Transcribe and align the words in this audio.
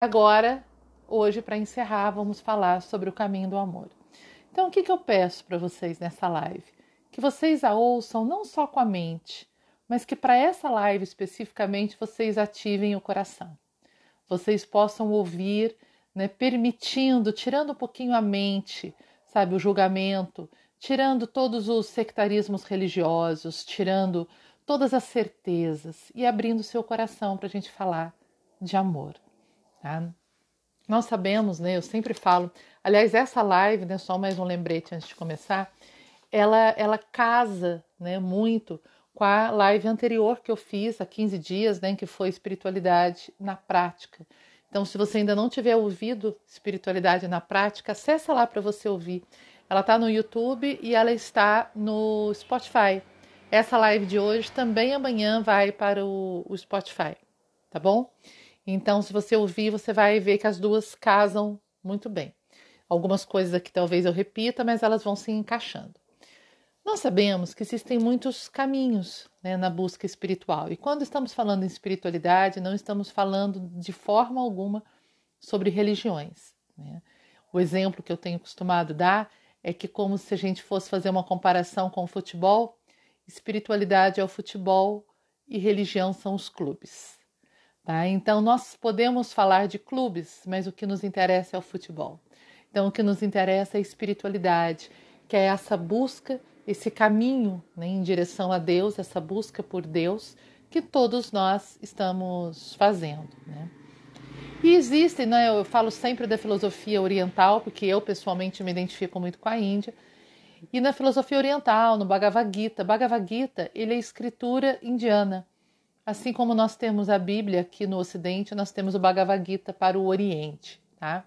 Agora, 0.00 0.64
hoje, 1.08 1.42
para 1.42 1.56
encerrar, 1.56 2.12
vamos 2.12 2.38
falar 2.38 2.82
sobre 2.82 3.08
o 3.08 3.12
caminho 3.12 3.50
do 3.50 3.56
amor. 3.56 3.90
Então, 4.52 4.68
o 4.68 4.70
que, 4.70 4.84
que 4.84 4.92
eu 4.92 4.98
peço 4.98 5.44
para 5.44 5.58
vocês 5.58 5.98
nessa 5.98 6.28
live? 6.28 6.62
Que 7.10 7.20
vocês 7.20 7.64
a 7.64 7.74
ouçam 7.74 8.24
não 8.24 8.44
só 8.44 8.64
com 8.64 8.78
a 8.78 8.84
mente, 8.84 9.48
mas 9.88 10.04
que 10.04 10.14
para 10.14 10.36
essa 10.36 10.70
live 10.70 11.02
especificamente 11.02 11.96
vocês 11.98 12.38
ativem 12.38 12.94
o 12.94 13.00
coração. 13.00 13.58
Vocês 14.28 14.64
possam 14.64 15.10
ouvir, 15.10 15.76
né, 16.14 16.28
permitindo, 16.28 17.32
tirando 17.32 17.72
um 17.72 17.74
pouquinho 17.74 18.14
a 18.14 18.20
mente, 18.22 18.94
sabe, 19.26 19.56
o 19.56 19.58
julgamento, 19.58 20.48
tirando 20.78 21.26
todos 21.26 21.68
os 21.68 21.86
sectarismos 21.86 22.62
religiosos, 22.62 23.64
tirando 23.64 24.28
todas 24.64 24.94
as 24.94 25.02
certezas 25.02 26.12
e 26.14 26.24
abrindo 26.24 26.62
seu 26.62 26.84
coração 26.84 27.36
para 27.36 27.48
a 27.48 27.50
gente 27.50 27.68
falar 27.68 28.14
de 28.60 28.76
amor. 28.76 29.16
Tá? 29.82 30.08
Nós 30.88 31.04
sabemos, 31.04 31.60
né? 31.60 31.76
Eu 31.76 31.82
sempre 31.82 32.14
falo. 32.14 32.50
Aliás, 32.82 33.14
essa 33.14 33.42
live, 33.42 33.84
né? 33.84 33.98
Só 33.98 34.16
mais 34.16 34.38
um 34.38 34.44
lembrete 34.44 34.94
antes 34.94 35.08
de 35.08 35.14
começar. 35.14 35.70
Ela, 36.32 36.74
ela 36.76 36.98
casa, 36.98 37.84
né? 38.00 38.18
Muito 38.18 38.80
com 39.14 39.24
a 39.24 39.50
live 39.50 39.88
anterior 39.88 40.40
que 40.40 40.50
eu 40.50 40.56
fiz 40.56 41.00
há 41.00 41.06
15 41.06 41.38
dias, 41.38 41.80
né? 41.80 41.94
Que 41.94 42.06
foi 42.06 42.28
espiritualidade 42.28 43.32
na 43.38 43.56
prática. 43.56 44.26
Então, 44.70 44.84
se 44.84 44.98
você 44.98 45.18
ainda 45.18 45.34
não 45.34 45.48
tiver 45.48 45.76
ouvido 45.76 46.36
espiritualidade 46.46 47.26
na 47.26 47.40
prática, 47.40 47.92
acessa 47.92 48.32
lá 48.32 48.46
para 48.46 48.60
você 48.60 48.88
ouvir. 48.88 49.22
Ela 49.68 49.80
está 49.80 49.98
no 49.98 50.08
YouTube 50.08 50.78
e 50.82 50.94
ela 50.94 51.12
está 51.12 51.70
no 51.74 52.32
Spotify. 52.34 53.02
Essa 53.50 53.76
live 53.78 54.06
de 54.06 54.18
hoje 54.18 54.50
também 54.52 54.94
amanhã 54.94 55.42
vai 55.42 55.72
para 55.72 56.04
o, 56.04 56.44
o 56.48 56.56
Spotify, 56.56 57.16
tá 57.70 57.78
bom? 57.78 58.10
Então, 58.70 59.00
se 59.00 59.14
você 59.14 59.34
ouvir, 59.34 59.70
você 59.70 59.94
vai 59.94 60.20
ver 60.20 60.36
que 60.36 60.46
as 60.46 60.60
duas 60.60 60.94
casam 60.94 61.58
muito 61.82 62.06
bem. 62.10 62.34
Algumas 62.86 63.24
coisas 63.24 63.54
aqui 63.54 63.72
talvez 63.72 64.04
eu 64.04 64.12
repita, 64.12 64.62
mas 64.62 64.82
elas 64.82 65.02
vão 65.02 65.16
se 65.16 65.32
encaixando. 65.32 65.94
Nós 66.84 67.00
sabemos 67.00 67.54
que 67.54 67.62
existem 67.62 67.98
muitos 67.98 68.46
caminhos 68.46 69.26
né, 69.42 69.56
na 69.56 69.70
busca 69.70 70.04
espiritual. 70.04 70.70
E 70.70 70.76
quando 70.76 71.00
estamos 71.00 71.32
falando 71.32 71.62
em 71.62 71.66
espiritualidade, 71.66 72.60
não 72.60 72.74
estamos 72.74 73.10
falando 73.10 73.70
de 73.80 73.90
forma 73.90 74.38
alguma 74.38 74.84
sobre 75.40 75.70
religiões. 75.70 76.52
Né? 76.76 77.00
O 77.50 77.58
exemplo 77.58 78.02
que 78.02 78.12
eu 78.12 78.18
tenho 78.18 78.38
costumado 78.38 78.92
dar 78.92 79.30
é 79.62 79.72
que, 79.72 79.88
como 79.88 80.18
se 80.18 80.34
a 80.34 80.36
gente 80.36 80.62
fosse 80.62 80.90
fazer 80.90 81.08
uma 81.08 81.24
comparação 81.24 81.88
com 81.88 82.04
o 82.04 82.06
futebol, 82.06 82.78
espiritualidade 83.26 84.20
é 84.20 84.24
o 84.24 84.28
futebol 84.28 85.06
e 85.48 85.56
religião 85.56 86.12
são 86.12 86.34
os 86.34 86.50
clubes. 86.50 87.17
Tá? 87.88 88.06
Então, 88.06 88.42
nós 88.42 88.76
podemos 88.78 89.32
falar 89.32 89.66
de 89.66 89.78
clubes, 89.78 90.42
mas 90.46 90.66
o 90.66 90.72
que 90.72 90.84
nos 90.84 91.02
interessa 91.02 91.56
é 91.56 91.58
o 91.58 91.62
futebol. 91.62 92.20
Então, 92.70 92.88
o 92.88 92.92
que 92.92 93.02
nos 93.02 93.22
interessa 93.22 93.78
é 93.78 93.78
a 93.78 93.80
espiritualidade, 93.80 94.90
que 95.26 95.34
é 95.34 95.46
essa 95.46 95.74
busca, 95.74 96.38
esse 96.66 96.90
caminho 96.90 97.64
né, 97.74 97.86
em 97.86 98.02
direção 98.02 98.52
a 98.52 98.58
Deus, 98.58 98.98
essa 98.98 99.18
busca 99.22 99.62
por 99.62 99.86
Deus 99.86 100.36
que 100.68 100.82
todos 100.82 101.32
nós 101.32 101.78
estamos 101.80 102.74
fazendo. 102.74 103.26
Né? 103.46 103.70
E 104.62 104.74
existem, 104.74 105.24
né, 105.24 105.48
eu 105.48 105.64
falo 105.64 105.90
sempre 105.90 106.26
da 106.26 106.36
filosofia 106.36 107.00
oriental, 107.00 107.62
porque 107.62 107.86
eu 107.86 108.02
pessoalmente 108.02 108.62
me 108.62 108.70
identifico 108.70 109.18
muito 109.18 109.38
com 109.38 109.48
a 109.48 109.58
Índia, 109.58 109.94
e 110.70 110.78
na 110.78 110.92
filosofia 110.92 111.38
oriental, 111.38 111.96
no 111.96 112.04
Bhagavad 112.04 112.54
Gita. 112.54 112.84
Bhagavad 112.84 113.26
Gita 113.26 113.70
ele 113.74 113.94
é 113.94 113.98
escritura 113.98 114.78
indiana. 114.82 115.47
Assim 116.08 116.32
como 116.32 116.54
nós 116.54 116.74
temos 116.74 117.10
a 117.10 117.18
Bíblia 117.18 117.60
aqui 117.60 117.86
no 117.86 117.98
Ocidente, 117.98 118.54
nós 118.54 118.72
temos 118.72 118.94
o 118.94 118.98
Bhagavad 118.98 119.44
Gita 119.44 119.74
para 119.74 119.98
o 119.98 120.06
Oriente. 120.06 120.80
Tá? 120.98 121.22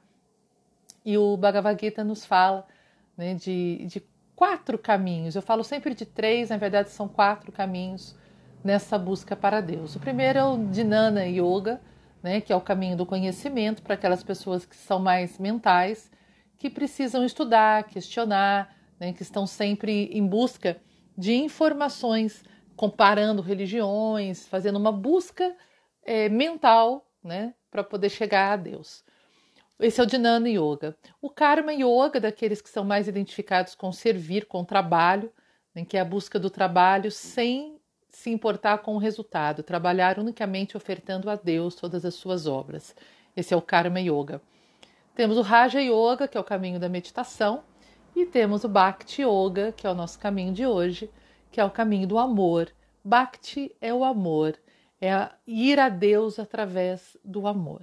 E 1.06 1.16
o 1.20 1.38
Bhagavad 1.38 1.80
Gita 1.80 2.04
nos 2.04 2.26
fala 2.26 2.66
né, 3.16 3.36
de, 3.36 3.86
de 3.86 4.04
quatro 4.36 4.80
caminhos. 4.80 5.36
Eu 5.36 5.44
falo 5.44 5.64
sempre 5.64 5.94
de 5.94 6.04
três, 6.04 6.50
na 6.50 6.58
verdade 6.58 6.90
são 6.90 7.08
quatro 7.08 7.52
caminhos 7.52 8.16
nessa 8.64 8.98
busca 8.98 9.36
para 9.36 9.62
Deus. 9.62 9.96
O 9.96 10.00
primeiro 10.00 10.40
é 10.40 10.44
o 10.44 10.58
Dhinana 10.58 11.28
Yoga, 11.28 11.80
né, 12.24 12.42
que 12.42 12.52
é 12.52 12.56
o 12.56 12.60
caminho 12.60 12.98
do 12.98 13.06
conhecimento 13.06 13.84
para 13.84 13.94
aquelas 13.94 14.24
pessoas 14.24 14.66
que 14.66 14.76
são 14.76 14.98
mais 14.98 15.38
mentais, 15.38 16.10
que 16.58 16.72
precisam 16.72 17.24
estudar, 17.24 17.84
questionar, 17.84 18.76
né, 19.00 19.14
que 19.14 19.22
estão 19.22 19.46
sempre 19.46 20.06
em 20.06 20.26
busca 20.26 20.78
de 21.16 21.36
informações, 21.36 22.44
comparando 22.82 23.44
religiões, 23.44 24.48
fazendo 24.48 24.78
uma 24.78 24.92
busca 24.92 25.56
é, 26.04 26.28
mental 26.30 27.06
né, 27.24 27.54
para 27.70 27.84
poder 27.84 28.10
chegar 28.10 28.54
a 28.54 28.56
Deus. 28.56 29.04
Esse 29.80 30.02
é 30.02 30.04
o 30.04 30.08
Dhinana 30.08 30.50
Yoga. 30.50 30.98
O 31.22 31.30
Karma 31.30 31.72
Yoga, 31.74 32.20
daqueles 32.20 32.60
que 32.60 32.72
são 32.72 32.84
mais 32.84 33.08
identificados 33.08 33.76
com 33.76 33.92
servir, 33.92 34.48
com 34.48 34.66
trabalho, 34.66 35.32
né, 35.76 35.86
que 35.86 35.96
é 35.96 36.00
a 36.00 36.06
busca 36.06 36.40
do 36.40 36.50
trabalho 36.50 37.12
sem 37.12 37.80
se 38.10 38.32
importar 38.32 38.80
com 38.80 38.96
o 38.96 38.98
resultado, 38.98 39.62
trabalhar 39.62 40.18
unicamente 40.18 40.76
ofertando 40.76 41.30
a 41.30 41.36
Deus 41.36 41.76
todas 41.76 42.04
as 42.04 42.16
suas 42.16 42.48
obras. 42.48 42.96
Esse 43.38 43.54
é 43.54 43.58
o 43.58 43.62
Karma 43.62 44.02
Yoga. 44.02 44.42
Temos 45.14 45.38
o 45.38 45.44
Raja 45.44 45.80
Yoga, 45.80 46.28
que 46.28 46.36
é 46.36 46.42
o 46.42 46.44
caminho 46.44 46.80
da 46.80 46.90
meditação, 46.90 47.64
e 48.16 48.26
temos 48.26 48.64
o 48.64 48.68
Bhakti 48.68 49.22
Yoga, 49.22 49.72
que 49.72 49.86
é 49.86 49.90
o 49.92 49.94
nosso 49.94 50.18
caminho 50.18 50.52
de 50.52 50.66
hoje, 50.66 51.12
que 51.52 51.60
é 51.60 51.66
o 51.66 51.70
caminho 51.70 52.08
do 52.08 52.18
amor. 52.18 52.72
Bhakti 53.04 53.76
é 53.82 53.94
o 53.94 54.04
amor, 54.04 54.58
é 55.02 55.30
ir 55.46 55.80
a 55.80 55.90
Deus 55.90 56.40
através 56.40 57.18
do 57.24 57.48
amor. 57.48 57.82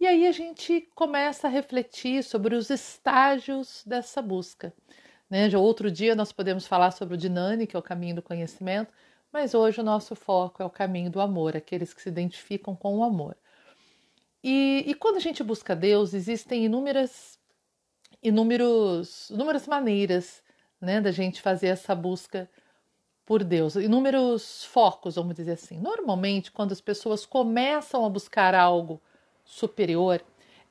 E 0.00 0.06
aí 0.06 0.26
a 0.26 0.32
gente 0.32 0.88
começa 0.94 1.46
a 1.46 1.50
refletir 1.50 2.24
sobre 2.24 2.54
os 2.54 2.70
estágios 2.70 3.82
dessa 3.86 4.22
busca. 4.22 4.72
Né? 5.28 5.50
Já 5.50 5.58
outro 5.58 5.90
dia 5.90 6.14
nós 6.14 6.32
podemos 6.32 6.66
falar 6.66 6.90
sobre 6.90 7.14
o 7.14 7.18
Dinani, 7.18 7.66
que 7.66 7.76
é 7.76 7.78
o 7.78 7.82
caminho 7.82 8.16
do 8.16 8.22
conhecimento, 8.22 8.94
mas 9.30 9.54
hoje 9.54 9.80
o 9.80 9.84
nosso 9.84 10.16
foco 10.16 10.62
é 10.62 10.66
o 10.66 10.70
caminho 10.70 11.10
do 11.10 11.20
amor, 11.20 11.54
aqueles 11.54 11.92
que 11.92 12.00
se 12.00 12.08
identificam 12.08 12.74
com 12.74 12.96
o 12.96 13.04
amor. 13.04 13.36
E, 14.42 14.84
e 14.86 14.94
quando 14.94 15.16
a 15.16 15.20
gente 15.20 15.42
busca 15.44 15.76
Deus, 15.76 16.14
existem 16.14 16.64
inúmeras, 16.64 17.38
inúmeros, 18.22 19.28
inúmeras 19.28 19.66
maneiras 19.66 20.42
né, 20.80 20.98
da 20.98 21.12
gente 21.12 21.42
fazer 21.42 21.68
essa 21.68 21.94
busca 21.94 22.50
por 23.30 23.44
Deus, 23.44 23.76
inúmeros 23.76 24.64
focos, 24.64 25.14
vamos 25.14 25.36
dizer 25.36 25.52
assim. 25.52 25.78
Normalmente, 25.78 26.50
quando 26.50 26.72
as 26.72 26.80
pessoas 26.80 27.24
começam 27.24 28.04
a 28.04 28.10
buscar 28.10 28.56
algo 28.56 29.00
superior, 29.44 30.20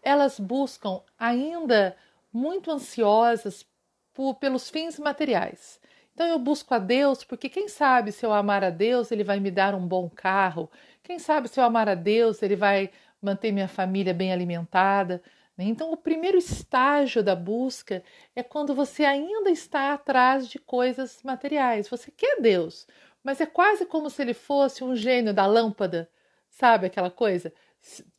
elas 0.03 0.37
buscam 0.37 0.99
ainda 1.17 1.95
muito 2.33 2.69
ansiosas 2.69 3.65
por, 4.13 4.35
pelos 4.35 4.69
fins 4.69 4.99
materiais. 4.99 5.79
Então 6.13 6.27
eu 6.27 6.37
busco 6.37 6.73
a 6.73 6.79
Deus 6.79 7.23
porque 7.23 7.47
quem 7.47 7.69
sabe 7.69 8.11
se 8.11 8.25
eu 8.25 8.33
amar 8.33 8.61
a 8.61 8.69
Deus, 8.69 9.09
ele 9.09 9.23
vai 9.23 9.39
me 9.39 9.51
dar 9.51 9.73
um 9.73 9.87
bom 9.87 10.09
carro. 10.09 10.69
Quem 11.01 11.17
sabe 11.17 11.47
se 11.47 11.61
eu 11.61 11.63
amar 11.63 11.87
a 11.87 11.95
Deus, 11.95 12.43
ele 12.43 12.57
vai 12.57 12.91
manter 13.21 13.53
minha 13.53 13.69
família 13.69 14.13
bem 14.13 14.33
alimentada. 14.33 15.23
Né? 15.59 15.65
Então 15.65 15.91
o 15.91 15.97
primeiro 15.97 16.37
estágio 16.37 17.21
da 17.21 17.35
busca 17.35 18.01
é 18.33 18.41
quando 18.41 18.73
você 18.73 19.03
ainda 19.03 19.49
está 19.49 19.93
atrás 19.93 20.47
de 20.47 20.57
coisas 20.57 21.21
materiais. 21.21 21.89
Você 21.89 22.09
quer 22.09 22.39
Deus, 22.39 22.87
mas 23.21 23.41
é 23.41 23.45
quase 23.45 23.85
como 23.85 24.09
se 24.09 24.21
ele 24.21 24.33
fosse 24.33 24.85
um 24.85 24.95
gênio 24.95 25.33
da 25.33 25.45
lâmpada, 25.45 26.09
sabe 26.49 26.87
aquela 26.87 27.11
coisa 27.11 27.53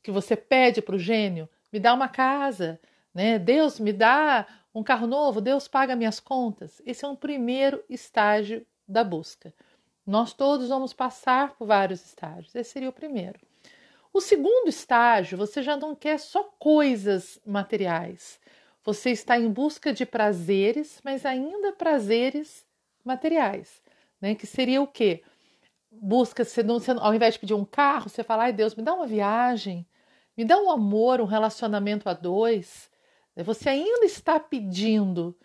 que 0.02 0.10
você 0.10 0.36
pede 0.36 0.82
para 0.82 0.94
o 0.94 0.98
gênio, 0.98 1.48
me 1.72 1.80
dá 1.80 1.94
uma 1.94 2.08
casa, 2.08 2.78
né? 3.14 3.38
Deus 3.38 3.80
me 3.80 3.92
dá 3.92 4.46
um 4.74 4.82
carro 4.82 5.06
novo, 5.06 5.40
Deus 5.40 5.66
paga 5.66 5.96
minhas 5.96 6.20
contas. 6.20 6.82
Esse 6.84 7.06
é 7.06 7.08
um 7.08 7.16
primeiro 7.16 7.82
estágio 7.88 8.66
da 8.86 9.02
busca. 9.02 9.54
Nós 10.06 10.34
todos 10.34 10.68
vamos 10.68 10.92
passar 10.92 11.54
por 11.54 11.66
vários 11.66 12.04
estágios. 12.04 12.54
Esse 12.54 12.72
seria 12.72 12.88
o 12.90 12.92
primeiro. 12.92 13.40
O 14.12 14.21
segundo 14.21 14.69
estágio, 14.69 15.38
você 15.38 15.62
já 15.62 15.76
não 15.76 15.94
quer 15.94 16.19
só 16.19 16.43
coisas 16.59 17.40
materiais. 17.46 18.40
Você 18.84 19.11
está 19.11 19.38
em 19.38 19.49
busca 19.49 19.93
de 19.93 20.05
prazeres, 20.05 21.00
mas 21.05 21.25
ainda 21.25 21.73
prazeres 21.73 22.64
materiais, 23.05 23.82
né? 24.20 24.34
Que 24.34 24.46
seria 24.46 24.82
o 24.82 24.87
quê? 24.87 25.23
Busca, 25.93 26.44
você 26.44 26.62
não, 26.62 26.81
você, 26.81 26.93
ao 26.93 27.14
invés 27.14 27.34
de 27.34 27.40
pedir 27.40 27.55
um 27.55 27.64
carro, 27.64 28.08
você 28.08 28.25
fala: 28.25 28.44
ai 28.44 28.52
Deus, 28.52 28.75
me 28.75 28.82
dá 28.82 28.94
uma 28.94 29.06
viagem, 29.06 29.87
me 30.37 30.44
dá 30.44 30.58
um 30.58 30.70
amor, 30.70 31.20
um 31.20 31.25
relacionamento 31.25 32.08
a 32.08 32.14
dois. 32.14 32.90
Você 33.37 33.69
ainda 33.69 34.05
está 34.05 34.40
pedindo 34.40 35.37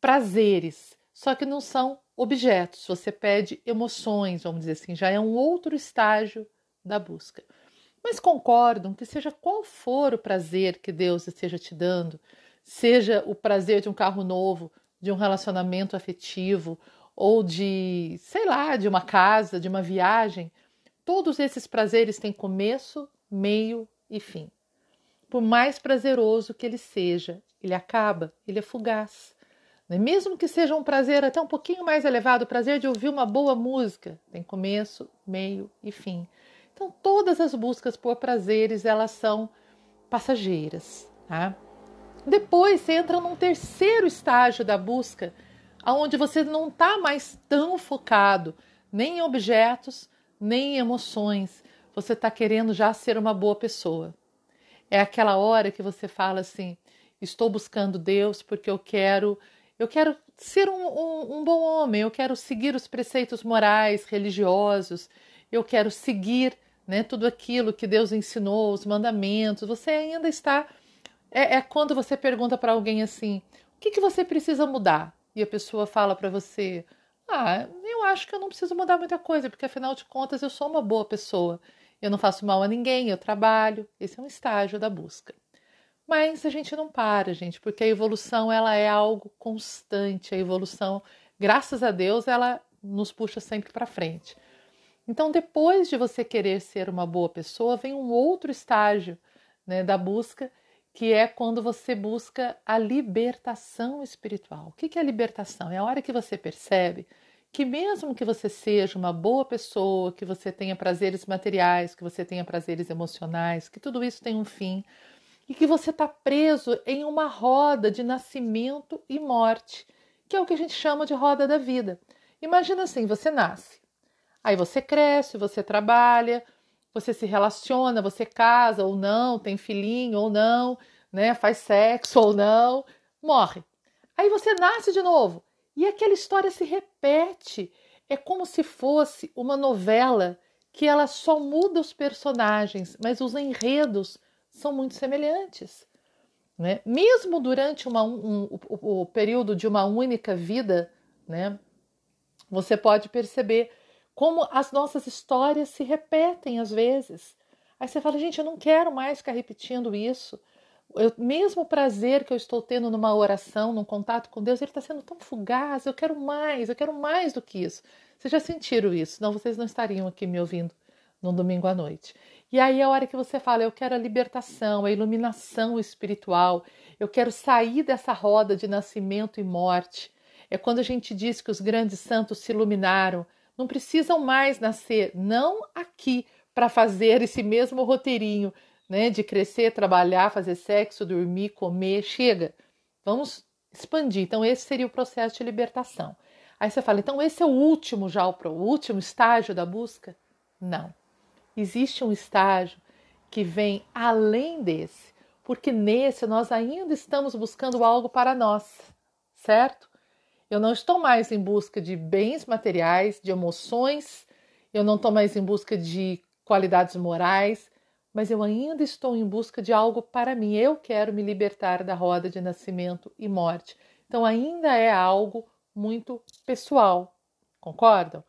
prazeres, 0.00 0.96
só 1.12 1.34
que 1.34 1.44
não 1.44 1.60
são 1.60 1.98
objetos. 2.16 2.86
Você 2.86 3.12
pede 3.12 3.60
emoções, 3.66 4.42
vamos 4.42 4.60
dizer 4.60 4.72
assim, 4.72 4.94
já 4.94 5.10
é 5.10 5.20
um 5.20 5.34
outro 5.34 5.74
estágio 5.74 6.46
da 6.84 6.98
busca. 6.98 7.42
Mas 8.04 8.20
concordam 8.20 8.92
que 8.92 9.06
seja 9.06 9.32
qual 9.32 9.64
for 9.64 10.12
o 10.12 10.18
prazer 10.18 10.78
que 10.78 10.92
Deus 10.92 11.26
esteja 11.26 11.58
te 11.58 11.74
dando, 11.74 12.20
seja 12.62 13.24
o 13.26 13.34
prazer 13.34 13.80
de 13.80 13.88
um 13.88 13.94
carro 13.94 14.22
novo, 14.22 14.70
de 15.00 15.10
um 15.10 15.16
relacionamento 15.16 15.96
afetivo 15.96 16.78
ou 17.16 17.42
de, 17.42 18.16
sei 18.20 18.44
lá, 18.44 18.76
de 18.76 18.86
uma 18.86 19.00
casa, 19.00 19.58
de 19.58 19.68
uma 19.68 19.80
viagem, 19.80 20.52
todos 21.04 21.38
esses 21.38 21.66
prazeres 21.66 22.18
têm 22.18 22.32
começo, 22.32 23.08
meio 23.30 23.88
e 24.10 24.20
fim. 24.20 24.50
por 25.30 25.40
mais 25.40 25.80
prazeroso 25.80 26.54
que 26.54 26.64
ele 26.64 26.78
seja, 26.78 27.42
ele 27.60 27.74
acaba, 27.74 28.32
ele 28.46 28.60
é 28.60 28.62
fugaz. 28.62 29.34
Né? 29.88 29.98
Mesmo 29.98 30.38
que 30.38 30.46
seja 30.46 30.76
um 30.76 30.84
prazer 30.84 31.24
até 31.24 31.40
um 31.40 31.46
pouquinho 31.46 31.84
mais 31.84 32.04
elevado, 32.04 32.42
o 32.42 32.46
prazer 32.46 32.78
de 32.78 32.86
ouvir 32.86 33.08
uma 33.08 33.26
boa 33.26 33.54
música, 33.54 34.18
tem 34.30 34.42
começo, 34.42 35.08
meio 35.26 35.70
e 35.82 35.90
fim. 35.90 36.28
Então, 36.74 36.92
todas 37.02 37.40
as 37.40 37.54
buscas 37.54 37.96
por 37.96 38.16
prazeres, 38.16 38.84
elas 38.84 39.12
são 39.12 39.48
passageiras. 40.10 41.08
Tá? 41.28 41.54
Depois 42.26 42.80
você 42.80 42.94
entra 42.94 43.20
num 43.20 43.36
terceiro 43.36 44.06
estágio 44.06 44.64
da 44.64 44.76
busca, 44.76 45.32
onde 45.86 46.16
você 46.16 46.42
não 46.42 46.68
está 46.68 46.98
mais 46.98 47.38
tão 47.48 47.78
focado 47.78 48.54
nem 48.90 49.18
em 49.18 49.22
objetos, 49.22 50.08
nem 50.40 50.74
em 50.74 50.78
emoções. 50.78 51.62
Você 51.94 52.12
está 52.12 52.30
querendo 52.30 52.72
já 52.72 52.92
ser 52.92 53.18
uma 53.18 53.34
boa 53.34 53.56
pessoa. 53.56 54.14
É 54.90 55.00
aquela 55.00 55.36
hora 55.36 55.70
que 55.70 55.82
você 55.82 56.08
fala 56.08 56.40
assim: 56.40 56.76
estou 57.20 57.50
buscando 57.50 57.98
Deus 57.98 58.42
porque 58.42 58.70
eu 58.70 58.78
quero, 58.78 59.38
eu 59.78 59.88
quero 59.88 60.16
ser 60.36 60.68
um, 60.68 60.86
um, 60.86 61.38
um 61.38 61.44
bom 61.44 61.60
homem, 61.60 62.02
eu 62.02 62.10
quero 62.10 62.36
seguir 62.36 62.74
os 62.74 62.86
preceitos 62.86 63.42
morais, 63.42 64.04
religiosos, 64.04 65.08
eu 65.50 65.62
quero 65.64 65.90
seguir 65.90 66.56
né, 66.86 67.02
tudo 67.02 67.26
aquilo 67.26 67.72
que 67.72 67.86
Deus 67.86 68.12
ensinou, 68.12 68.72
os 68.72 68.84
mandamentos. 68.84 69.68
Você 69.68 69.90
ainda 69.90 70.28
está. 70.28 70.68
É, 71.30 71.56
é 71.56 71.62
quando 71.62 71.94
você 71.94 72.16
pergunta 72.16 72.58
para 72.58 72.72
alguém 72.72 73.02
assim: 73.02 73.42
o 73.76 73.80
que, 73.80 73.90
que 73.90 74.00
você 74.00 74.24
precisa 74.24 74.66
mudar? 74.66 75.16
E 75.34 75.42
a 75.42 75.46
pessoa 75.46 75.86
fala 75.86 76.14
para 76.14 76.30
você: 76.30 76.84
ah, 77.28 77.66
eu 77.82 78.04
acho 78.04 78.26
que 78.26 78.34
eu 78.34 78.40
não 78.40 78.48
preciso 78.48 78.74
mudar 78.74 78.98
muita 78.98 79.18
coisa, 79.18 79.48
porque 79.50 79.64
afinal 79.66 79.94
de 79.94 80.04
contas 80.04 80.42
eu 80.42 80.50
sou 80.50 80.68
uma 80.68 80.82
boa 80.82 81.04
pessoa. 81.04 81.60
Eu 82.00 82.10
não 82.10 82.18
faço 82.18 82.44
mal 82.44 82.62
a 82.62 82.68
ninguém, 82.68 83.08
eu 83.08 83.16
trabalho. 83.16 83.88
Esse 83.98 84.20
é 84.20 84.22
um 84.22 84.26
estágio 84.26 84.78
da 84.78 84.90
busca. 84.90 85.34
Mas 86.06 86.44
a 86.44 86.50
gente 86.50 86.76
não 86.76 86.88
para, 86.88 87.32
gente, 87.32 87.60
porque 87.60 87.82
a 87.82 87.86
evolução 87.86 88.52
ela 88.52 88.74
é 88.74 88.88
algo 88.88 89.32
constante. 89.38 90.34
A 90.34 90.38
evolução, 90.38 91.02
graças 91.38 91.82
a 91.82 91.90
Deus, 91.90 92.28
ela 92.28 92.60
nos 92.82 93.10
puxa 93.10 93.40
sempre 93.40 93.72
para 93.72 93.86
frente. 93.86 94.36
Então, 95.06 95.30
depois 95.30 95.88
de 95.88 95.96
você 95.96 96.24
querer 96.24 96.60
ser 96.60 96.88
uma 96.88 97.06
boa 97.06 97.28
pessoa, 97.28 97.76
vem 97.76 97.92
um 97.92 98.10
outro 98.10 98.50
estágio 98.50 99.18
né, 99.66 99.82
da 99.82 99.98
busca, 99.98 100.50
que 100.94 101.12
é 101.12 101.26
quando 101.26 101.62
você 101.62 101.94
busca 101.94 102.56
a 102.64 102.78
libertação 102.78 104.02
espiritual. 104.02 104.68
O 104.68 104.72
que 104.72 104.98
é 104.98 105.02
a 105.02 105.04
libertação? 105.04 105.70
É 105.70 105.76
a 105.76 105.84
hora 105.84 106.00
que 106.00 106.12
você 106.12 106.38
percebe 106.38 107.06
que, 107.52 107.64
mesmo 107.64 108.14
que 108.14 108.24
você 108.24 108.48
seja 108.48 108.98
uma 108.98 109.12
boa 109.12 109.44
pessoa, 109.44 110.12
que 110.12 110.24
você 110.24 110.50
tenha 110.50 110.74
prazeres 110.74 111.24
materiais, 111.26 111.94
que 111.94 112.02
você 112.02 112.24
tenha 112.24 112.44
prazeres 112.44 112.90
emocionais, 112.90 113.68
que 113.68 113.78
tudo 113.78 114.02
isso 114.02 114.22
tem 114.22 114.36
um 114.36 114.44
fim 114.44 114.84
e 115.48 115.54
que 115.54 115.66
você 115.66 115.90
está 115.90 116.08
preso 116.08 116.80
em 116.86 117.04
uma 117.04 117.26
roda 117.26 117.90
de 117.90 118.02
nascimento 118.02 119.00
e 119.08 119.20
morte, 119.20 119.86
que 120.28 120.34
é 120.34 120.40
o 120.40 120.46
que 120.46 120.54
a 120.54 120.56
gente 120.56 120.72
chama 120.72 121.06
de 121.06 121.14
roda 121.14 121.46
da 121.46 121.58
vida. 121.58 122.00
Imagina 122.40 122.84
assim: 122.84 123.06
você 123.06 123.30
nasce, 123.30 123.80
aí 124.44 124.54
você 124.54 124.82
cresce, 124.82 125.38
você 125.38 125.62
trabalha, 125.62 126.44
você 126.92 127.14
se 127.14 127.24
relaciona, 127.24 128.02
você 128.02 128.26
casa 128.26 128.84
ou 128.84 128.94
não, 128.94 129.38
tem 129.38 129.56
filhinho 129.56 130.18
ou 130.18 130.30
não, 130.30 130.78
né, 131.10 131.34
faz 131.34 131.58
sexo 131.58 132.20
ou 132.20 132.34
não, 132.34 132.84
morre. 133.22 133.64
Aí 134.16 134.28
você 134.28 134.54
nasce 134.54 134.92
de 134.92 135.02
novo 135.02 135.42
e 135.74 135.86
aquela 135.86 136.12
história 136.12 136.50
se 136.50 136.64
repete. 136.64 137.72
É 138.08 138.16
como 138.16 138.44
se 138.44 138.62
fosse 138.62 139.32
uma 139.34 139.56
novela 139.56 140.38
que 140.72 140.86
ela 140.86 141.06
só 141.06 141.40
muda 141.40 141.80
os 141.80 141.92
personagens, 141.92 142.96
mas 143.02 143.20
os 143.20 143.34
enredos 143.34 144.18
são 144.50 144.72
muito 144.72 144.94
semelhantes. 144.94 145.86
Né? 146.56 146.80
Mesmo 146.84 147.40
durante 147.40 147.88
uma, 147.88 148.04
um, 148.04 148.44
o, 148.68 149.02
o 149.02 149.06
período 149.06 149.56
de 149.56 149.66
uma 149.66 149.84
única 149.84 150.36
vida, 150.36 150.92
né, 151.26 151.58
você 152.48 152.76
pode 152.76 153.08
perceber 153.08 153.70
como 154.14 154.46
as 154.50 154.72
nossas 154.72 155.06
histórias 155.06 155.68
se 155.70 155.82
repetem 155.82 156.60
às 156.60 156.70
vezes. 156.70 157.36
Aí 157.78 157.88
você 157.88 158.00
fala, 158.00 158.18
gente, 158.18 158.38
eu 158.38 158.44
não 158.44 158.56
quero 158.56 158.92
mais 158.92 159.18
ficar 159.18 159.32
repetindo 159.32 159.94
isso. 159.94 160.38
Eu, 160.94 161.12
mesmo 161.18 161.62
o 161.62 161.66
prazer 161.66 162.24
que 162.24 162.32
eu 162.32 162.36
estou 162.36 162.62
tendo 162.62 162.90
numa 162.90 163.14
oração, 163.14 163.72
num 163.72 163.84
contato 163.84 164.30
com 164.30 164.42
Deus, 164.42 164.62
ele 164.62 164.70
está 164.70 164.80
sendo 164.80 165.02
tão 165.02 165.18
fugaz. 165.18 165.86
Eu 165.86 165.94
quero 165.94 166.14
mais, 166.18 166.68
eu 166.68 166.76
quero 166.76 166.92
mais 166.92 167.32
do 167.32 167.42
que 167.42 167.64
isso. 167.64 167.82
Vocês 168.18 168.30
já 168.30 168.40
sentiram 168.40 168.94
isso? 168.94 169.20
Não, 169.22 169.32
vocês 169.32 169.56
não 169.56 169.64
estariam 169.64 170.06
aqui 170.06 170.26
me 170.26 170.38
ouvindo 170.38 170.72
no 171.20 171.32
domingo 171.32 171.66
à 171.66 171.74
noite. 171.74 172.14
E 172.52 172.60
aí 172.60 172.80
é 172.80 172.84
a 172.84 172.88
hora 172.88 173.06
que 173.06 173.16
você 173.16 173.40
fala, 173.40 173.64
eu 173.64 173.72
quero 173.72 173.94
a 173.94 173.98
libertação, 173.98 174.84
a 174.84 174.90
iluminação 174.90 175.78
espiritual, 175.80 176.64
eu 177.00 177.08
quero 177.08 177.32
sair 177.32 177.82
dessa 177.82 178.12
roda 178.12 178.54
de 178.54 178.68
nascimento 178.68 179.40
e 179.40 179.42
morte. 179.42 180.12
É 180.48 180.56
quando 180.56 180.78
a 180.78 180.82
gente 180.82 181.14
diz 181.14 181.40
que 181.40 181.50
os 181.50 181.60
grandes 181.60 181.98
santos 181.98 182.38
se 182.38 182.52
iluminaram, 182.52 183.26
não 183.56 183.66
precisam 183.66 184.18
mais 184.18 184.58
nascer, 184.58 185.12
não 185.14 185.60
aqui, 185.74 186.26
para 186.54 186.68
fazer 186.68 187.20
esse 187.22 187.42
mesmo 187.42 187.82
roteirinho, 187.82 188.52
né, 188.88 189.10
de 189.10 189.24
crescer, 189.24 189.72
trabalhar, 189.72 190.30
fazer 190.30 190.54
sexo, 190.54 191.04
dormir, 191.04 191.50
comer, 191.50 192.02
chega. 192.02 192.54
Vamos 193.04 193.44
expandir. 193.72 194.22
Então 194.22 194.44
esse 194.44 194.62
seria 194.62 194.86
o 194.86 194.90
processo 194.90 195.36
de 195.36 195.44
libertação. 195.44 196.14
Aí 196.60 196.70
você 196.70 196.80
fala, 196.80 197.00
então 197.00 197.20
esse 197.20 197.42
é 197.42 197.46
o 197.46 197.50
último 197.50 198.08
já, 198.08 198.26
o 198.26 198.48
último 198.48 198.98
estágio 198.98 199.54
da 199.54 199.66
busca? 199.66 200.16
Não. 200.60 200.94
Existe 201.56 202.04
um 202.04 202.12
estágio 202.12 202.78
que 203.30 203.42
vem 203.42 203.84
além 203.92 204.62
desse, 204.62 205.12
porque 205.42 205.72
nesse 205.72 206.26
nós 206.26 206.52
ainda 206.52 206.94
estamos 206.94 207.34
buscando 207.34 207.82
algo 207.82 208.08
para 208.08 208.34
nós, 208.34 208.80
certo? 209.34 209.88
Eu 210.54 210.60
não 210.60 210.72
estou 210.72 211.00
mais 211.00 211.32
em 211.32 211.40
busca 211.42 211.80
de 211.80 211.96
bens 211.96 212.46
materiais, 212.46 213.20
de 213.20 213.32
emoções, 213.32 214.24
eu 214.72 214.84
não 214.84 214.94
estou 214.94 215.10
mais 215.10 215.34
em 215.34 215.44
busca 215.44 215.76
de 215.76 216.22
qualidades 216.44 216.94
morais, 216.94 217.68
mas 218.12 218.30
eu 218.30 218.40
ainda 218.40 218.84
estou 218.84 219.16
em 219.16 219.26
busca 219.26 219.60
de 219.60 219.72
algo 219.72 220.00
para 220.00 220.32
mim. 220.32 220.54
Eu 220.54 220.76
quero 220.76 221.12
me 221.12 221.22
libertar 221.22 221.82
da 221.82 221.92
roda 221.92 222.30
de 222.30 222.40
nascimento 222.40 223.10
e 223.18 223.26
morte. 223.26 223.76
Então, 224.06 224.24
ainda 224.24 224.72
é 224.76 224.92
algo 224.92 225.44
muito 225.74 226.22
pessoal. 226.46 227.16
Concordam? 227.60 228.22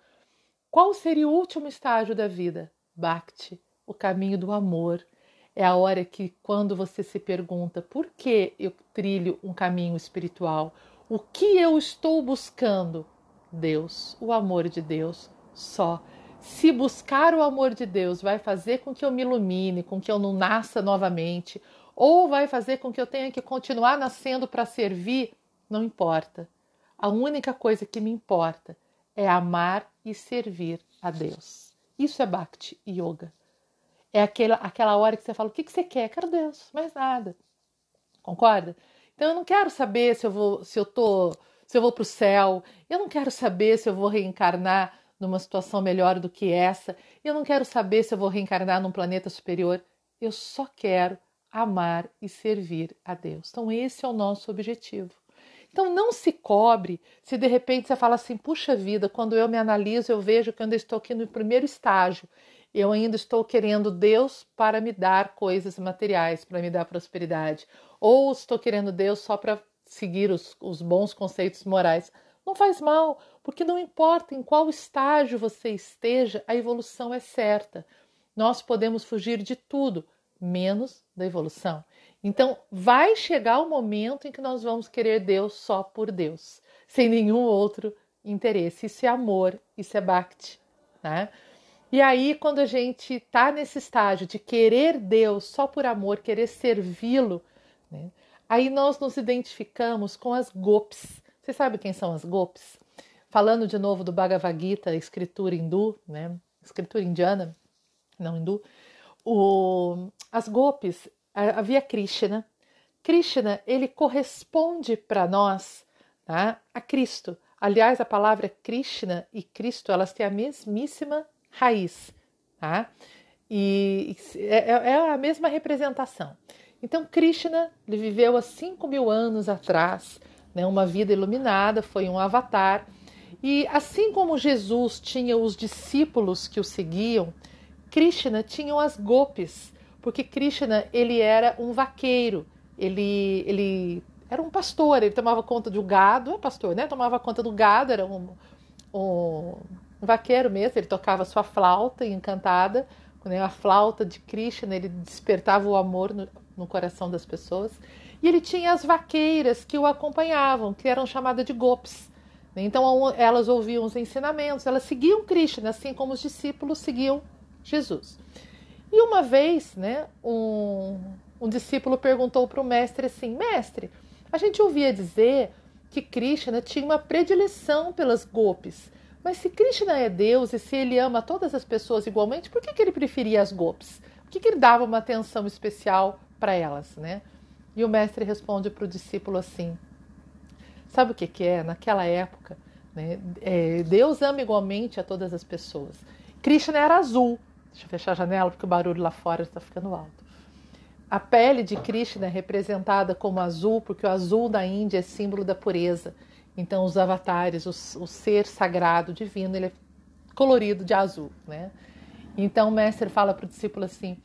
Qual 0.71 0.95
seria 0.95 1.29
o 1.29 1.31
último 1.31 1.67
estágio 1.67 2.15
da 2.15 2.27
vida? 2.27 2.71
Bhakti, 2.95 3.61
o 3.85 3.93
caminho 3.93 4.39
do 4.39 4.51
amor. 4.51 5.05
É 5.55 5.63
a 5.63 5.75
hora 5.75 6.03
que, 6.03 6.35
quando 6.41 6.75
você 6.75 7.03
se 7.03 7.19
pergunta 7.19 7.83
por 7.83 8.07
que 8.17 8.55
eu 8.57 8.73
trilho 8.95 9.37
um 9.43 9.53
caminho 9.53 9.95
espiritual, 9.95 10.73
o 11.09 11.19
que 11.19 11.57
eu 11.57 11.77
estou 11.77 12.21
buscando? 12.21 13.05
Deus, 13.51 14.17
o 14.19 14.33
amor 14.33 14.67
de 14.67 14.81
Deus 14.81 15.29
só. 15.53 16.03
Se 16.39 16.71
buscar 16.71 17.33
o 17.33 17.41
amor 17.41 17.73
de 17.73 17.85
Deus 17.85 18.21
vai 18.21 18.37
fazer 18.37 18.79
com 18.79 18.93
que 18.93 19.03
eu 19.05 19.11
me 19.11 19.21
ilumine, 19.21 19.83
com 19.83 19.99
que 19.99 20.11
eu 20.11 20.19
não 20.19 20.33
nasça 20.33 20.81
novamente, 20.81 21.61
ou 21.95 22.27
vai 22.27 22.47
fazer 22.47 22.77
com 22.77 22.91
que 22.91 22.99
eu 22.99 23.07
tenha 23.07 23.31
que 23.31 23.41
continuar 23.41 23.97
nascendo 23.97 24.47
para 24.47 24.65
servir, 24.65 25.33
não 25.69 25.83
importa. 25.83 26.49
A 26.97 27.07
única 27.07 27.53
coisa 27.53 27.85
que 27.85 27.99
me 27.99 28.11
importa 28.11 28.77
é 29.15 29.27
amar 29.27 29.89
e 30.03 30.13
servir 30.13 30.79
a 31.01 31.09
Deus. 31.09 31.73
Isso 31.97 32.21
é 32.21 32.25
Bhakti 32.25 32.79
Yoga. 32.87 33.33
É 34.11 34.21
aquela, 34.21 34.55
aquela 34.55 34.95
hora 34.97 35.15
que 35.15 35.23
você 35.23 35.33
fala: 35.33 35.49
o 35.49 35.51
que, 35.51 35.63
que 35.63 35.71
você 35.71 35.83
quer? 35.83 36.09
Quero 36.09 36.29
Deus, 36.29 36.69
mais 36.73 36.93
nada. 36.93 37.35
Concorda? 38.21 38.75
Então 39.15 39.29
eu 39.29 39.35
não 39.35 39.45
quero 39.45 39.69
saber 39.69 40.15
se 40.15 40.25
eu 40.25 40.31
vou, 40.31 40.63
se 40.63 40.77
eu 40.77 40.85
tô, 40.85 41.31
se 41.65 41.77
eu 41.77 41.81
vou 41.81 41.91
para 41.91 42.01
o 42.01 42.05
céu. 42.05 42.63
Eu 42.89 42.99
não 42.99 43.09
quero 43.09 43.31
saber 43.31 43.77
se 43.77 43.89
eu 43.89 43.95
vou 43.95 44.07
reencarnar 44.07 44.99
numa 45.19 45.39
situação 45.39 45.81
melhor 45.81 46.19
do 46.19 46.29
que 46.29 46.51
essa. 46.51 46.95
Eu 47.23 47.33
não 47.33 47.43
quero 47.43 47.65
saber 47.65 48.03
se 48.03 48.13
eu 48.13 48.17
vou 48.17 48.27
reencarnar 48.29 48.81
num 48.81 48.91
planeta 48.91 49.29
superior. 49.29 49.83
Eu 50.19 50.31
só 50.31 50.67
quero 50.75 51.17
amar 51.51 52.09
e 52.21 52.27
servir 52.27 52.95
a 53.03 53.13
Deus. 53.13 53.49
Então 53.49 53.71
esse 53.71 54.03
é 54.05 54.07
o 54.07 54.13
nosso 54.13 54.51
objetivo. 54.51 55.11
Então 55.71 55.93
não 55.93 56.11
se 56.11 56.31
cobre 56.31 57.01
se 57.21 57.37
de 57.37 57.47
repente 57.47 57.87
você 57.87 57.95
fala 57.95 58.15
assim, 58.15 58.37
puxa 58.37 58.75
vida, 58.75 59.09
quando 59.09 59.35
eu 59.35 59.47
me 59.47 59.57
analiso, 59.57 60.11
eu 60.11 60.21
vejo 60.21 60.53
que 60.53 60.61
eu 60.61 60.65
ainda 60.65 60.75
estou 60.75 60.97
aqui 60.97 61.13
no 61.13 61.27
primeiro 61.27 61.65
estágio. 61.65 62.27
Eu 62.77 62.91
ainda 62.91 63.15
estou 63.15 63.45
querendo 63.45 63.89
Deus 63.89 64.45
para 64.53 64.81
me 64.81 64.91
dar 64.91 65.33
coisas 65.33 65.79
materiais, 65.79 66.43
para 66.43 66.61
me 66.61 66.69
dar 66.69 66.83
prosperidade 66.83 67.65
ou 68.01 68.29
estou 68.33 68.59
querendo 68.59 68.91
Deus 68.91 69.19
só 69.19 69.37
para 69.37 69.63
seguir 69.85 70.29
os, 70.29 70.57
os 70.59 70.81
bons 70.81 71.13
conceitos 71.13 71.63
morais. 71.63 72.11
Não 72.45 72.53
faz 72.53 72.81
mal, 72.81 73.17
porque 73.41 73.63
não 73.63 73.79
importa 73.79 74.35
em 74.35 74.43
qual 74.43 74.69
estágio 74.69 75.39
você 75.39 75.69
esteja, 75.69 76.43
a 76.45 76.53
evolução 76.53 77.13
é 77.13 77.19
certa. 77.19 77.85
Nós 78.35 78.61
podemos 78.61 79.05
fugir 79.05 79.41
de 79.41 79.55
tudo, 79.55 80.05
menos 80.39 81.01
da 81.15 81.25
evolução. 81.25 81.81
Então, 82.21 82.57
vai 82.69 83.15
chegar 83.15 83.61
o 83.61 83.69
momento 83.69 84.27
em 84.27 84.33
que 84.33 84.41
nós 84.41 84.63
vamos 84.63 84.89
querer 84.89 85.21
Deus 85.21 85.53
só 85.53 85.81
por 85.81 86.11
Deus, 86.11 86.61
sem 86.89 87.07
nenhum 87.07 87.39
outro 87.39 87.95
interesse. 88.21 88.87
Isso 88.87 89.05
é 89.05 89.09
amor, 89.09 89.57
isso 89.77 89.95
é 89.95 90.01
bhakti, 90.01 90.59
né? 91.01 91.29
E 91.95 92.01
aí, 92.01 92.35
quando 92.35 92.59
a 92.59 92.65
gente 92.65 93.13
está 93.13 93.53
nesse 93.53 93.77
estágio 93.77 94.27
de 94.27 94.37
querer 94.37 94.99
Deus 94.99 95.45
só 95.45 95.65
por 95.65 95.85
amor, 95.85 96.17
querer 96.17 96.45
servi-lo, 96.45 97.41
né? 97.89 98.11
aí 98.49 98.69
nós 98.69 98.99
nos 98.99 99.15
identificamos 99.15 100.17
com 100.17 100.33
as 100.33 100.49
gopis. 100.49 101.21
Você 101.41 101.53
sabe 101.53 101.77
quem 101.77 101.93
são 101.93 102.13
as 102.13 102.25
gopis? 102.25 102.77
Falando 103.29 103.65
de 103.65 103.79
novo 103.79 104.03
do 104.03 104.11
Bhagavad 104.11 104.59
Gita, 104.59 104.93
escritura 104.93 105.55
hindu, 105.55 105.97
né? 106.05 106.37
escritura 106.61 107.01
indiana, 107.01 107.55
não 108.19 108.39
hindu, 108.39 108.61
o, 109.23 110.09
as 110.29 110.49
gopis, 110.49 111.07
havia 111.33 111.81
Krishna. 111.81 112.45
Krishna, 113.01 113.61
ele 113.65 113.87
corresponde 113.87 114.97
para 114.97 115.29
nós 115.29 115.85
tá? 116.25 116.59
a 116.73 116.81
Cristo. 116.81 117.37
Aliás, 117.57 118.01
a 118.01 118.05
palavra 118.05 118.49
Krishna 118.49 119.25
e 119.31 119.41
Cristo, 119.41 119.93
elas 119.93 120.11
têm 120.11 120.25
a 120.25 120.29
mesmíssima 120.29 121.25
raiz, 121.57 122.13
tá? 122.59 122.89
E 123.49 124.15
é, 124.35 124.71
é, 124.71 124.89
é 124.91 125.09
a 125.11 125.17
mesma 125.17 125.47
representação. 125.47 126.35
Então, 126.81 127.05
Krishna 127.05 127.71
ele 127.87 127.97
viveu 127.97 128.35
há 128.37 128.41
5 128.41 128.87
mil 128.87 129.09
anos 129.09 129.47
atrás, 129.47 130.19
né, 130.53 130.65
uma 130.65 130.85
vida 130.85 131.13
iluminada, 131.13 131.81
foi 131.81 132.09
um 132.09 132.19
avatar. 132.19 132.85
E 133.41 133.67
assim 133.67 134.11
como 134.11 134.37
Jesus 134.37 134.99
tinha 134.99 135.37
os 135.37 135.55
discípulos 135.55 136.47
que 136.47 136.59
o 136.59 136.63
seguiam, 136.63 137.33
Krishna 137.91 138.43
tinha 138.43 138.75
as 138.81 138.97
gopis, 138.97 139.73
porque 140.01 140.23
Krishna 140.23 140.85
ele 140.91 141.21
era 141.21 141.55
um 141.59 141.71
vaqueiro, 141.71 142.45
ele, 142.77 143.43
ele 143.47 144.03
era 144.29 144.41
um 144.41 144.49
pastor, 144.49 145.01
ele 145.01 145.11
tomava 145.11 145.41
conta 145.41 145.69
do 145.69 145.81
gado, 145.81 146.31
é 146.31 146.37
pastor, 146.37 146.75
né? 146.75 146.87
Tomava 146.87 147.19
conta 147.19 147.41
do 147.41 147.51
gado, 147.51 147.93
era 147.93 148.05
um, 148.05 148.29
um 148.93 149.55
um 149.84 149.84
vaqueiro 150.05 150.49
mesmo, 150.49 150.77
ele 150.77 150.87
tocava 150.87 151.25
sua 151.25 151.43
flauta 151.43 152.05
encantada, 152.05 152.87
né, 153.23 153.41
a 153.41 153.49
flauta 153.49 154.05
de 154.05 154.19
Krishna, 154.19 154.75
ele 154.75 154.87
despertava 154.87 155.67
o 155.67 155.75
amor 155.75 156.13
no, 156.13 156.27
no 156.55 156.67
coração 156.67 157.09
das 157.09 157.25
pessoas. 157.25 157.71
E 158.21 158.27
ele 158.27 158.39
tinha 158.39 158.71
as 158.71 158.85
vaqueiras 158.85 159.65
que 159.65 159.77
o 159.77 159.85
acompanhavam, 159.85 160.73
que 160.73 160.87
eram 160.87 161.05
chamadas 161.05 161.45
de 161.45 161.53
gopis. 161.53 162.09
Então 162.55 163.13
elas 163.17 163.49
ouviam 163.49 163.83
os 163.83 163.95
ensinamentos, 163.95 164.65
elas 164.65 164.83
seguiam 164.83 165.25
Krishna, 165.25 165.71
assim 165.71 165.93
como 165.93 166.13
os 166.13 166.21
discípulos 166.21 166.77
seguiam 166.77 167.21
Jesus. 167.63 168.17
E 168.91 169.01
uma 169.01 169.21
vez, 169.21 169.75
né, 169.75 170.07
um, 170.23 170.97
um 171.41 171.49
discípulo 171.49 171.97
perguntou 171.97 172.47
para 172.47 172.61
o 172.61 172.63
mestre 172.63 173.07
assim: 173.07 173.35
Mestre, 173.35 173.91
a 174.31 174.37
gente 174.37 174.61
ouvia 174.61 174.93
dizer 174.93 175.51
que 175.89 176.01
Krishna 176.01 176.61
tinha 176.61 176.85
uma 176.85 176.97
predileção 176.99 177.91
pelas 177.91 178.23
gopis. 178.23 178.89
Mas 179.25 179.37
se 179.37 179.49
Krishna 179.49 179.97
é 179.97 180.07
Deus 180.07 180.53
e 180.53 180.59
se 180.59 180.75
ele 180.75 180.99
ama 180.99 181.19
todas 181.19 181.55
as 181.55 181.65
pessoas 181.65 182.05
igualmente, 182.05 182.47
por 182.47 182.61
que, 182.61 182.71
que 182.71 182.79
ele 182.79 182.91
preferia 182.91 183.41
as 183.41 183.51
gopis? 183.51 183.99
Por 184.23 184.29
que, 184.29 184.39
que 184.39 184.47
ele 184.49 184.57
dava 184.57 184.83
uma 184.83 184.99
atenção 184.99 185.47
especial 185.47 186.19
para 186.39 186.53
elas, 186.53 186.95
né? 186.95 187.23
E 187.75 187.83
o 187.83 187.89
mestre 187.89 188.23
responde 188.23 188.69
para 188.69 188.85
o 188.85 188.87
discípulo 188.87 189.39
assim: 189.39 189.75
Sabe 190.89 191.11
o 191.11 191.15
que, 191.15 191.25
que 191.25 191.43
é? 191.43 191.63
Naquela 191.63 192.05
época, 192.05 192.55
né, 192.93 193.19
é, 193.41 193.81
Deus 193.81 194.21
ama 194.21 194.43
igualmente 194.43 194.99
a 194.99 195.03
todas 195.03 195.33
as 195.33 195.43
pessoas. 195.43 195.95
Krishna 196.43 196.77
era 196.77 196.97
azul. 196.97 197.39
Deixa 197.71 197.87
eu 197.87 197.89
fechar 197.89 198.11
a 198.11 198.15
janela 198.15 198.51
porque 198.51 198.65
o 198.65 198.69
barulho 198.69 199.01
lá 199.01 199.09
fora 199.09 199.41
está 199.41 199.59
ficando 199.59 199.91
alto. 199.95 200.23
A 201.09 201.19
pele 201.19 201.63
de 201.63 201.75
Krishna 201.77 202.27
é 202.27 202.29
representada 202.29 203.15
como 203.15 203.39
azul 203.39 203.81
porque 203.81 204.05
o 204.05 204.09
azul 204.09 204.47
da 204.47 204.63
Índia 204.63 204.99
é 204.99 205.01
símbolo 205.01 205.43
da 205.43 205.55
pureza. 205.55 206.13
Então, 206.57 206.85
os 206.85 206.97
avatares, 206.97 207.65
o, 207.65 207.69
o 208.01 208.07
ser 208.07 208.45
sagrado 208.45 209.13
divino, 209.13 209.55
ele 209.55 209.67
é 209.67 209.71
colorido 210.33 210.85
de 210.85 210.93
azul, 210.93 211.31
né? 211.47 211.71
Então, 212.37 212.69
o 212.69 212.71
mestre 212.71 213.09
fala 213.09 213.33
para 213.33 213.45
o 213.45 213.47
discípulo 213.47 213.85
assim: 213.85 214.17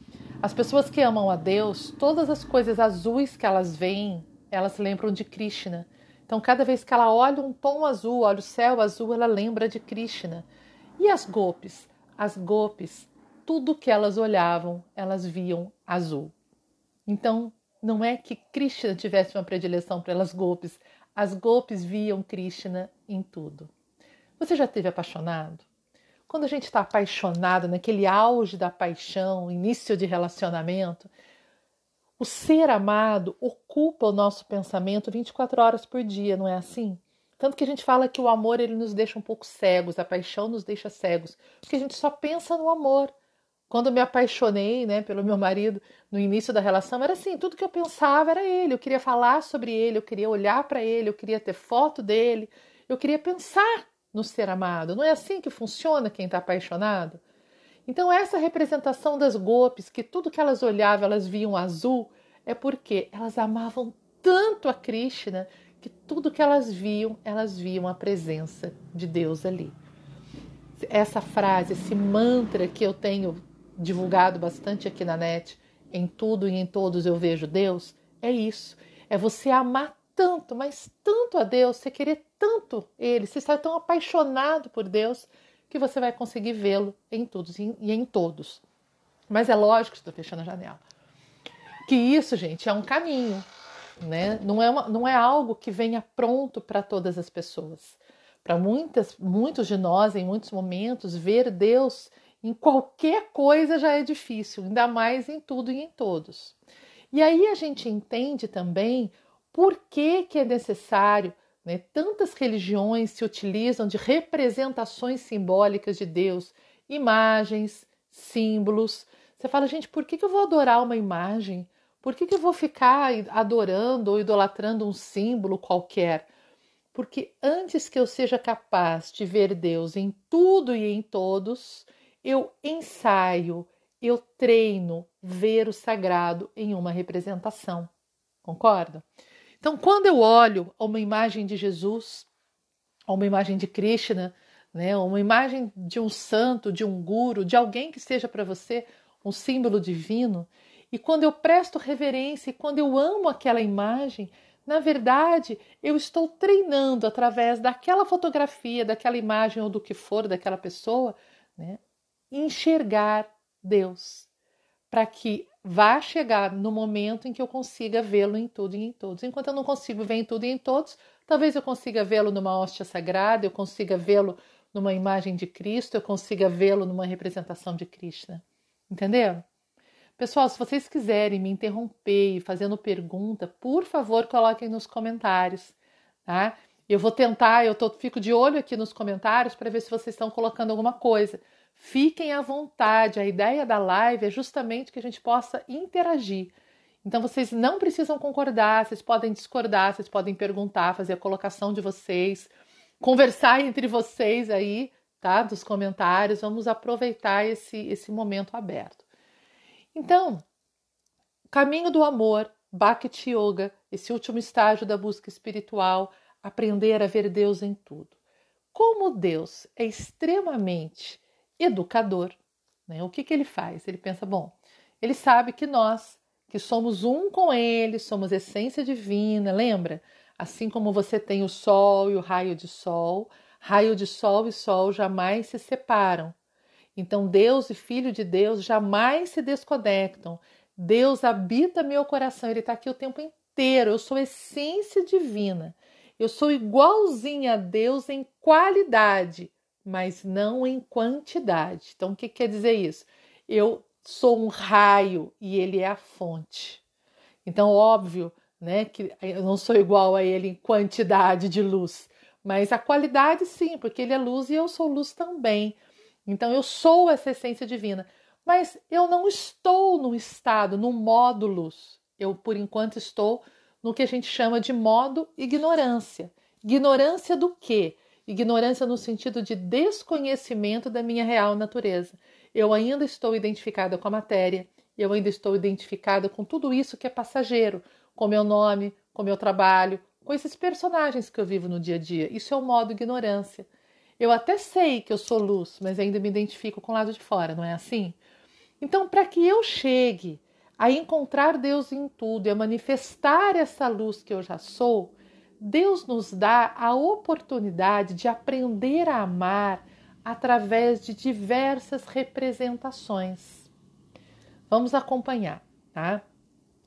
as 0.42 0.54
pessoas 0.54 0.90
que 0.90 1.00
amam 1.00 1.30
a 1.30 1.36
Deus, 1.36 1.90
todas 1.98 2.30
as 2.30 2.44
coisas 2.44 2.80
azuis 2.80 3.36
que 3.36 3.46
elas 3.46 3.76
veem, 3.76 4.24
elas 4.50 4.78
lembram 4.78 5.12
de 5.12 5.24
Krishna. 5.24 5.86
Então, 6.24 6.40
cada 6.40 6.64
vez 6.64 6.84
que 6.84 6.94
ela 6.94 7.12
olha 7.12 7.42
um 7.42 7.52
tom 7.52 7.84
azul, 7.84 8.22
olha 8.22 8.38
o 8.38 8.42
céu 8.42 8.80
azul, 8.80 9.12
ela 9.12 9.26
lembra 9.26 9.68
de 9.68 9.80
Krishna. 9.80 10.44
E 10.98 11.08
as 11.08 11.24
golpes? 11.24 11.88
As 12.16 12.36
golpes, 12.36 13.08
tudo 13.44 13.74
que 13.74 13.90
elas 13.90 14.16
olhavam, 14.16 14.82
elas 14.94 15.26
viam 15.26 15.72
azul. 15.86 16.30
Então, 17.06 17.52
não 17.82 18.04
é 18.04 18.16
que 18.16 18.36
Krishna 18.36 18.94
tivesse 18.94 19.36
uma 19.36 19.44
predileção 19.44 20.00
pelas 20.00 20.32
golpes, 20.32 20.78
as 21.14 21.34
golpes 21.34 21.84
viam 21.84 22.22
Krishna 22.22 22.90
em 23.08 23.22
tudo. 23.22 23.68
Você 24.38 24.56
já 24.56 24.64
esteve 24.64 24.88
apaixonado? 24.88 25.64
Quando 26.26 26.44
a 26.44 26.48
gente 26.48 26.64
está 26.64 26.80
apaixonado, 26.80 27.66
naquele 27.66 28.06
auge 28.06 28.56
da 28.56 28.70
paixão, 28.70 29.50
início 29.50 29.96
de 29.96 30.06
relacionamento, 30.06 31.10
o 32.18 32.24
ser 32.24 32.70
amado 32.70 33.36
ocupa 33.40 34.06
o 34.06 34.12
nosso 34.12 34.44
pensamento 34.46 35.10
24 35.10 35.60
horas 35.60 35.84
por 35.84 36.04
dia, 36.04 36.36
não 36.36 36.46
é 36.46 36.54
assim? 36.54 36.98
Tanto 37.38 37.56
que 37.56 37.64
a 37.64 37.66
gente 37.66 37.82
fala 37.82 38.08
que 38.08 38.20
o 38.20 38.28
amor 38.28 38.60
ele 38.60 38.76
nos 38.76 38.92
deixa 38.92 39.18
um 39.18 39.22
pouco 39.22 39.46
cegos, 39.46 39.98
a 39.98 40.04
paixão 40.04 40.46
nos 40.46 40.62
deixa 40.62 40.90
cegos, 40.90 41.38
porque 41.60 41.76
a 41.76 41.78
gente 41.78 41.94
só 41.94 42.10
pensa 42.10 42.58
no 42.58 42.68
amor. 42.68 43.10
Quando 43.70 43.92
me 43.92 44.00
apaixonei, 44.00 44.84
né, 44.84 45.00
pelo 45.00 45.22
meu 45.22 45.38
marido 45.38 45.80
no 46.10 46.18
início 46.18 46.52
da 46.52 46.58
relação, 46.58 47.04
era 47.04 47.12
assim, 47.12 47.38
tudo 47.38 47.56
que 47.56 47.62
eu 47.62 47.68
pensava 47.68 48.32
era 48.32 48.44
ele, 48.44 48.74
eu 48.74 48.78
queria 48.78 48.98
falar 48.98 49.44
sobre 49.44 49.70
ele, 49.70 49.96
eu 49.96 50.02
queria 50.02 50.28
olhar 50.28 50.64
para 50.64 50.82
ele, 50.82 51.08
eu 51.08 51.14
queria 51.14 51.38
ter 51.38 51.52
foto 51.52 52.02
dele, 52.02 52.50
eu 52.88 52.98
queria 52.98 53.16
pensar 53.16 53.86
no 54.12 54.24
ser 54.24 54.50
amado. 54.50 54.96
Não 54.96 55.04
é 55.04 55.12
assim 55.12 55.40
que 55.40 55.50
funciona 55.50 56.10
quem 56.10 56.26
está 56.26 56.38
apaixonado? 56.38 57.20
Então 57.86 58.12
essa 58.12 58.38
representação 58.38 59.16
das 59.16 59.36
golpes, 59.36 59.88
que 59.88 60.02
tudo 60.02 60.32
que 60.32 60.40
elas 60.40 60.64
olhavam, 60.64 61.04
elas 61.04 61.28
viam 61.28 61.56
azul, 61.56 62.10
é 62.44 62.54
porque 62.54 63.08
elas 63.12 63.38
amavam 63.38 63.94
tanto 64.20 64.68
a 64.68 64.74
Krishna 64.74 65.46
que 65.80 65.88
tudo 65.88 66.32
que 66.32 66.42
elas 66.42 66.72
viam, 66.72 67.16
elas 67.24 67.56
viam 67.56 67.86
a 67.86 67.94
presença 67.94 68.74
de 68.92 69.06
Deus 69.06 69.46
ali. 69.46 69.72
Essa 70.88 71.20
frase, 71.20 71.74
esse 71.74 71.94
mantra 71.94 72.66
que 72.66 72.82
eu 72.82 72.92
tenho 72.92 73.48
divulgado 73.80 74.38
bastante 74.38 74.86
aqui 74.86 75.04
na 75.04 75.16
net, 75.16 75.58
em 75.92 76.06
tudo 76.06 76.48
e 76.48 76.54
em 76.54 76.66
todos 76.66 77.06
eu 77.06 77.16
vejo 77.16 77.46
Deus, 77.46 77.94
é 78.20 78.30
isso. 78.30 78.76
É 79.08 79.16
você 79.16 79.50
amar 79.50 79.96
tanto, 80.14 80.54
mas 80.54 80.90
tanto 81.02 81.38
a 81.38 81.44
Deus, 81.44 81.78
você 81.78 81.90
querer 81.90 82.24
tanto 82.38 82.86
Ele, 82.98 83.26
você 83.26 83.38
estar 83.38 83.58
tão 83.58 83.74
apaixonado 83.74 84.68
por 84.68 84.88
Deus 84.88 85.26
que 85.68 85.78
você 85.78 85.98
vai 85.98 86.12
conseguir 86.12 86.52
vê-lo 86.52 86.94
em 87.10 87.24
todos 87.24 87.58
e 87.58 87.74
em 87.80 88.04
todos. 88.04 88.60
Mas 89.28 89.48
é 89.48 89.54
lógico, 89.54 89.96
estou 89.96 90.12
fechando 90.12 90.42
a 90.42 90.44
janela, 90.44 90.80
que 91.88 91.94
isso, 91.94 92.36
gente, 92.36 92.68
é 92.68 92.72
um 92.72 92.82
caminho, 92.82 93.42
né? 94.02 94.38
Não 94.42 94.62
é, 94.62 94.68
uma, 94.68 94.88
não 94.88 95.08
é 95.08 95.14
algo 95.14 95.54
que 95.54 95.70
venha 95.70 96.04
pronto 96.14 96.60
para 96.60 96.82
todas 96.82 97.16
as 97.16 97.30
pessoas. 97.30 97.96
Para 98.42 98.56
muitas, 98.56 99.16
muitos 99.16 99.66
de 99.66 99.76
nós, 99.76 100.16
em 100.16 100.24
muitos 100.24 100.50
momentos, 100.50 101.16
ver 101.16 101.50
Deus 101.50 102.10
em 102.42 102.54
qualquer 102.54 103.30
coisa 103.32 103.78
já 103.78 103.92
é 103.92 104.02
difícil, 104.02 104.64
ainda 104.64 104.86
mais 104.88 105.28
em 105.28 105.40
tudo 105.40 105.70
e 105.70 105.80
em 105.82 105.88
todos. 105.88 106.56
E 107.12 107.22
aí 107.22 107.46
a 107.48 107.54
gente 107.54 107.88
entende 107.88 108.48
também 108.48 109.10
por 109.52 109.76
que, 109.90 110.22
que 110.24 110.38
é 110.38 110.44
necessário, 110.44 111.32
né, 111.64 111.78
tantas 111.92 112.32
religiões 112.34 113.10
se 113.10 113.24
utilizam 113.24 113.86
de 113.86 113.96
representações 113.96 115.20
simbólicas 115.20 115.98
de 115.98 116.06
Deus, 116.06 116.54
imagens, 116.88 117.86
símbolos. 118.10 119.06
Você 119.38 119.48
fala, 119.48 119.66
gente, 119.66 119.88
por 119.88 120.04
que, 120.04 120.16
que 120.16 120.24
eu 120.24 120.28
vou 120.28 120.42
adorar 120.42 120.82
uma 120.82 120.96
imagem? 120.96 121.68
Por 122.00 122.14
que, 122.14 122.26
que 122.26 122.34
eu 122.34 122.38
vou 122.38 122.52
ficar 122.52 123.12
adorando 123.28 124.12
ou 124.12 124.20
idolatrando 124.20 124.86
um 124.86 124.92
símbolo 124.92 125.58
qualquer? 125.58 126.26
Porque 126.92 127.34
antes 127.42 127.88
que 127.88 127.98
eu 127.98 128.06
seja 128.06 128.38
capaz 128.38 129.12
de 129.12 129.24
ver 129.24 129.54
Deus 129.54 129.96
em 129.96 130.14
tudo 130.28 130.74
e 130.74 130.84
em 130.84 131.02
todos, 131.02 131.86
eu 132.24 132.52
ensaio, 132.62 133.66
eu 134.00 134.18
treino 134.18 135.06
ver 135.22 135.68
o 135.68 135.72
sagrado 135.72 136.50
em 136.56 136.74
uma 136.74 136.90
representação. 136.90 137.88
Concorda? 138.42 139.04
Então, 139.58 139.76
quando 139.76 140.06
eu 140.06 140.18
olho 140.18 140.74
uma 140.78 140.98
imagem 140.98 141.44
de 141.44 141.56
Jesus, 141.56 142.26
uma 143.06 143.26
imagem 143.26 143.56
de 143.56 143.66
Krishna, 143.66 144.34
né, 144.72 144.96
uma 144.96 145.20
imagem 145.20 145.72
de 145.76 146.00
um 146.00 146.08
santo, 146.08 146.72
de 146.72 146.84
um 146.84 147.02
guru, 147.02 147.44
de 147.44 147.56
alguém 147.56 147.90
que 147.90 148.00
seja 148.00 148.28
para 148.28 148.44
você 148.44 148.86
um 149.24 149.32
símbolo 149.32 149.80
divino, 149.80 150.48
e 150.90 150.98
quando 150.98 151.24
eu 151.24 151.32
presto 151.32 151.78
reverência 151.78 152.50
e 152.50 152.54
quando 152.54 152.78
eu 152.78 152.96
amo 152.96 153.28
aquela 153.28 153.60
imagem, 153.60 154.30
na 154.66 154.80
verdade, 154.80 155.58
eu 155.82 155.96
estou 155.96 156.28
treinando 156.28 157.06
através 157.06 157.58
daquela 157.58 158.04
fotografia, 158.04 158.84
daquela 158.84 159.16
imagem 159.16 159.62
ou 159.62 159.68
do 159.68 159.80
que 159.80 159.94
for 159.94 160.26
daquela 160.26 160.56
pessoa, 160.56 161.14
né, 161.56 161.78
enxergar 162.30 163.28
Deus, 163.62 164.28
para 164.90 165.04
que 165.06 165.48
vá 165.62 166.00
chegar 166.00 166.52
no 166.52 166.72
momento 166.72 167.28
em 167.28 167.32
que 167.32 167.42
eu 167.42 167.48
consiga 167.48 168.02
vê-lo 168.02 168.36
em 168.36 168.48
tudo 168.48 168.76
e 168.76 168.82
em 168.82 168.92
todos. 168.92 169.22
Enquanto 169.22 169.48
eu 169.48 169.54
não 169.54 169.64
consigo 169.64 170.04
ver 170.04 170.14
em 170.14 170.24
tudo 170.24 170.44
e 170.44 170.50
em 170.50 170.58
todos, 170.58 170.98
talvez 171.26 171.54
eu 171.54 171.62
consiga 171.62 172.02
vê-lo 172.02 172.30
numa 172.30 172.58
hóstia 172.58 172.84
sagrada, 172.84 173.46
eu 173.46 173.50
consiga 173.50 173.96
vê-lo 173.96 174.38
numa 174.72 174.92
imagem 174.92 175.36
de 175.36 175.46
Cristo, 175.46 175.96
eu 175.96 176.02
consiga 176.02 176.48
vê-lo 176.48 176.86
numa 176.86 177.04
representação 177.04 177.76
de 177.76 177.84
Krishna. 177.84 178.42
Entendeu? 178.90 179.42
Pessoal, 180.16 180.48
se 180.48 180.58
vocês 180.58 180.88
quiserem 180.88 181.40
me 181.40 181.48
interromper 181.48 182.36
e 182.36 182.40
fazendo 182.40 182.76
pergunta, 182.76 183.46
por 183.46 183.84
favor, 183.84 184.26
coloquem 184.26 184.68
nos 184.68 184.86
comentários, 184.86 185.72
tá? 186.24 186.58
Eu 186.88 186.98
vou 186.98 187.10
tentar, 187.10 187.64
eu 187.64 187.74
tô, 187.74 187.88
fico 187.90 188.20
de 188.20 188.32
olho 188.32 188.58
aqui 188.58 188.76
nos 188.76 188.92
comentários 188.92 189.54
para 189.54 189.70
ver 189.70 189.80
se 189.80 189.90
vocês 189.90 190.14
estão 190.14 190.30
colocando 190.30 190.70
alguma 190.72 190.92
coisa. 190.92 191.40
Fiquem 191.82 192.30
à 192.30 192.42
vontade, 192.42 193.18
a 193.18 193.24
ideia 193.24 193.64
da 193.64 193.78
live 193.78 194.26
é 194.26 194.30
justamente 194.30 194.92
que 194.92 194.98
a 194.98 195.02
gente 195.02 195.18
possa 195.18 195.64
interagir. 195.66 196.52
Então 197.02 197.22
vocês 197.22 197.50
não 197.50 197.78
precisam 197.78 198.18
concordar, 198.18 198.84
vocês 198.84 199.00
podem 199.00 199.32
discordar, 199.32 199.94
vocês 199.94 200.06
podem 200.06 200.34
perguntar, 200.34 200.94
fazer 200.94 201.14
a 201.14 201.16
colocação 201.16 201.72
de 201.72 201.80
vocês, 201.80 202.50
conversar 203.00 203.62
entre 203.62 203.86
vocês 203.86 204.50
aí, 204.50 204.92
tá? 205.22 205.42
Dos 205.42 205.64
comentários. 205.64 206.42
Vamos 206.42 206.68
aproveitar 206.68 207.46
esse, 207.46 207.78
esse 207.88 208.12
momento 208.12 208.54
aberto. 208.54 209.02
Então, 209.94 210.36
caminho 211.50 211.90
do 211.90 212.04
amor, 212.04 212.52
Bhakti 212.70 213.30
Yoga, 213.30 213.72
esse 213.90 214.12
último 214.12 214.36
estágio 214.36 214.86
da 214.86 214.98
busca 214.98 215.30
espiritual, 215.30 216.12
aprender 216.42 217.02
a 217.02 217.06
ver 217.06 217.30
Deus 217.30 217.62
em 217.62 217.72
tudo. 217.72 218.14
Como 218.70 219.16
Deus 219.16 219.66
é 219.74 219.86
extremamente 219.86 221.18
educador, 221.60 222.32
né? 222.88 223.02
o 223.02 223.10
que, 223.10 223.22
que 223.22 223.32
ele 223.32 223.44
faz? 223.44 223.86
Ele 223.86 223.98
pensa, 223.98 224.24
bom, 224.24 224.52
ele 225.00 225.14
sabe 225.14 225.52
que 225.52 225.66
nós, 225.66 226.18
que 226.48 226.58
somos 226.58 227.04
um 227.04 227.30
com 227.30 227.52
ele, 227.52 227.98
somos 227.98 228.32
essência 228.32 228.84
divina, 228.84 229.52
lembra? 229.52 230.02
Assim 230.38 230.68
como 230.70 230.92
você 230.92 231.20
tem 231.20 231.42
o 231.42 231.48
sol 231.48 232.10
e 232.10 232.16
o 232.16 232.20
raio 232.20 232.54
de 232.54 232.66
sol, 232.66 233.30
raio 233.58 233.94
de 233.94 234.06
sol 234.06 234.48
e 234.48 234.52
sol 234.52 234.92
jamais 234.92 235.46
se 235.46 235.58
separam. 235.58 236.34
Então, 236.96 237.28
Deus 237.28 237.70
e 237.70 237.74
Filho 237.74 238.12
de 238.12 238.24
Deus 238.24 238.64
jamais 238.64 239.30
se 239.30 239.42
desconectam. 239.42 240.40
Deus 240.76 241.24
habita 241.24 241.82
meu 241.82 242.04
coração, 242.04 242.50
Ele 242.50 242.60
está 242.60 242.72
aqui 242.72 242.88
o 242.90 242.94
tempo 242.94 243.20
inteiro. 243.20 243.90
Eu 243.90 243.98
sou 243.98 244.18
essência 244.18 245.04
divina. 245.04 245.74
Eu 246.18 246.28
sou 246.28 246.50
igualzinha 246.50 247.54
a 247.54 247.56
Deus 247.56 248.08
em 248.08 248.26
qualidade, 248.40 249.50
mas 249.84 250.24
não 250.24 250.66
em 250.66 250.80
quantidade. 250.80 251.92
Então, 251.96 252.12
o 252.12 252.16
que 252.16 252.28
quer 252.28 252.48
dizer 252.48 252.72
isso? 252.72 253.04
Eu 253.48 253.84
sou 254.04 254.42
um 254.42 254.48
raio 254.48 255.32
e 255.40 255.58
Ele 255.58 255.78
é 255.78 255.86
a 255.86 255.96
fonte. 255.96 256.82
Então, 257.44 257.70
óbvio, 257.70 258.32
né, 258.60 258.84
que 258.84 259.12
eu 259.22 259.42
não 259.42 259.56
sou 259.56 259.74
igual 259.76 260.14
a 260.14 260.22
Ele 260.22 260.48
em 260.48 260.54
quantidade 260.54 261.48
de 261.48 261.62
luz, 261.62 262.08
mas 262.44 262.72
a 262.72 262.78
qualidade 262.78 263.46
sim, 263.46 263.78
porque 263.78 264.02
Ele 264.02 264.12
é 264.12 264.18
luz 264.18 264.50
e 264.50 264.54
eu 264.54 264.68
sou 264.68 264.86
luz 264.86 265.12
também. 265.12 265.74
Então 266.26 266.52
eu 266.52 266.62
sou 266.62 267.10
essa 267.10 267.30
essência 267.30 267.66
divina, 267.66 268.06
mas 268.44 268.78
eu 268.90 269.08
não 269.08 269.26
estou 269.26 270.00
no 270.00 270.14
estado, 270.14 270.76
no 270.78 270.92
modo 270.92 271.46
luz. 271.46 271.98
Eu, 272.18 272.34
por 272.34 272.56
enquanto, 272.56 272.98
estou 272.98 273.42
no 273.82 273.94
que 273.94 274.02
a 274.02 274.06
gente 274.06 274.26
chama 274.26 274.60
de 274.60 274.72
modo 274.72 275.28
ignorância. 275.36 276.30
Ignorância 276.62 277.36
do 277.36 277.56
quê? 277.58 277.96
Ignorância 278.30 278.86
no 278.86 278.96
sentido 278.96 279.42
de 279.42 279.56
desconhecimento 279.56 280.88
da 280.88 281.02
minha 281.02 281.24
real 281.24 281.56
natureza. 281.56 282.16
Eu 282.54 282.72
ainda 282.72 283.04
estou 283.04 283.34
identificada 283.34 283.98
com 283.98 284.06
a 284.06 284.10
matéria, 284.10 284.68
eu 284.96 285.12
ainda 285.12 285.28
estou 285.28 285.56
identificada 285.56 286.28
com 286.28 286.44
tudo 286.44 286.72
isso 286.72 286.96
que 286.96 287.08
é 287.08 287.10
passageiro, 287.10 287.82
com 288.14 288.28
meu 288.28 288.44
nome, 288.44 288.94
com 289.12 289.24
meu 289.24 289.36
trabalho, 289.36 289.98
com 290.24 290.32
esses 290.32 290.54
personagens 290.54 291.28
que 291.28 291.40
eu 291.40 291.44
vivo 291.44 291.68
no 291.68 291.80
dia 291.80 291.96
a 291.96 291.98
dia. 291.98 292.32
Isso 292.32 292.54
é 292.54 292.56
o 292.56 292.62
modo 292.62 292.92
ignorância. 292.92 293.66
Eu 294.18 294.30
até 294.30 294.56
sei 294.58 295.00
que 295.00 295.12
eu 295.12 295.18
sou 295.18 295.38
luz, 295.38 295.78
mas 295.82 295.98
ainda 295.98 296.20
me 296.20 296.28
identifico 296.28 296.80
com 296.80 296.92
o 296.92 296.94
lado 296.94 297.12
de 297.12 297.18
fora, 297.18 297.56
não 297.56 297.64
é 297.64 297.72
assim? 297.72 298.14
Então, 298.80 299.08
para 299.08 299.26
que 299.26 299.44
eu 299.44 299.60
chegue 299.64 300.40
a 300.78 300.88
encontrar 300.88 301.58
Deus 301.58 301.90
em 301.90 302.08
tudo 302.08 302.46
e 302.46 302.50
a 302.50 302.54
manifestar 302.54 303.56
essa 303.56 303.88
luz 303.88 304.22
que 304.22 304.32
eu 304.32 304.40
já 304.40 304.56
sou, 304.56 305.16
Deus 305.60 306.06
nos 306.06 306.32
dá 306.32 306.72
a 306.74 306.94
oportunidade 306.94 308.14
de 308.14 308.26
aprender 308.26 309.08
a 309.08 309.20
amar 309.20 309.86
através 310.24 311.04
de 311.04 311.12
diversas 311.12 312.06
representações. 312.06 313.70
Vamos 314.70 314.94
acompanhar, 314.94 315.62
tá? 315.92 316.22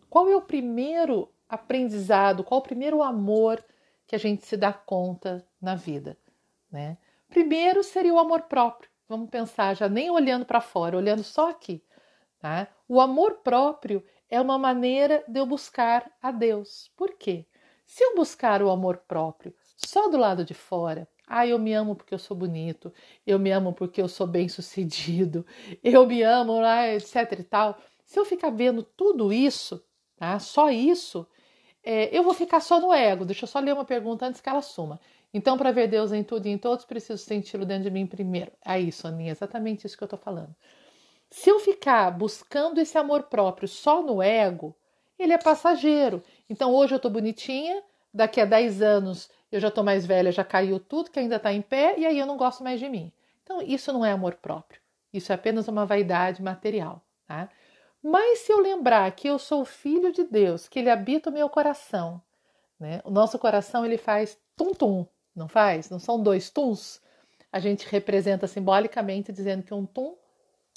Qual 0.09 0.27
é 0.27 0.35
o 0.35 0.41
primeiro 0.41 1.31
aprendizado, 1.47 2.43
qual 2.43 2.59
é 2.59 2.61
o 2.61 2.65
primeiro 2.65 3.03
amor 3.03 3.63
que 4.07 4.15
a 4.15 4.19
gente 4.19 4.45
se 4.45 4.57
dá 4.57 4.73
conta 4.73 5.45
na 5.61 5.75
vida, 5.75 6.17
né? 6.71 6.97
Primeiro 7.29 7.83
seria 7.83 8.13
o 8.13 8.19
amor 8.19 8.43
próprio. 8.43 8.89
Vamos 9.07 9.29
pensar, 9.29 9.75
já 9.75 9.87
nem 9.87 10.09
olhando 10.09 10.45
para 10.45 10.61
fora, 10.61 10.97
olhando 10.97 11.23
só 11.23 11.49
aqui. 11.49 11.83
Tá? 12.39 12.67
O 12.87 12.99
amor 12.99 13.41
próprio 13.43 14.03
é 14.29 14.39
uma 14.41 14.57
maneira 14.57 15.23
de 15.27 15.39
eu 15.39 15.45
buscar 15.45 16.11
a 16.21 16.31
Deus. 16.31 16.91
Por 16.95 17.17
quê? 17.17 17.45
Se 17.93 18.03
eu 18.03 18.15
buscar 18.15 18.63
o 18.63 18.71
amor 18.71 19.03
próprio 19.07 19.53
só 19.77 20.09
do 20.09 20.17
lado 20.17 20.43
de 20.43 20.55
fora, 20.55 21.07
ah, 21.27 21.45
eu 21.45 21.59
me 21.59 21.75
amo 21.75 21.95
porque 21.95 22.11
eu 22.11 22.17
sou 22.17 22.35
bonito, 22.35 22.91
eu 23.23 23.37
me 23.37 23.51
amo 23.51 23.71
porque 23.71 24.01
eu 24.01 24.07
sou 24.07 24.25
bem 24.25 24.49
sucedido, 24.49 25.45
eu 25.83 26.03
me 26.07 26.23
amo, 26.23 26.59
etc 26.87 27.39
e 27.39 27.43
tal. 27.43 27.77
Se 28.03 28.19
eu 28.19 28.25
ficar 28.25 28.49
vendo 28.49 28.81
tudo 28.81 29.31
isso, 29.31 29.85
tá? 30.15 30.39
Só 30.39 30.71
isso, 30.71 31.27
é, 31.83 32.09
eu 32.17 32.23
vou 32.23 32.33
ficar 32.33 32.61
só 32.61 32.79
no 32.79 32.91
ego. 32.91 33.25
Deixa 33.25 33.43
eu 33.43 33.47
só 33.47 33.59
ler 33.59 33.75
uma 33.75 33.85
pergunta 33.85 34.25
antes 34.25 34.41
que 34.41 34.49
ela 34.49 34.63
suma. 34.63 34.99
Então, 35.31 35.55
para 35.55 35.71
ver 35.71 35.87
Deus 35.87 36.11
em 36.11 36.23
tudo 36.23 36.47
e 36.47 36.49
em 36.49 36.57
todos, 36.57 36.85
preciso 36.85 37.23
senti-lo 37.23 37.63
dentro 37.63 37.83
de 37.83 37.91
mim 37.91 38.07
primeiro. 38.07 38.51
Aí, 38.65 38.91
Soninha, 38.91 39.33
exatamente 39.33 39.85
isso 39.85 39.95
que 39.95 40.03
eu 40.03 40.07
estou 40.07 40.17
falando. 40.17 40.55
Se 41.29 41.47
eu 41.47 41.59
ficar 41.59 42.09
buscando 42.09 42.79
esse 42.79 42.97
amor 42.97 43.25
próprio 43.25 43.67
só 43.67 44.01
no 44.01 44.19
ego, 44.19 44.75
ele 45.19 45.33
é 45.33 45.37
passageiro. 45.37 46.23
Então, 46.49 46.73
hoje 46.73 46.93
eu 46.93 46.97
estou 46.97 47.11
bonitinha, 47.11 47.81
daqui 48.13 48.39
a 48.41 48.45
10 48.45 48.81
anos 48.81 49.29
eu 49.51 49.59
já 49.59 49.67
estou 49.67 49.83
mais 49.83 50.05
velha, 50.05 50.31
já 50.31 50.43
caiu 50.43 50.79
tudo, 50.79 51.11
que 51.11 51.19
ainda 51.19 51.35
está 51.35 51.53
em 51.53 51.61
pé, 51.61 51.95
e 51.97 52.05
aí 52.05 52.17
eu 52.17 52.25
não 52.25 52.37
gosto 52.37 52.63
mais 52.63 52.79
de 52.79 52.89
mim. 52.89 53.11
Então, 53.43 53.61
isso 53.61 53.93
não 53.93 54.05
é 54.05 54.11
amor 54.11 54.35
próprio. 54.35 54.81
Isso 55.13 55.31
é 55.31 55.35
apenas 55.35 55.67
uma 55.67 55.85
vaidade 55.85 56.41
material. 56.41 57.01
Tá? 57.27 57.49
Mas 58.01 58.39
se 58.39 58.51
eu 58.51 58.59
lembrar 58.59 59.11
que 59.11 59.27
eu 59.27 59.37
sou 59.37 59.63
filho 59.63 60.11
de 60.11 60.23
Deus, 60.23 60.67
que 60.67 60.79
Ele 60.79 60.89
habita 60.89 61.29
o 61.29 61.33
meu 61.33 61.47
coração, 61.49 62.21
né? 62.79 62.99
o 63.03 63.11
nosso 63.11 63.39
coração 63.39 63.85
ele 63.85 63.97
faz 63.97 64.37
tum-tum, 64.57 65.05
não 65.35 65.47
faz? 65.47 65.89
Não 65.89 65.99
são 65.99 66.21
dois 66.21 66.49
tuns? 66.49 67.01
A 67.51 67.59
gente 67.59 67.87
representa 67.87 68.47
simbolicamente 68.47 69.31
dizendo 69.31 69.63
que 69.63 69.73
um 69.73 69.85
tum 69.85 70.15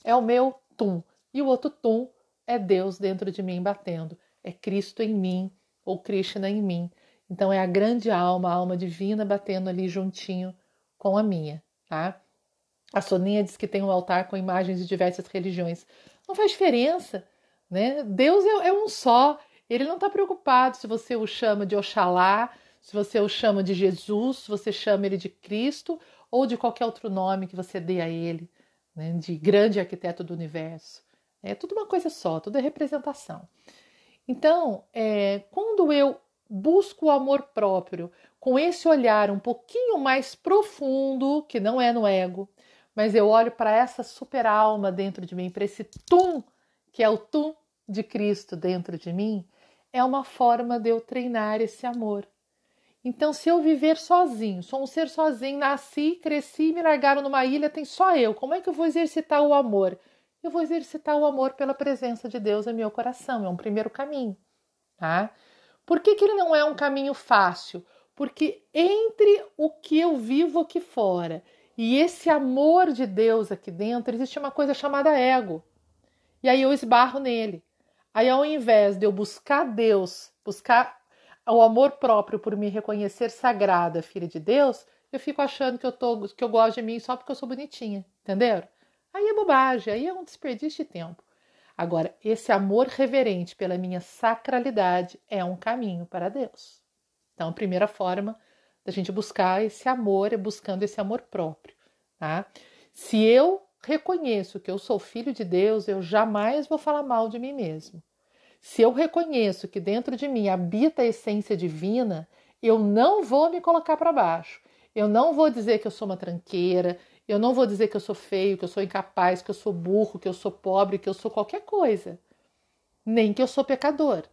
é 0.04 0.14
o 0.14 0.22
meu 0.22 0.54
tum 0.76 1.02
e 1.34 1.42
o 1.42 1.46
outro 1.46 1.70
tum 1.70 2.08
é 2.46 2.58
Deus 2.58 2.98
dentro 2.98 3.32
de 3.32 3.42
mim 3.42 3.60
batendo, 3.60 4.16
é 4.46 4.52
Cristo 4.52 5.02
em 5.02 5.12
mim 5.12 5.50
ou 5.84 5.98
Krishna 5.98 6.48
em 6.48 6.62
mim. 6.62 6.88
Então 7.28 7.52
é 7.52 7.58
a 7.58 7.66
grande 7.66 8.10
alma, 8.10 8.48
a 8.48 8.54
alma 8.54 8.76
divina 8.76 9.24
batendo 9.24 9.68
ali 9.68 9.88
juntinho 9.88 10.54
com 10.96 11.18
a 11.18 11.22
minha, 11.22 11.62
tá? 11.88 12.20
A 12.92 13.00
Soninha 13.00 13.42
diz 13.42 13.56
que 13.56 13.66
tem 13.66 13.82
um 13.82 13.90
altar 13.90 14.28
com 14.28 14.36
imagens 14.36 14.78
de 14.78 14.86
diversas 14.86 15.26
religiões. 15.26 15.84
Não 16.28 16.36
faz 16.36 16.52
diferença, 16.52 17.26
né? 17.68 18.04
Deus 18.04 18.44
é, 18.44 18.68
é 18.68 18.72
um 18.72 18.88
só. 18.88 19.38
Ele 19.68 19.82
não 19.82 19.96
está 19.96 20.08
preocupado 20.08 20.76
se 20.76 20.86
você 20.86 21.16
o 21.16 21.26
chama 21.26 21.66
de 21.66 21.74
Oxalá, 21.74 22.52
se 22.80 22.92
você 22.94 23.18
o 23.18 23.28
chama 23.28 23.64
de 23.64 23.74
Jesus, 23.74 24.38
se 24.38 24.48
você 24.48 24.70
chama 24.70 25.06
ele 25.06 25.16
de 25.16 25.28
Cristo 25.28 26.00
ou 26.30 26.46
de 26.46 26.56
qualquer 26.56 26.84
outro 26.84 27.10
nome 27.10 27.48
que 27.48 27.56
você 27.56 27.80
dê 27.80 28.00
a 28.00 28.08
ele, 28.08 28.48
né, 28.94 29.12
de 29.14 29.36
grande 29.36 29.80
arquiteto 29.80 30.22
do 30.22 30.32
universo. 30.32 31.02
É 31.42 31.54
tudo 31.54 31.72
uma 31.72 31.86
coisa 31.86 32.08
só, 32.08 32.38
tudo 32.38 32.58
é 32.58 32.60
representação. 32.60 33.48
Então, 34.28 34.84
é, 34.92 35.44
quando 35.50 35.92
eu 35.92 36.20
busco 36.48 37.06
o 37.06 37.10
amor 37.10 37.42
próprio 37.54 38.10
com 38.38 38.58
esse 38.58 38.86
olhar 38.86 39.30
um 39.30 39.38
pouquinho 39.38 39.98
mais 39.98 40.34
profundo, 40.34 41.42
que 41.48 41.58
não 41.58 41.80
é 41.80 41.92
no 41.92 42.06
ego, 42.06 42.48
mas 42.94 43.14
eu 43.14 43.28
olho 43.28 43.50
para 43.50 43.70
essa 43.70 44.02
super 44.02 44.46
alma 44.46 44.90
dentro 44.90 45.26
de 45.26 45.34
mim, 45.34 45.50
para 45.50 45.64
esse 45.64 45.84
tum, 46.08 46.42
que 46.92 47.02
é 47.02 47.08
o 47.08 47.18
tum 47.18 47.54
de 47.88 48.02
Cristo 48.02 48.56
dentro 48.56 48.96
de 48.96 49.12
mim, 49.12 49.46
é 49.92 50.02
uma 50.02 50.24
forma 50.24 50.78
de 50.78 50.90
eu 50.90 51.00
treinar 51.00 51.60
esse 51.60 51.86
amor. 51.86 52.26
Então, 53.04 53.32
se 53.32 53.48
eu 53.48 53.60
viver 53.60 53.96
sozinho, 53.96 54.62
sou 54.62 54.82
um 54.82 54.86
ser 54.86 55.08
sozinho, 55.08 55.58
nasci, 55.58 56.18
cresci, 56.20 56.72
me 56.72 56.82
largaram 56.82 57.22
numa 57.22 57.44
ilha, 57.44 57.70
tem 57.70 57.84
só 57.84 58.16
eu, 58.16 58.34
como 58.34 58.54
é 58.54 58.60
que 58.60 58.68
eu 58.68 58.72
vou 58.72 58.86
exercitar 58.86 59.42
o 59.42 59.54
amor? 59.54 59.96
Eu 60.42 60.50
vou 60.50 60.62
exercitar 60.62 61.16
o 61.16 61.26
amor 61.26 61.54
pela 61.54 61.74
presença 61.74 62.28
de 62.28 62.38
Deus 62.38 62.66
em 62.66 62.72
meu 62.72 62.90
coração, 62.90 63.44
é 63.44 63.48
um 63.48 63.56
primeiro 63.56 63.90
caminho, 63.90 64.36
tá? 64.96 65.30
Por 65.84 66.00
que, 66.00 66.14
que 66.14 66.24
ele 66.24 66.34
não 66.34 66.54
é 66.54 66.64
um 66.64 66.74
caminho 66.74 67.14
fácil? 67.14 67.84
Porque 68.14 68.64
entre 68.72 69.44
o 69.56 69.70
que 69.70 69.98
eu 69.98 70.16
vivo 70.16 70.60
aqui 70.60 70.80
fora 70.80 71.42
e 71.76 71.98
esse 71.98 72.30
amor 72.30 72.90
de 72.92 73.06
Deus 73.06 73.52
aqui 73.52 73.70
dentro, 73.70 74.14
existe 74.14 74.38
uma 74.38 74.50
coisa 74.50 74.72
chamada 74.72 75.10
ego. 75.18 75.62
E 76.42 76.48
aí 76.48 76.62
eu 76.62 76.72
esbarro 76.72 77.20
nele. 77.20 77.62
Aí, 78.14 78.30
ao 78.30 78.44
invés 78.44 78.96
de 78.96 79.04
eu 79.04 79.12
buscar 79.12 79.64
Deus, 79.64 80.32
buscar 80.42 80.98
o 81.46 81.60
amor 81.60 81.92
próprio 81.92 82.38
por 82.38 82.56
me 82.56 82.68
reconhecer 82.68 83.30
sagrada, 83.30 84.00
filha 84.00 84.26
de 84.26 84.40
Deus, 84.40 84.86
eu 85.12 85.20
fico 85.20 85.42
achando 85.42 85.78
que 85.78 85.86
eu, 85.86 85.92
tô, 85.92 86.26
que 86.28 86.42
eu 86.42 86.48
gosto 86.48 86.76
de 86.76 86.82
mim 86.82 86.98
só 86.98 87.14
porque 87.14 87.30
eu 87.30 87.36
sou 87.36 87.48
bonitinha, 87.48 88.06
entenderam? 88.22 88.66
Aí 89.16 89.28
é 89.28 89.32
bobagem, 89.32 89.94
aí 89.94 90.06
é 90.06 90.12
um 90.12 90.22
desperdício 90.22 90.84
de 90.84 90.90
tempo. 90.90 91.24
Agora, 91.74 92.14
esse 92.22 92.52
amor 92.52 92.86
reverente 92.86 93.56
pela 93.56 93.78
minha 93.78 93.98
sacralidade 93.98 95.18
é 95.26 95.42
um 95.42 95.56
caminho 95.56 96.04
para 96.04 96.28
Deus. 96.28 96.82
Então, 97.32 97.48
a 97.48 97.52
primeira 97.52 97.88
forma 97.88 98.38
da 98.84 98.92
gente 98.92 99.10
buscar 99.10 99.64
esse 99.64 99.88
amor 99.88 100.34
é 100.34 100.36
buscando 100.36 100.82
esse 100.82 101.00
amor 101.00 101.22
próprio, 101.22 101.74
tá? 102.18 102.44
Se 102.92 103.24
eu 103.24 103.62
reconheço 103.82 104.60
que 104.60 104.70
eu 104.70 104.76
sou 104.76 104.98
filho 104.98 105.32
de 105.32 105.44
Deus, 105.44 105.88
eu 105.88 106.02
jamais 106.02 106.66
vou 106.66 106.76
falar 106.76 107.02
mal 107.02 107.30
de 107.30 107.38
mim 107.38 107.54
mesmo. 107.54 108.02
Se 108.60 108.82
eu 108.82 108.92
reconheço 108.92 109.66
que 109.66 109.80
dentro 109.80 110.14
de 110.14 110.28
mim 110.28 110.50
habita 110.50 111.00
a 111.00 111.06
essência 111.06 111.56
divina, 111.56 112.28
eu 112.62 112.78
não 112.78 113.22
vou 113.22 113.48
me 113.48 113.62
colocar 113.62 113.96
para 113.96 114.12
baixo. 114.12 114.60
Eu 114.94 115.08
não 115.08 115.32
vou 115.32 115.48
dizer 115.48 115.78
que 115.78 115.86
eu 115.86 115.90
sou 115.90 116.06
uma 116.06 116.16
tranqueira, 116.18 116.98
eu 117.28 117.38
não 117.38 117.52
vou 117.52 117.66
dizer 117.66 117.88
que 117.88 117.96
eu 117.96 118.00
sou 118.00 118.14
feio, 118.14 118.56
que 118.56 118.64
eu 118.64 118.68
sou 118.68 118.82
incapaz, 118.82 119.42
que 119.42 119.50
eu 119.50 119.54
sou 119.54 119.72
burro, 119.72 120.18
que 120.18 120.28
eu 120.28 120.32
sou 120.32 120.50
pobre, 120.50 120.98
que 120.98 121.08
eu 121.08 121.14
sou 121.14 121.30
qualquer 121.30 121.62
coisa. 121.62 122.18
Nem 123.04 123.32
que 123.32 123.42
eu 123.42 123.46
sou 123.46 123.64
pecador, 123.64 124.24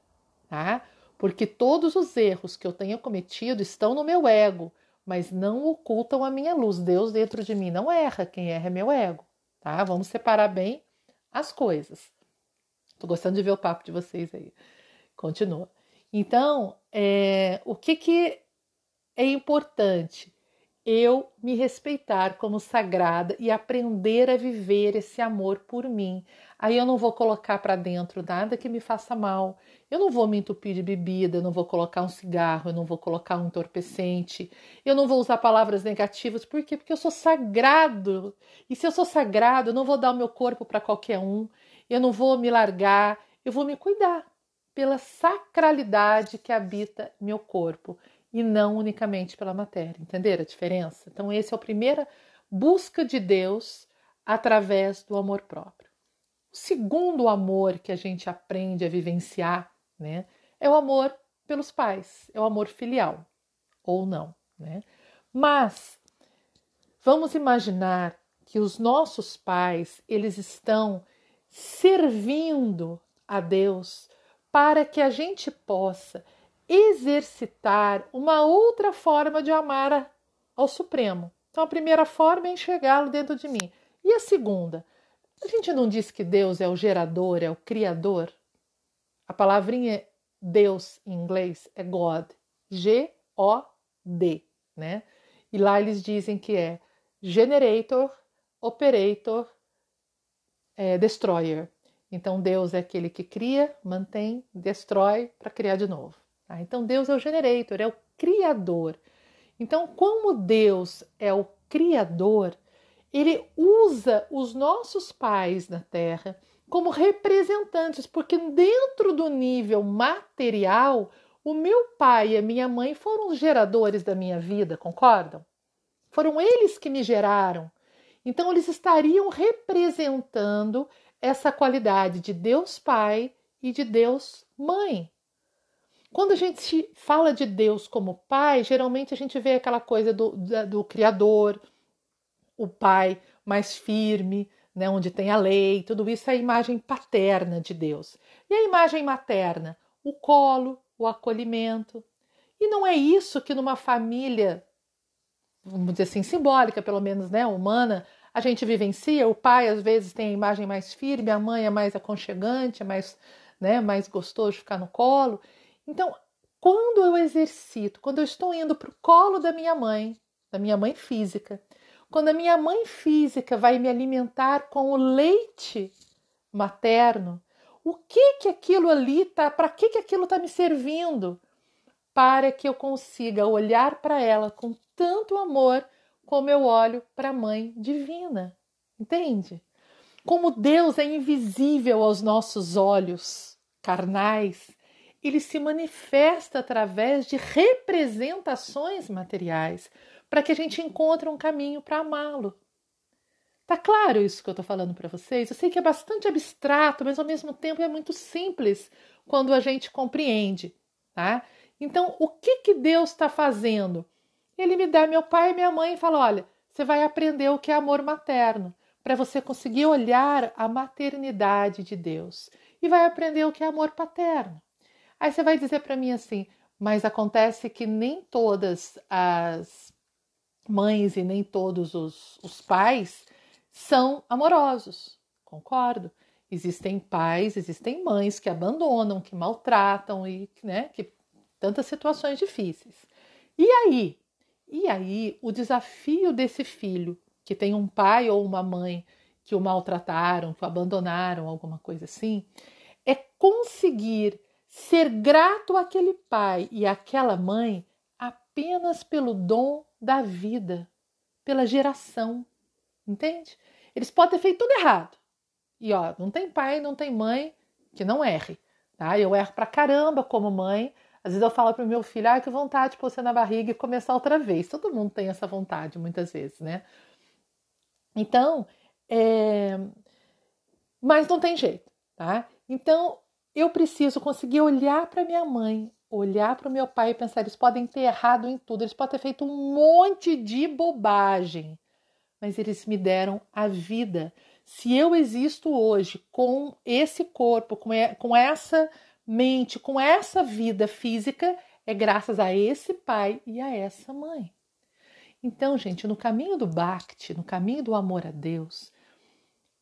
tá? 0.48 0.86
Porque 1.18 1.46
todos 1.48 1.96
os 1.96 2.16
erros 2.18 2.58
que 2.58 2.68
eu 2.68 2.74
tenha 2.74 2.98
cometido 2.98 3.62
estão 3.62 3.96
no 3.96 4.04
meu 4.04 4.28
ego, 4.28 4.72
mas 5.06 5.32
não 5.32 5.66
ocultam 5.66 6.24
a 6.24 6.32
minha 6.32 6.54
luz. 6.54 6.80
Deus 6.80 7.12
dentro 7.12 7.44
de 7.44 7.56
mim 7.56 7.72
não 7.72 7.92
erra, 7.92 8.26
quem 8.26 8.52
erra 8.52 8.68
é 8.68 8.70
meu 8.70 8.92
ego, 8.92 9.26
tá? 9.60 9.84
Vamos 9.84 10.08
separar 10.08 10.48
bem 10.48 10.84
as 11.32 11.52
coisas. 11.52 12.12
Tô 13.00 13.08
gostando 13.08 13.36
de 13.36 13.44
ver 13.44 13.52
o 13.52 13.58
papo 13.58 13.84
de 13.84 13.92
vocês 13.92 14.34
aí. 14.34 14.54
Continua. 15.16 15.70
Então, 16.12 16.76
é, 16.92 17.62
o 17.66 17.76
que, 17.76 17.96
que 17.96 18.40
é 19.16 19.26
importante? 19.26 20.33
Eu 20.86 21.32
me 21.42 21.56
respeitar 21.56 22.38
como 22.38 22.60
sagrada 22.60 23.36
e 23.40 23.50
aprender 23.50 24.30
a 24.30 24.36
viver 24.36 24.96
esse 24.98 25.22
amor 25.22 25.60
por 25.60 25.88
mim. 25.88 26.26
Aí 26.60 26.78
eu 26.78 26.86
não 26.86 26.98
vou 26.98 27.14
colocar 27.14 27.58
para 27.60 27.76
dentro 27.76 28.24
nada 28.28 28.58
que 28.58 28.68
me 28.68 28.80
faça 28.82 29.16
mal. 29.16 29.58
Eu 29.90 30.00
não 30.00 30.12
vou 30.12 30.28
me 30.28 30.38
entupir 30.38 30.76
de 30.76 30.84
bebida, 30.84 31.38
eu 31.38 31.42
não 31.42 31.52
vou 31.52 31.66
colocar 31.66 32.02
um 32.04 32.10
cigarro, 32.10 32.70
eu 32.70 32.74
não 32.74 32.86
vou 32.86 32.98
colocar 32.98 33.38
um 33.38 33.48
entorpecente, 33.48 34.52
eu 34.86 34.94
não 34.96 35.08
vou 35.08 35.20
usar 35.20 35.38
palavras 35.38 35.84
negativas. 35.84 36.44
Por 36.46 36.64
quê? 36.64 36.76
Porque 36.76 36.92
eu 36.92 36.98
sou 36.98 37.12
sagrado. 37.12 38.36
E 38.70 38.76
se 38.76 38.86
eu 38.86 38.92
sou 38.92 39.06
sagrado, 39.06 39.70
eu 39.70 39.74
não 39.74 39.86
vou 39.86 39.98
dar 39.98 40.12
o 40.12 40.18
meu 40.18 40.28
corpo 40.30 40.66
para 40.66 40.82
qualquer 40.82 41.20
um, 41.20 41.48
eu 41.90 42.00
não 42.00 42.12
vou 42.12 42.38
me 42.38 42.50
largar, 42.52 43.20
eu 43.46 43.52
vou 43.52 43.66
me 43.66 43.78
cuidar 43.78 44.26
pela 44.74 44.98
sacralidade 44.98 46.38
que 46.38 46.52
habita 46.52 47.12
meu 47.22 47.38
corpo 47.40 47.98
e 48.34 48.42
não 48.42 48.76
unicamente 48.76 49.38
pela 49.38 49.54
matéria. 49.54 50.02
Entenderam 50.02 50.42
a 50.42 50.46
diferença? 50.46 51.08
Então, 51.08 51.32
esse 51.32 51.54
é 51.54 51.56
a 51.56 51.60
primeira 51.60 52.08
busca 52.50 53.06
de 53.06 53.20
Deus 53.20 53.88
através 54.26 55.04
do 55.04 55.16
amor 55.16 55.44
próprio. 55.44 55.90
O 56.52 56.58
segundo 56.58 57.30
amor 57.30 57.78
que 57.80 57.92
a 57.92 57.96
gente 57.96 58.30
aprende 58.30 58.84
a 58.84 58.90
vivenciar, 58.90 59.72
né, 60.00 60.26
é 60.60 60.70
o 60.70 60.74
amor 60.76 61.16
pelos 61.46 61.72
pais, 61.72 62.30
é 62.34 62.40
o 62.40 62.44
amor 62.44 62.68
filial 62.68 63.26
ou 63.84 64.06
não, 64.06 64.34
né? 64.58 64.84
Mas 65.32 66.00
vamos 67.02 67.36
imaginar 67.36 68.18
que 68.46 68.60
os 68.60 68.80
nossos 68.80 69.36
pais, 69.36 70.02
eles 70.08 70.38
estão 70.38 71.04
servindo 71.50 73.02
a 73.28 73.40
Deus 73.40 74.10
para 74.52 74.86
que 74.86 75.02
a 75.02 75.10
gente 75.10 75.50
possa 75.50 76.24
exercitar 76.74 78.08
uma 78.12 78.44
outra 78.46 78.92
forma 78.92 79.44
de 79.44 79.52
amar 79.52 80.12
ao 80.56 80.68
Supremo. 80.68 81.32
Então, 81.52 81.64
a 81.64 81.68
primeira 81.68 82.06
forma 82.06 82.48
é 82.48 82.52
enxergá-lo 82.52 83.10
dentro 83.10 83.36
de 83.36 83.48
mim. 83.48 83.72
E 84.04 84.14
a 84.14 84.20
segunda? 84.20 84.86
A 85.44 85.48
gente 85.48 85.72
não 85.72 85.88
diz 85.88 86.10
que 86.10 86.24
Deus 86.24 86.62
é 86.62 86.68
o 86.68 86.76
gerador, 86.76 87.44
é 87.44 87.50
o 87.50 87.56
criador? 87.56 88.34
A 89.28 89.34
palavrinha 89.34 90.06
Deus 90.42 91.00
em 91.06 91.14
inglês 91.14 91.70
é 91.76 91.84
God, 91.84 92.26
G-O-D, 92.70 94.44
né? 94.76 95.04
E 95.52 95.58
lá 95.58 95.80
eles 95.80 96.02
dizem 96.02 96.38
que 96.38 96.56
é 96.56 96.82
generator, 97.22 98.12
operator, 98.60 99.50
é, 100.76 100.98
destroyer. 100.98 101.70
Então 102.12 102.42
Deus 102.42 102.74
é 102.74 102.80
aquele 102.80 103.10
que 103.10 103.24
cria, 103.24 103.76
mantém, 103.84 104.44
destrói 104.54 105.32
para 105.40 105.50
criar 105.50 105.76
de 105.76 105.88
novo. 105.88 106.23
Tá? 106.54 106.62
Então 106.62 106.86
Deus 106.86 107.10
é 107.10 107.16
o 107.16 107.20
generator, 107.20 107.82
é 107.82 107.88
o 107.88 107.94
criador. 108.16 108.96
Então, 109.60 109.88
como 109.88 110.34
Deus 110.34 111.04
é 111.18 111.34
o 111.34 111.48
criador, 111.68 112.56
ele 113.12 113.44
usa 113.58 114.28
os 114.30 114.54
nossos 114.54 115.12
pais 115.12 115.68
na 115.68 115.80
terra 115.80 116.38
como 116.70 116.90
representantes, 116.90 118.08
porque 118.08 118.38
dentro 118.38 119.14
do 119.14 119.30
nível 119.30 119.84
material, 119.84 121.12
o 121.44 121.54
meu 121.54 121.90
pai 121.98 122.30
e 122.30 122.38
a 122.38 122.42
minha 122.42 122.68
mãe 122.68 122.96
foram 122.96 123.30
os 123.30 123.38
geradores 123.38 124.04
da 124.04 124.16
minha 124.16 124.40
vida, 124.40 124.78
concordam? 124.78 125.46
Foram 126.10 126.40
eles 126.40 126.78
que 126.78 126.90
me 126.90 127.04
geraram. 127.04 127.72
Então, 128.26 128.52
eles 128.52 128.68
estariam 128.68 129.30
representando 129.30 130.88
essa 131.22 131.52
qualidade 131.52 132.20
de 132.20 132.34
Deus 132.34 132.80
Pai 132.80 133.34
e 133.62 133.72
de 133.72 133.84
Deus 133.84 134.46
Mãe. 134.58 135.13
Quando 136.14 136.32
a 136.32 136.36
gente 136.36 136.90
fala 136.94 137.34
de 137.34 137.46
Deus 137.46 137.88
como 137.88 138.22
pai, 138.30 138.64
geralmente 138.64 139.14
a 139.14 139.18
gente 139.18 139.40
vê 139.40 139.56
aquela 139.56 139.80
coisa 139.80 140.14
do, 140.14 140.30
do, 140.30 140.68
do 140.68 140.84
Criador, 140.84 141.60
o 142.56 142.68
pai 142.68 143.20
mais 143.44 143.76
firme, 143.76 144.48
né, 144.76 144.90
onde 144.90 145.10
tem 145.10 145.32
a 145.32 145.36
lei, 145.36 145.84
tudo 145.84 146.08
isso 146.10 146.30
é 146.30 146.34
a 146.34 146.38
imagem 146.38 146.78
paterna 146.78 147.60
de 147.60 147.74
Deus. 147.74 148.18
E 148.50 148.54
a 148.54 148.64
imagem 148.64 149.04
materna? 149.04 149.78
O 150.04 150.14
colo, 150.14 150.80
o 150.98 151.08
acolhimento. 151.08 152.04
E 152.60 152.68
não 152.68 152.86
é 152.86 152.94
isso 152.96 153.42
que 153.42 153.56
numa 153.56 153.76
família, 153.76 154.64
vamos 155.66 155.94
dizer 155.94 156.04
assim, 156.04 156.22
simbólica, 156.22 156.82
pelo 156.82 157.02
menos, 157.02 157.32
né, 157.32 157.46
humana, 157.46 158.06
a 158.32 158.40
gente 158.40 158.66
vivencia. 158.66 159.28
O 159.28 159.36
pai 159.36 159.68
às 159.68 159.82
vezes 159.82 160.14
tem 160.14 160.30
a 160.30 160.34
imagem 160.34 160.66
mais 160.66 160.94
firme, 160.94 161.32
a 161.32 161.40
mãe 161.40 161.66
é 161.66 161.70
mais 161.70 161.96
aconchegante, 161.96 162.84
é 162.84 162.86
mais, 162.86 163.18
né, 163.60 163.82
mais 163.82 164.08
gostoso 164.08 164.52
de 164.52 164.58
ficar 164.60 164.78
no 164.78 164.88
colo. 164.88 165.42
Então, 165.88 166.16
quando 166.60 167.04
eu 167.04 167.18
exercito, 167.18 168.00
quando 168.00 168.20
eu 168.20 168.24
estou 168.24 168.54
indo 168.54 168.76
para 168.76 168.90
o 168.90 168.96
colo 169.02 169.40
da 169.40 169.52
minha 169.52 169.76
mãe, 169.76 170.18
da 170.52 170.58
minha 170.58 170.78
mãe 170.78 170.96
física, 170.96 171.62
quando 172.10 172.30
a 172.30 172.34
minha 172.34 172.58
mãe 172.58 172.86
física 172.86 173.58
vai 173.58 173.80
me 173.80 173.90
alimentar 173.90 174.70
com 174.70 174.92
o 174.92 174.96
leite 174.96 175.92
materno, 176.52 177.42
o 177.84 177.96
que 177.96 178.34
que 178.36 178.48
aquilo 178.48 178.90
ali 178.90 179.26
tá, 179.26 179.52
para 179.52 179.68
que 179.68 179.90
que 179.90 179.98
aquilo 179.98 180.24
está 180.24 180.40
me 180.40 180.48
servindo? 180.48 181.40
Para 182.14 182.52
que 182.52 182.68
eu 182.68 182.74
consiga 182.74 183.46
olhar 183.46 184.00
para 184.02 184.22
ela 184.22 184.50
com 184.50 184.74
tanto 184.96 185.36
amor 185.36 185.84
como 186.26 186.50
eu 186.50 186.64
olho 186.64 187.04
para 187.16 187.30
a 187.30 187.34
mãe 187.34 187.74
divina. 187.76 188.56
Entende? 188.98 189.62
Como 190.26 190.52
Deus 190.52 190.98
é 190.98 191.04
invisível 191.04 192.02
aos 192.02 192.22
nossos 192.22 192.78
olhos 192.78 193.58
carnais, 193.82 194.72
ele 195.24 195.40
se 195.40 195.60
manifesta 195.60 196.60
através 196.60 197.26
de 197.26 197.38
representações 197.38 199.10
materiais, 199.10 199.90
para 200.30 200.44
que 200.44 200.52
a 200.52 200.56
gente 200.56 200.82
encontre 200.82 201.30
um 201.30 201.38
caminho 201.38 201.82
para 201.82 202.00
amá-lo. 202.00 202.58
Tá 203.66 203.78
claro 203.78 204.22
isso 204.22 204.44
que 204.44 204.50
eu 204.50 204.54
estou 204.54 204.66
falando 204.66 204.94
para 204.94 205.08
vocês? 205.08 205.50
Eu 205.50 205.56
sei 205.56 205.70
que 205.70 205.80
é 205.80 205.82
bastante 205.82 206.28
abstrato, 206.28 207.06
mas 207.06 207.18
ao 207.18 207.26
mesmo 207.26 207.54
tempo 207.54 207.82
é 207.82 207.88
muito 207.88 208.12
simples 208.12 208.92
quando 209.26 209.54
a 209.54 209.60
gente 209.60 209.90
compreende, 209.90 210.76
tá? 211.14 211.46
Então, 211.80 212.16
o 212.20 212.28
que 212.28 212.58
que 212.58 212.74
Deus 212.74 213.12
está 213.12 213.30
fazendo? 213.30 214.06
Ele 214.58 214.76
me 214.76 214.88
dá 214.88 215.08
meu 215.08 215.24
pai 215.24 215.52
e 215.52 215.54
minha 215.54 215.72
mãe 215.72 215.94
e 215.94 215.98
fala: 215.98 216.20
olha, 216.20 216.46
você 216.70 216.84
vai 216.84 217.04
aprender 217.04 217.50
o 217.50 217.60
que 217.60 217.72
é 217.72 217.76
amor 217.76 218.02
materno, 218.02 218.76
para 219.02 219.16
você 219.16 219.42
conseguir 219.42 219.86
olhar 219.86 220.54
a 220.56 220.68
maternidade 220.68 221.84
de 221.84 221.96
Deus, 221.96 222.50
e 222.82 222.90
vai 222.90 223.06
aprender 223.06 223.46
o 223.46 223.52
que 223.52 223.64
é 223.64 223.68
amor 223.68 223.92
paterno. 223.92 224.62
Aí 225.24 225.32
você 225.32 225.42
vai 225.42 225.58
dizer 225.58 225.80
para 225.80 225.96
mim 225.96 226.12
assim, 226.12 226.46
mas 226.78 227.06
acontece 227.06 227.70
que 227.70 227.88
nem 227.88 228.22
todas 228.24 229.00
as 229.10 229.94
mães 230.68 231.16
e 231.16 231.24
nem 231.24 231.42
todos 231.42 231.94
os, 231.94 232.38
os 232.44 232.60
pais 232.60 233.26
são 233.72 234.22
amorosos. 234.28 235.18
Concordo. 235.46 236.12
Existem 236.52 237.00
pais, 237.00 237.56
existem 237.56 238.04
mães 238.04 238.38
que 238.38 238.50
abandonam, 238.50 239.22
que 239.22 239.34
maltratam 239.34 240.28
e 240.28 240.50
né, 240.62 240.90
que 240.90 241.14
tantas 241.58 241.86
situações 241.86 242.38
difíceis. 242.38 243.06
E 243.58 243.66
aí? 243.66 244.20
E 244.68 244.90
aí 244.90 245.40
o 245.42 245.54
desafio 245.54 246.34
desse 246.34 246.66
filho 246.66 247.18
que 247.46 247.56
tem 247.56 247.74
um 247.74 247.88
pai 247.88 248.30
ou 248.30 248.44
uma 248.44 248.62
mãe 248.62 249.06
que 249.46 249.56
o 249.56 249.62
maltrataram, 249.62 250.54
que 250.54 250.66
o 250.66 250.68
abandonaram, 250.68 251.48
alguma 251.48 251.80
coisa 251.80 252.04
assim, 252.04 252.46
é 253.06 253.16
conseguir 253.16 254.43
ser 254.74 255.08
grato 255.08 255.78
àquele 255.78 256.16
pai 256.16 256.68
e 256.72 256.84
àquela 256.84 257.38
mãe 257.38 257.86
apenas 258.18 259.04
pelo 259.04 259.36
dom 259.36 259.86
da 260.02 260.24
vida, 260.24 260.90
pela 261.46 261.64
geração. 261.64 262.44
Entende? 263.08 263.56
Eles 263.96 264.10
podem 264.10 264.32
ter 264.32 264.42
feito 264.42 264.58
tudo 264.58 264.72
errado. 264.80 265.16
E 265.80 265.94
ó, 265.94 266.16
não 266.18 266.32
tem 266.32 266.50
pai, 266.50 266.80
não 266.80 266.96
tem 266.96 267.12
mãe 267.14 267.54
que 267.94 268.04
não 268.04 268.26
erre. 268.26 268.58
Tá? 268.98 269.18
Eu 269.20 269.36
erro 269.36 269.54
pra 269.54 269.68
caramba 269.68 270.24
como 270.24 270.50
mãe. 270.50 270.92
Às 271.24 271.34
vezes 271.34 271.44
eu 271.44 271.52
falo 271.52 271.76
pro 271.76 271.86
meu 271.86 272.02
filho, 272.02 272.28
ah, 272.28 272.42
que 272.42 272.50
vontade 272.50 272.94
de 272.94 272.98
pôr 272.98 273.12
você 273.12 273.22
na 273.22 273.32
barriga 273.32 273.70
e 273.70 273.76
começar 273.76 274.16
outra 274.16 274.40
vez. 274.40 274.68
Todo 274.68 274.92
mundo 274.92 275.12
tem 275.12 275.30
essa 275.30 275.46
vontade, 275.46 276.00
muitas 276.00 276.34
vezes, 276.34 276.60
né? 276.60 276.84
Então, 278.16 278.66
é... 279.08 279.80
mas 281.00 281.28
não 281.28 281.40
tem 281.40 281.56
jeito, 281.56 281.92
tá? 282.16 282.48
Então, 282.68 283.20
eu 283.56 283.70
preciso 283.70 284.20
conseguir 284.20 284.62
olhar 284.62 285.08
para 285.08 285.26
minha 285.26 285.46
mãe, 285.46 285.92
olhar 286.10 286.56
para 286.56 286.70
o 286.70 286.72
meu 286.72 286.88
pai 286.88 287.12
e 287.12 287.14
pensar: 287.14 287.42
eles 287.42 287.56
podem 287.56 287.86
ter 287.86 288.02
errado 288.02 288.48
em 288.48 288.58
tudo, 288.58 288.84
eles 288.84 288.94
podem 288.94 289.12
ter 289.12 289.20
feito 289.20 289.46
um 289.46 289.74
monte 289.74 290.36
de 290.36 290.68
bobagem, 290.68 291.78
mas 292.40 292.58
eles 292.58 292.86
me 292.86 292.98
deram 292.98 293.42
a 293.52 293.68
vida. 293.68 294.34
Se 294.66 294.96
eu 294.96 295.16
existo 295.16 295.70
hoje 295.70 296.24
com 296.32 296.76
esse 296.86 297.24
corpo, 297.26 297.76
com 297.76 298.36
essa 298.36 298.90
mente, 299.26 299.80
com 299.80 300.00
essa 300.00 300.44
vida 300.44 300.88
física, 300.88 301.58
é 301.86 301.94
graças 301.94 302.40
a 302.40 302.54
esse 302.54 302.94
pai 302.94 303.42
e 303.46 303.60
a 303.60 303.74
essa 303.76 304.14
mãe. 304.14 304.54
Então, 305.42 305.78
gente, 305.78 306.08
no 306.08 306.16
caminho 306.16 306.58
do 306.58 306.66
Bhakti, 306.66 307.34
no 307.34 307.44
caminho 307.44 307.84
do 307.84 307.94
amor 307.94 308.26
a 308.26 308.32
Deus, 308.32 308.94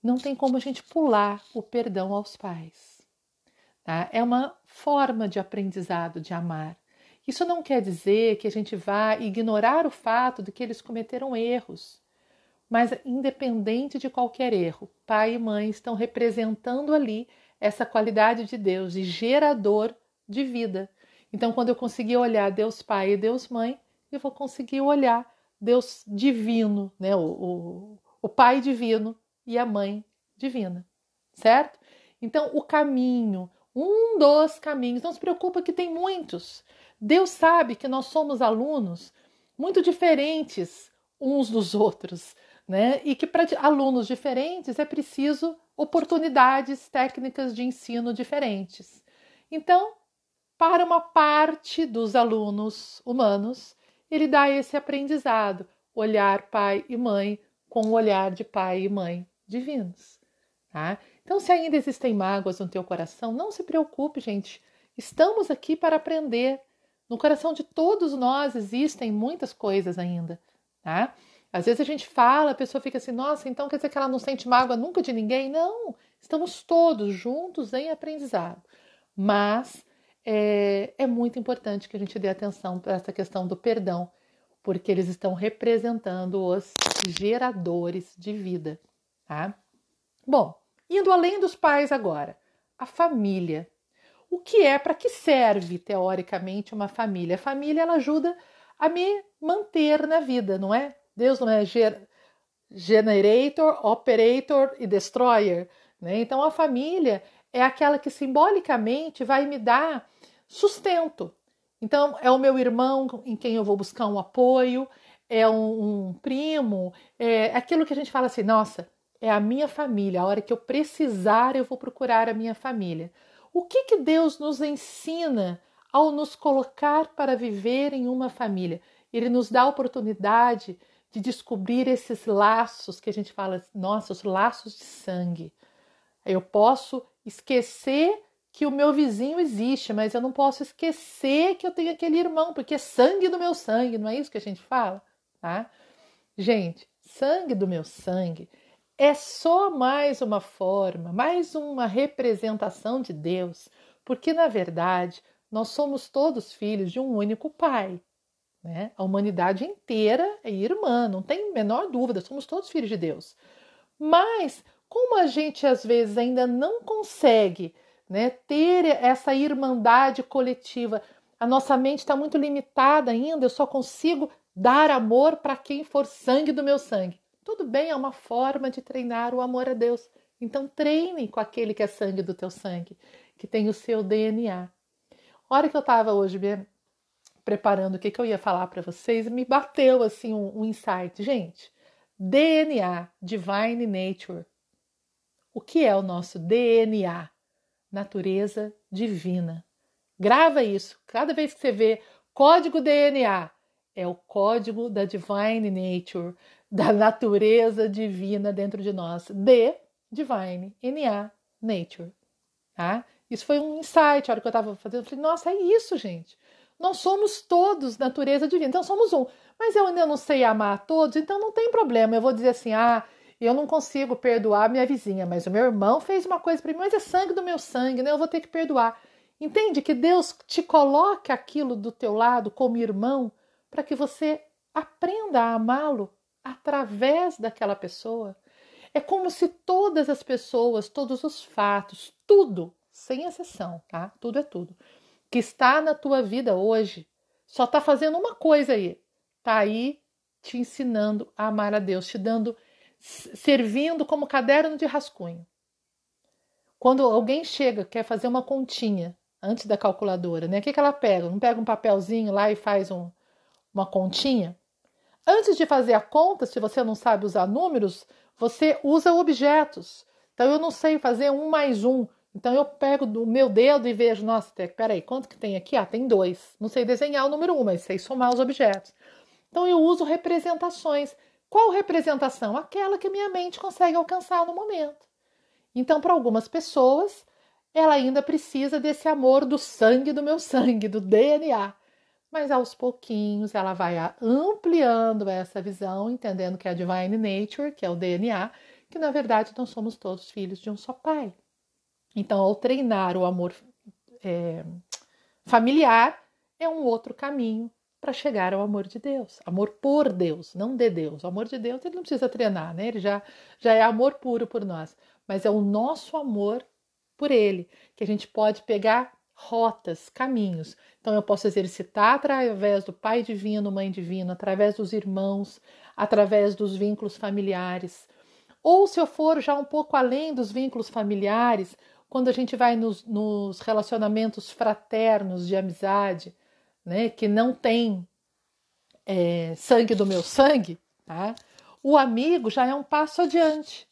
não 0.01 0.17
tem 0.17 0.35
como 0.35 0.57
a 0.57 0.59
gente 0.59 0.81
pular 0.81 1.43
o 1.53 1.61
perdão 1.61 2.13
aos 2.13 2.35
pais. 2.35 2.90
Tá? 3.83 4.09
É 4.11 4.21
uma 4.23 4.55
forma 4.65 5.27
de 5.27 5.39
aprendizado 5.39 6.19
de 6.19 6.33
amar. 6.33 6.77
Isso 7.27 7.45
não 7.45 7.61
quer 7.61 7.81
dizer 7.81 8.37
que 8.37 8.47
a 8.47 8.51
gente 8.51 8.75
vá 8.75 9.15
ignorar 9.17 9.85
o 9.85 9.91
fato 9.91 10.41
de 10.41 10.51
que 10.51 10.63
eles 10.63 10.81
cometeram 10.81 11.35
erros. 11.35 12.01
Mas, 12.69 12.93
independente 13.05 13.99
de 13.99 14.09
qualquer 14.09 14.53
erro, 14.53 14.89
pai 15.05 15.35
e 15.35 15.39
mãe 15.39 15.69
estão 15.69 15.93
representando 15.93 16.93
ali 16.93 17.27
essa 17.59 17.85
qualidade 17.85 18.45
de 18.45 18.57
Deus 18.57 18.95
e 18.95 19.03
gerador 19.03 19.93
de 20.27 20.43
vida. 20.43 20.89
Então, 21.33 21.51
quando 21.53 21.69
eu 21.69 21.75
conseguir 21.75 22.17
olhar 22.17 22.49
Deus 22.49 22.81
Pai 22.81 23.11
e 23.11 23.17
Deus 23.17 23.47
Mãe, 23.47 23.79
eu 24.11 24.19
vou 24.19 24.31
conseguir 24.31 24.81
olhar 24.81 25.29
Deus 25.59 26.03
divino, 26.07 26.91
né? 26.99 27.15
o, 27.15 27.19
o, 27.19 27.99
o 28.21 28.29
Pai 28.29 28.59
divino 28.59 29.15
e 29.45 29.57
a 29.57 29.65
Mãe 29.65 30.03
divina, 30.35 30.85
certo? 31.33 31.79
Então, 32.21 32.51
o 32.53 32.61
caminho, 32.61 33.49
um 33.75 34.17
dos 34.17 34.59
caminhos. 34.59 35.01
Não 35.01 35.13
se 35.13 35.19
preocupa 35.19 35.61
que 35.61 35.73
tem 35.73 35.93
muitos. 35.93 36.63
Deus 36.99 37.29
sabe 37.29 37.75
que 37.75 37.87
nós 37.87 38.07
somos 38.07 38.41
alunos 38.41 39.13
muito 39.57 39.81
diferentes 39.81 40.91
uns 41.19 41.49
dos 41.49 41.75
outros, 41.75 42.35
né? 42.67 43.01
E 43.03 43.15
que 43.15 43.27
para 43.27 43.45
alunos 43.59 44.07
diferentes 44.07 44.79
é 44.79 44.85
preciso 44.85 45.55
oportunidades 45.77 46.89
técnicas 46.89 47.55
de 47.55 47.63
ensino 47.63 48.13
diferentes. 48.13 49.03
Então, 49.49 49.93
para 50.57 50.85
uma 50.85 51.01
parte 51.01 51.85
dos 51.85 52.15
alunos 52.15 53.01
humanos, 53.05 53.75
ele 54.09 54.27
dá 54.27 54.49
esse 54.49 54.77
aprendizado, 54.77 55.67
olhar 55.93 56.49
pai 56.49 56.85
e 56.87 56.97
mãe 56.97 57.39
com 57.69 57.87
o 57.87 57.91
olhar 57.93 58.31
de 58.31 58.43
pai 58.43 58.81
e 58.83 58.89
mãe 58.89 59.27
divinos. 59.47 60.19
Tá? 60.71 60.97
Então, 61.31 61.39
se 61.39 61.49
ainda 61.49 61.77
existem 61.77 62.13
mágoas 62.13 62.59
no 62.59 62.67
teu 62.67 62.83
coração, 62.83 63.31
não 63.31 63.53
se 63.53 63.63
preocupe, 63.63 64.19
gente. 64.19 64.61
Estamos 64.97 65.49
aqui 65.49 65.77
para 65.77 65.95
aprender. 65.95 66.59
No 67.07 67.17
coração 67.17 67.53
de 67.53 67.63
todos 67.63 68.13
nós 68.13 68.53
existem 68.53 69.13
muitas 69.13 69.53
coisas 69.53 69.97
ainda, 69.97 70.37
tá? 70.83 71.15
Às 71.49 71.67
vezes 71.67 71.79
a 71.79 71.85
gente 71.85 72.05
fala, 72.05 72.51
a 72.51 72.53
pessoa 72.53 72.81
fica 72.81 72.97
assim, 72.97 73.13
nossa, 73.13 73.47
então 73.47 73.69
quer 73.69 73.77
dizer 73.77 73.87
que 73.87 73.97
ela 73.97 74.09
não 74.09 74.19
sente 74.19 74.45
mágoa 74.45 74.75
nunca 74.75 75.01
de 75.01 75.13
ninguém? 75.13 75.49
Não, 75.49 75.95
estamos 76.19 76.63
todos 76.63 77.13
juntos 77.13 77.71
em 77.71 77.89
aprendizado. 77.89 78.61
Mas 79.15 79.85
é, 80.25 80.93
é 80.97 81.07
muito 81.07 81.39
importante 81.39 81.87
que 81.87 81.95
a 81.95 81.99
gente 81.99 82.19
dê 82.19 82.27
atenção 82.27 82.77
para 82.77 82.95
essa 82.95 83.13
questão 83.13 83.47
do 83.47 83.55
perdão, 83.55 84.11
porque 84.61 84.91
eles 84.91 85.07
estão 85.07 85.33
representando 85.33 86.43
os 86.43 86.73
geradores 87.07 88.13
de 88.17 88.33
vida, 88.33 88.77
tá? 89.25 89.57
Bom, 90.27 90.60
Indo 90.91 91.09
além 91.09 91.39
dos 91.39 91.55
pais 91.55 91.89
agora, 91.89 92.37
a 92.77 92.85
família. 92.85 93.65
O 94.29 94.39
que 94.39 94.61
é, 94.61 94.77
para 94.77 94.93
que 94.93 95.07
serve 95.07 95.79
teoricamente 95.79 96.73
uma 96.73 96.89
família? 96.89 97.35
A 97.35 97.39
família 97.39 97.83
ela 97.83 97.93
ajuda 97.93 98.37
a 98.77 98.89
me 98.89 99.23
manter 99.39 100.05
na 100.05 100.19
vida, 100.19 100.57
não 100.57 100.75
é? 100.75 100.93
Deus 101.15 101.39
não 101.39 101.47
é 101.47 101.63
ger 101.63 102.09
generator, 102.69 103.85
operator 103.85 104.75
e 104.79 104.85
destroyer, 104.85 105.69
né? 105.99 106.19
Então 106.19 106.43
a 106.43 106.51
família 106.51 107.23
é 107.53 107.63
aquela 107.63 107.97
que 107.97 108.09
simbolicamente 108.09 109.23
vai 109.23 109.45
me 109.45 109.57
dar 109.57 110.09
sustento. 110.45 111.33
Então 111.81 112.17
é 112.19 112.29
o 112.29 112.37
meu 112.37 112.59
irmão 112.59 113.07
em 113.25 113.37
quem 113.37 113.55
eu 113.55 113.63
vou 113.63 113.77
buscar 113.77 114.07
um 114.07 114.19
apoio, 114.19 114.85
é 115.29 115.47
um, 115.47 116.09
um 116.09 116.13
primo, 116.15 116.93
é 117.17 117.55
aquilo 117.55 117.85
que 117.85 117.93
a 117.93 117.95
gente 117.95 118.11
fala 118.11 118.25
assim, 118.25 118.43
nossa, 118.43 118.89
é 119.21 119.29
a 119.29 119.39
minha 119.39 119.67
família. 119.67 120.21
A 120.21 120.25
hora 120.25 120.41
que 120.41 120.51
eu 120.51 120.57
precisar, 120.57 121.55
eu 121.55 121.63
vou 121.63 121.77
procurar 121.77 122.27
a 122.27 122.33
minha 122.33 122.55
família. 122.55 123.13
O 123.53 123.63
que, 123.63 123.83
que 123.83 123.97
Deus 123.97 124.39
nos 124.39 124.59
ensina 124.59 125.61
ao 125.93 126.11
nos 126.11 126.35
colocar 126.35 127.09
para 127.09 127.35
viver 127.35 127.93
em 127.93 128.07
uma 128.07 128.29
família? 128.29 128.81
Ele 129.13 129.29
nos 129.29 129.51
dá 129.51 129.61
a 129.61 129.67
oportunidade 129.67 130.77
de 131.11 131.19
descobrir 131.19 131.87
esses 131.87 132.25
laços 132.25 132.99
que 132.99 133.09
a 133.09 133.13
gente 133.13 133.31
fala, 133.31 133.63
nossa, 133.75 134.13
os 134.13 134.23
laços 134.23 134.77
de 134.77 134.85
sangue. 134.85 135.53
Eu 136.25 136.41
posso 136.41 137.05
esquecer 137.25 138.23
que 138.53 138.65
o 138.65 138.71
meu 138.71 138.91
vizinho 138.93 139.39
existe, 139.39 139.93
mas 139.93 140.13
eu 140.13 140.21
não 140.21 140.31
posso 140.31 140.63
esquecer 140.63 141.55
que 141.55 141.67
eu 141.67 141.71
tenho 141.71 141.91
aquele 141.91 142.17
irmão, 142.17 142.53
porque 142.53 142.75
é 142.75 142.77
sangue 142.77 143.29
do 143.29 143.37
meu 143.37 143.53
sangue, 143.53 143.97
não 143.97 144.09
é 144.09 144.15
isso 144.15 144.31
que 144.31 144.37
a 144.37 144.41
gente 144.41 144.61
fala? 144.61 145.01
Tá? 145.41 145.69
Gente, 146.37 146.87
sangue 147.01 147.55
do 147.55 147.67
meu 147.67 147.83
sangue 147.83 148.49
é 149.03 149.15
só 149.15 149.71
mais 149.71 150.21
uma 150.21 150.39
forma, 150.39 151.11
mais 151.11 151.55
uma 151.55 151.87
representação 151.87 153.01
de 153.01 153.11
Deus, 153.11 153.67
porque 154.05 154.31
na 154.31 154.47
verdade 154.47 155.23
nós 155.51 155.69
somos 155.69 156.07
todos 156.07 156.53
filhos 156.53 156.91
de 156.91 156.99
um 156.99 157.17
único 157.17 157.49
Pai. 157.49 157.99
Né? 158.63 158.91
A 158.95 159.03
humanidade 159.03 159.65
inteira 159.65 160.23
é 160.43 160.51
irmã, 160.51 161.07
não 161.07 161.23
tem 161.23 161.51
menor 161.51 161.89
dúvida, 161.89 162.21
somos 162.21 162.45
todos 162.45 162.69
filhos 162.69 162.89
de 162.89 162.95
Deus. 162.95 163.35
Mas, 163.97 164.63
como 164.87 165.17
a 165.17 165.25
gente 165.25 165.65
às 165.65 165.83
vezes 165.83 166.15
ainda 166.15 166.45
não 166.45 166.83
consegue 166.83 167.73
né, 168.07 168.29
ter 168.29 168.85
essa 168.85 169.33
irmandade 169.33 170.21
coletiva, 170.21 171.01
a 171.39 171.47
nossa 171.47 171.75
mente 171.75 171.99
está 171.99 172.15
muito 172.15 172.37
limitada 172.37 173.09
ainda, 173.09 173.45
eu 173.45 173.49
só 173.49 173.65
consigo 173.65 174.29
dar 174.55 174.91
amor 174.91 175.37
para 175.37 175.57
quem 175.57 175.83
for 175.83 176.05
sangue 176.05 176.51
do 176.51 176.61
meu 176.61 176.77
sangue. 176.77 177.19
Tudo 177.51 177.65
bem, 177.65 177.89
é 177.89 177.95
uma 177.95 178.13
forma 178.13 178.71
de 178.71 178.81
treinar 178.81 179.35
o 179.35 179.41
amor 179.41 179.67
a 179.67 179.73
Deus. 179.73 180.09
Então 180.39 180.69
treine 180.69 181.27
com 181.27 181.37
aquele 181.37 181.73
que 181.73 181.83
é 181.83 181.87
sangue 181.87 182.21
do 182.21 182.33
teu 182.33 182.49
sangue, 182.49 182.97
que 183.37 183.45
tem 183.45 183.67
o 183.67 183.73
seu 183.73 184.01
DNA. 184.01 184.71
A 185.49 185.55
hora 185.55 185.67
que 185.67 185.75
eu 185.75 185.81
estava 185.81 186.13
hoje 186.13 186.39
me 186.39 186.65
preparando 187.43 187.95
o 187.95 187.99
que, 187.99 188.09
que 188.09 188.21
eu 188.21 188.25
ia 188.25 188.37
falar 188.37 188.67
para 188.67 188.81
vocês, 188.81 189.27
me 189.27 189.43
bateu 189.43 190.01
assim 190.01 190.33
um, 190.33 190.59
um 190.59 190.63
insight. 190.63 191.21
Gente, 191.21 191.73
DNA, 192.17 193.09
Divine 193.21 193.85
Nature. 193.85 194.45
O 195.53 195.59
que 195.59 195.83
é 195.83 195.93
o 195.93 196.01
nosso 196.01 196.39
DNA? 196.39 197.29
Natureza 197.91 198.73
divina. 198.89 199.65
Grava 200.17 200.63
isso. 200.63 200.97
Cada 201.05 201.33
vez 201.33 201.53
que 201.53 201.59
você 201.59 201.73
vê 201.73 202.01
código 202.33 202.79
DNA, 202.79 203.51
é 203.93 204.07
o 204.07 204.15
código 204.15 204.89
da 204.89 205.03
Divine 205.03 205.69
Nature, 205.69 206.33
da 206.71 206.93
natureza 206.93 207.89
divina 207.89 208.53
dentro 208.53 208.81
de 208.81 208.93
nós. 208.93 209.27
D, 209.29 209.75
divine, 210.09 210.73
N-A, 210.81 211.29
nature. 211.61 212.13
Tá? 212.73 213.03
Isso 213.29 213.45
foi 213.45 213.59
um 213.59 213.79
insight, 213.79 214.29
a 214.29 214.33
hora 214.33 214.41
que 214.41 214.47
eu 214.47 214.49
estava 214.49 214.75
fazendo, 214.77 215.01
eu 215.01 215.05
falei, 215.05 215.21
nossa, 215.21 215.51
é 215.51 215.55
isso, 215.55 215.97
gente. 215.97 216.37
Nós 216.79 216.97
somos 216.97 217.41
todos 217.41 217.97
natureza 217.97 218.47
divina, 218.47 218.69
então 218.69 218.83
somos 218.83 219.13
um. 219.13 219.25
Mas 219.59 219.75
eu 219.75 219.85
ainda 219.85 220.05
não 220.05 220.17
sei 220.17 220.43
amar 220.43 220.85
todos, 220.85 221.15
então 221.15 221.39
não 221.39 221.51
tem 221.51 221.69
problema. 221.69 222.15
Eu 222.15 222.21
vou 222.21 222.33
dizer 222.33 222.49
assim, 222.49 222.73
ah, 222.73 223.03
eu 223.39 223.53
não 223.53 223.67
consigo 223.67 224.15
perdoar 224.15 224.69
minha 224.69 224.85
vizinha, 224.85 225.25
mas 225.25 225.45
o 225.45 225.51
meu 225.51 225.65
irmão 225.65 225.99
fez 225.99 226.25
uma 226.25 226.39
coisa 226.39 226.61
para 226.61 226.71
mim, 226.71 226.79
mas 226.79 226.93
é 226.93 226.99
sangue 226.99 227.33
do 227.33 227.43
meu 227.43 227.59
sangue, 227.59 228.01
né? 228.01 228.11
Eu 228.11 228.17
vou 228.17 228.27
ter 228.27 228.39
que 228.39 228.47
perdoar. 228.47 228.99
Entende 229.39 229.81
que 229.81 229.93
Deus 229.93 230.35
te 230.47 230.63
coloca 230.63 231.33
aquilo 231.33 231.75
do 231.75 231.91
teu 231.91 232.13
lado 232.13 232.49
como 232.49 232.77
irmão 232.77 233.31
para 233.69 233.83
que 233.83 233.95
você 233.95 234.41
aprenda 234.73 235.41
a 235.41 235.53
amá-lo 235.55 236.11
através 236.43 237.37
daquela 237.37 237.75
pessoa. 237.75 238.35
É 238.93 238.99
como 238.99 239.29
se 239.29 239.47
todas 239.47 240.09
as 240.09 240.21
pessoas, 240.21 240.89
todos 240.89 241.23
os 241.23 241.43
fatos, 241.43 242.13
tudo, 242.27 242.73
sem 242.91 243.25
exceção, 243.25 243.81
tá? 243.87 244.11
Tudo 244.19 244.39
é 244.39 244.43
tudo, 244.43 244.75
que 245.29 245.39
está 245.39 245.81
na 245.81 245.95
tua 245.95 246.21
vida 246.21 246.55
hoje, 246.55 247.07
só 247.45 247.63
está 247.63 247.79
fazendo 247.79 248.17
uma 248.17 248.35
coisa 248.35 248.73
aí. 248.73 248.99
Está 249.39 249.57
aí 249.57 249.99
te 250.41 250.57
ensinando 250.57 251.31
a 251.37 251.47
amar 251.47 251.73
a 251.73 251.79
Deus, 251.79 252.07
te 252.07 252.17
dando, 252.17 252.55
servindo 252.99 254.05
como 254.05 254.27
caderno 254.27 254.77
de 254.77 254.85
rascunho. 254.85 255.45
Quando 256.79 257.03
alguém 257.03 257.43
chega, 257.43 257.85
quer 257.85 258.03
fazer 258.03 258.27
uma 258.27 258.41
continha 258.41 259.15
antes 259.41 259.65
da 259.65 259.77
calculadora, 259.77 260.47
né? 260.47 260.59
O 260.59 260.61
que, 260.61 260.73
que 260.73 260.79
ela 260.79 260.93
pega? 260.93 261.29
Não 261.29 261.39
pega 261.39 261.59
um 261.59 261.65
papelzinho 261.65 262.31
lá 262.31 262.51
e 262.51 262.55
faz 262.55 262.91
um, 262.91 263.11
uma 263.73 263.85
continha? 263.85 264.57
Antes 265.25 265.55
de 265.55 265.65
fazer 265.65 265.93
a 265.93 266.01
conta, 266.01 266.45
se 266.45 266.59
você 266.59 266.83
não 266.83 266.95
sabe 266.95 267.25
usar 267.25 267.47
números, 267.47 268.05
você 268.37 268.79
usa 268.83 269.13
objetos. 269.13 270.05
Então 270.33 270.51
eu 270.51 270.59
não 270.59 270.71
sei 270.71 270.97
fazer 270.97 271.29
um 271.31 271.49
mais 271.49 271.83
um. 271.83 272.07
Então 272.33 272.53
eu 272.53 272.65
pego 272.65 273.05
o 273.05 273.27
meu 273.27 273.49
dedo 273.49 273.87
e 273.87 273.93
vejo, 273.93 274.25
nossa, 274.25 274.51
peraí, 274.75 275.01
quanto 275.01 275.27
que 275.27 275.37
tem 275.37 275.55
aqui? 275.55 275.75
Ah, 275.75 275.85
tem 275.85 276.07
dois. 276.07 276.55
Não 276.59 276.69
sei 276.69 276.85
desenhar 276.85 277.25
o 277.25 277.29
número 277.29 277.53
um, 277.53 277.63
mas 277.63 277.81
sei 277.81 277.99
somar 277.99 278.33
os 278.33 278.39
objetos. 278.39 278.93
Então 279.49 279.67
eu 279.67 279.79
uso 279.79 280.03
representações. 280.03 281.15
Qual 281.49 281.71
representação? 281.71 282.55
Aquela 282.55 282.97
que 282.97 283.09
minha 283.09 283.29
mente 283.29 283.59
consegue 283.59 283.97
alcançar 283.97 284.45
no 284.45 284.55
momento. 284.55 285.05
Então, 285.75 285.99
para 286.01 286.13
algumas 286.13 286.47
pessoas, 286.47 287.25
ela 287.73 287.93
ainda 287.93 288.21
precisa 288.21 288.79
desse 288.79 289.07
amor 289.07 289.45
do 289.45 289.57
sangue 289.57 290.13
do 290.13 290.23
meu 290.23 290.39
sangue, 290.39 290.87
do 290.87 291.01
DNA. 291.01 291.73
Mas 292.31 292.49
aos 292.49 292.73
pouquinhos 292.73 293.53
ela 293.53 293.73
vai 293.73 293.97
ampliando 294.21 295.29
essa 295.29 295.61
visão, 295.61 296.09
entendendo 296.09 296.57
que 296.57 296.67
é 296.67 296.71
a 296.71 296.73
divine 296.73 297.17
nature, 297.17 297.73
que 297.73 297.85
é 297.85 297.89
o 297.89 297.95
DNA, 297.95 298.51
que 298.89 298.97
na 298.97 299.11
verdade 299.11 299.53
nós 299.57 299.69
somos 299.69 299.97
todos 299.97 300.31
filhos 300.31 300.59
de 300.59 300.69
um 300.69 300.77
só 300.77 300.93
pai. 300.93 301.33
Então, 302.15 302.39
ao 302.39 302.55
treinar 302.55 303.17
o 303.17 303.25
amor 303.25 303.53
é, 304.23 304.63
familiar, 305.45 306.21
é 306.59 306.67
um 306.67 306.83
outro 306.83 307.13
caminho 307.13 307.71
para 307.99 308.13
chegar 308.13 308.53
ao 308.53 308.61
amor 308.61 308.87
de 308.87 308.99
Deus. 308.99 309.39
Amor 309.45 309.71
por 309.81 310.11
Deus, 310.11 310.55
não 310.55 310.75
de 310.75 310.89
Deus. 310.89 311.23
O 311.23 311.27
amor 311.27 311.47
de 311.47 311.57
Deus 311.57 311.83
ele 311.85 311.95
não 311.95 312.01
precisa 312.01 312.27
treinar, 312.27 312.73
né? 312.73 312.87
Ele 312.87 312.99
já, 312.99 313.21
já 313.59 313.73
é 313.73 313.81
amor 313.81 314.15
puro 314.15 314.47
por 314.47 314.65
nós. 314.65 314.97
Mas 315.27 315.45
é 315.45 315.49
o 315.49 315.61
nosso 315.61 316.17
amor 316.17 316.65
por 317.15 317.29
Ele 317.29 317.69
que 317.95 318.03
a 318.03 318.07
gente 318.07 318.27
pode 318.27 318.63
pegar 318.63 319.13
rotas, 319.47 320.09
caminhos. 320.09 320.75
Então 320.99 321.13
eu 321.13 321.21
posso 321.21 321.47
exercitar 321.47 322.15
através 322.15 322.83
do 322.83 322.93
Pai 322.93 323.23
Divino, 323.23 323.71
Mãe 323.71 323.89
Divina, 323.89 324.33
através 324.33 324.75
dos 324.75 324.93
irmãos, 324.93 325.59
através 325.95 326.55
dos 326.55 326.75
vínculos 326.75 327.17
familiares. 327.17 328.07
Ou 328.63 328.87
se 328.87 328.99
eu 328.99 329.07
for 329.07 329.41
já 329.41 329.55
um 329.55 329.65
pouco 329.65 329.95
além 329.95 330.33
dos 330.33 330.51
vínculos 330.51 330.89
familiares, 330.89 331.75
quando 332.09 332.27
a 332.27 332.31
gente 332.31 332.55
vai 332.55 332.75
nos, 332.75 333.03
nos 333.05 333.59
relacionamentos 333.61 334.51
fraternos 334.51 335.47
de 335.47 335.55
amizade, 335.55 336.35
né, 336.85 337.09
que 337.09 337.27
não 337.27 337.53
tem 337.53 338.07
é, 339.05 339.55
sangue 339.55 339.95
do 339.95 340.05
meu 340.05 340.21
sangue, 340.21 340.77
tá? 341.05 341.33
o 341.81 341.97
amigo 341.97 342.49
já 342.49 342.65
é 342.65 342.75
um 342.75 342.83
passo 342.83 343.21
adiante. 343.23 343.87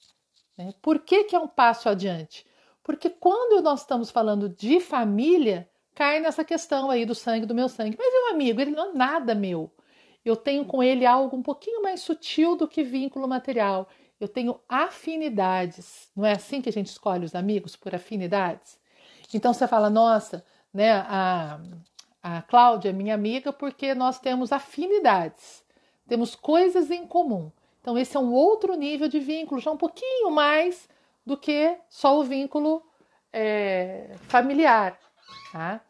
Né? 0.58 0.74
Por 0.82 1.00
que, 1.00 1.24
que 1.24 1.36
é 1.36 1.40
um 1.40 1.48
passo 1.48 1.90
adiante? 1.90 2.46
Porque 2.89 3.08
quando 3.08 3.62
nós 3.62 3.82
estamos 3.82 4.10
falando 4.10 4.49
de 4.49 4.80
família, 4.80 5.69
cai 5.93 6.19
nessa 6.19 6.43
questão 6.43 6.89
aí 6.89 7.06
do 7.06 7.13
sangue 7.13 7.45
do 7.45 7.54
meu 7.54 7.69
sangue. 7.69 7.95
Mas 7.95 8.12
um 8.12 8.34
amigo, 8.34 8.60
ele 8.60 8.71
não 8.71 8.89
é 8.89 8.93
nada 8.93 9.36
meu. 9.36 9.71
Eu 10.25 10.36
tenho 10.36 10.65
com 10.65 10.82
ele 10.82 11.06
algo 11.06 11.38
um 11.38 11.43
pouquinho 11.43 11.84
mais 11.84 12.02
sutil 12.02 12.56
do 12.56 12.67
que 12.67 12.82
vínculo 12.82 13.28
material. 13.28 13.88
Eu 14.19 14.28
tenho 14.28 14.60
afinidades. 14.67 16.10
Não 16.15 16.25
é 16.25 16.32
assim 16.32 16.63
que 16.63 16.69
a 16.69 16.71
gente 16.71 16.88
escolhe 16.88 17.25
os 17.25 17.36
amigos 17.36 17.75
por 17.75 17.93
afinidades? 17.93 18.80
Então 19.32 19.54
você 19.54 19.67
fala, 19.67 19.88
nossa, 19.91 20.43
né, 20.73 20.93
a, 20.93 21.60
a 22.23 22.41
Cláudia 22.41 22.89
é 22.89 22.91
minha 22.91 23.13
amiga 23.13 23.54
porque 23.54 23.93
nós 23.93 24.19
temos 24.19 24.52
afinidades, 24.52 25.63
temos 26.08 26.34
coisas 26.34 26.89
em 26.89 27.06
comum. 27.06 27.52
Então, 27.82 27.95
esse 27.99 28.17
é 28.17 28.19
um 28.19 28.34
outro 28.34 28.73
nível 28.73 29.08
de 29.08 29.19
vínculo, 29.19 29.62
já 29.62 29.69
um 29.69 29.78
pouquinho 29.78 30.32
mais 30.32 30.89
do 31.25 31.38
que 31.38 31.77
só 31.89 32.19
o 32.19 32.23
vínculo 32.23 32.84
é, 33.32 34.15
familiar. 34.27 34.97
Tá? 35.51 35.82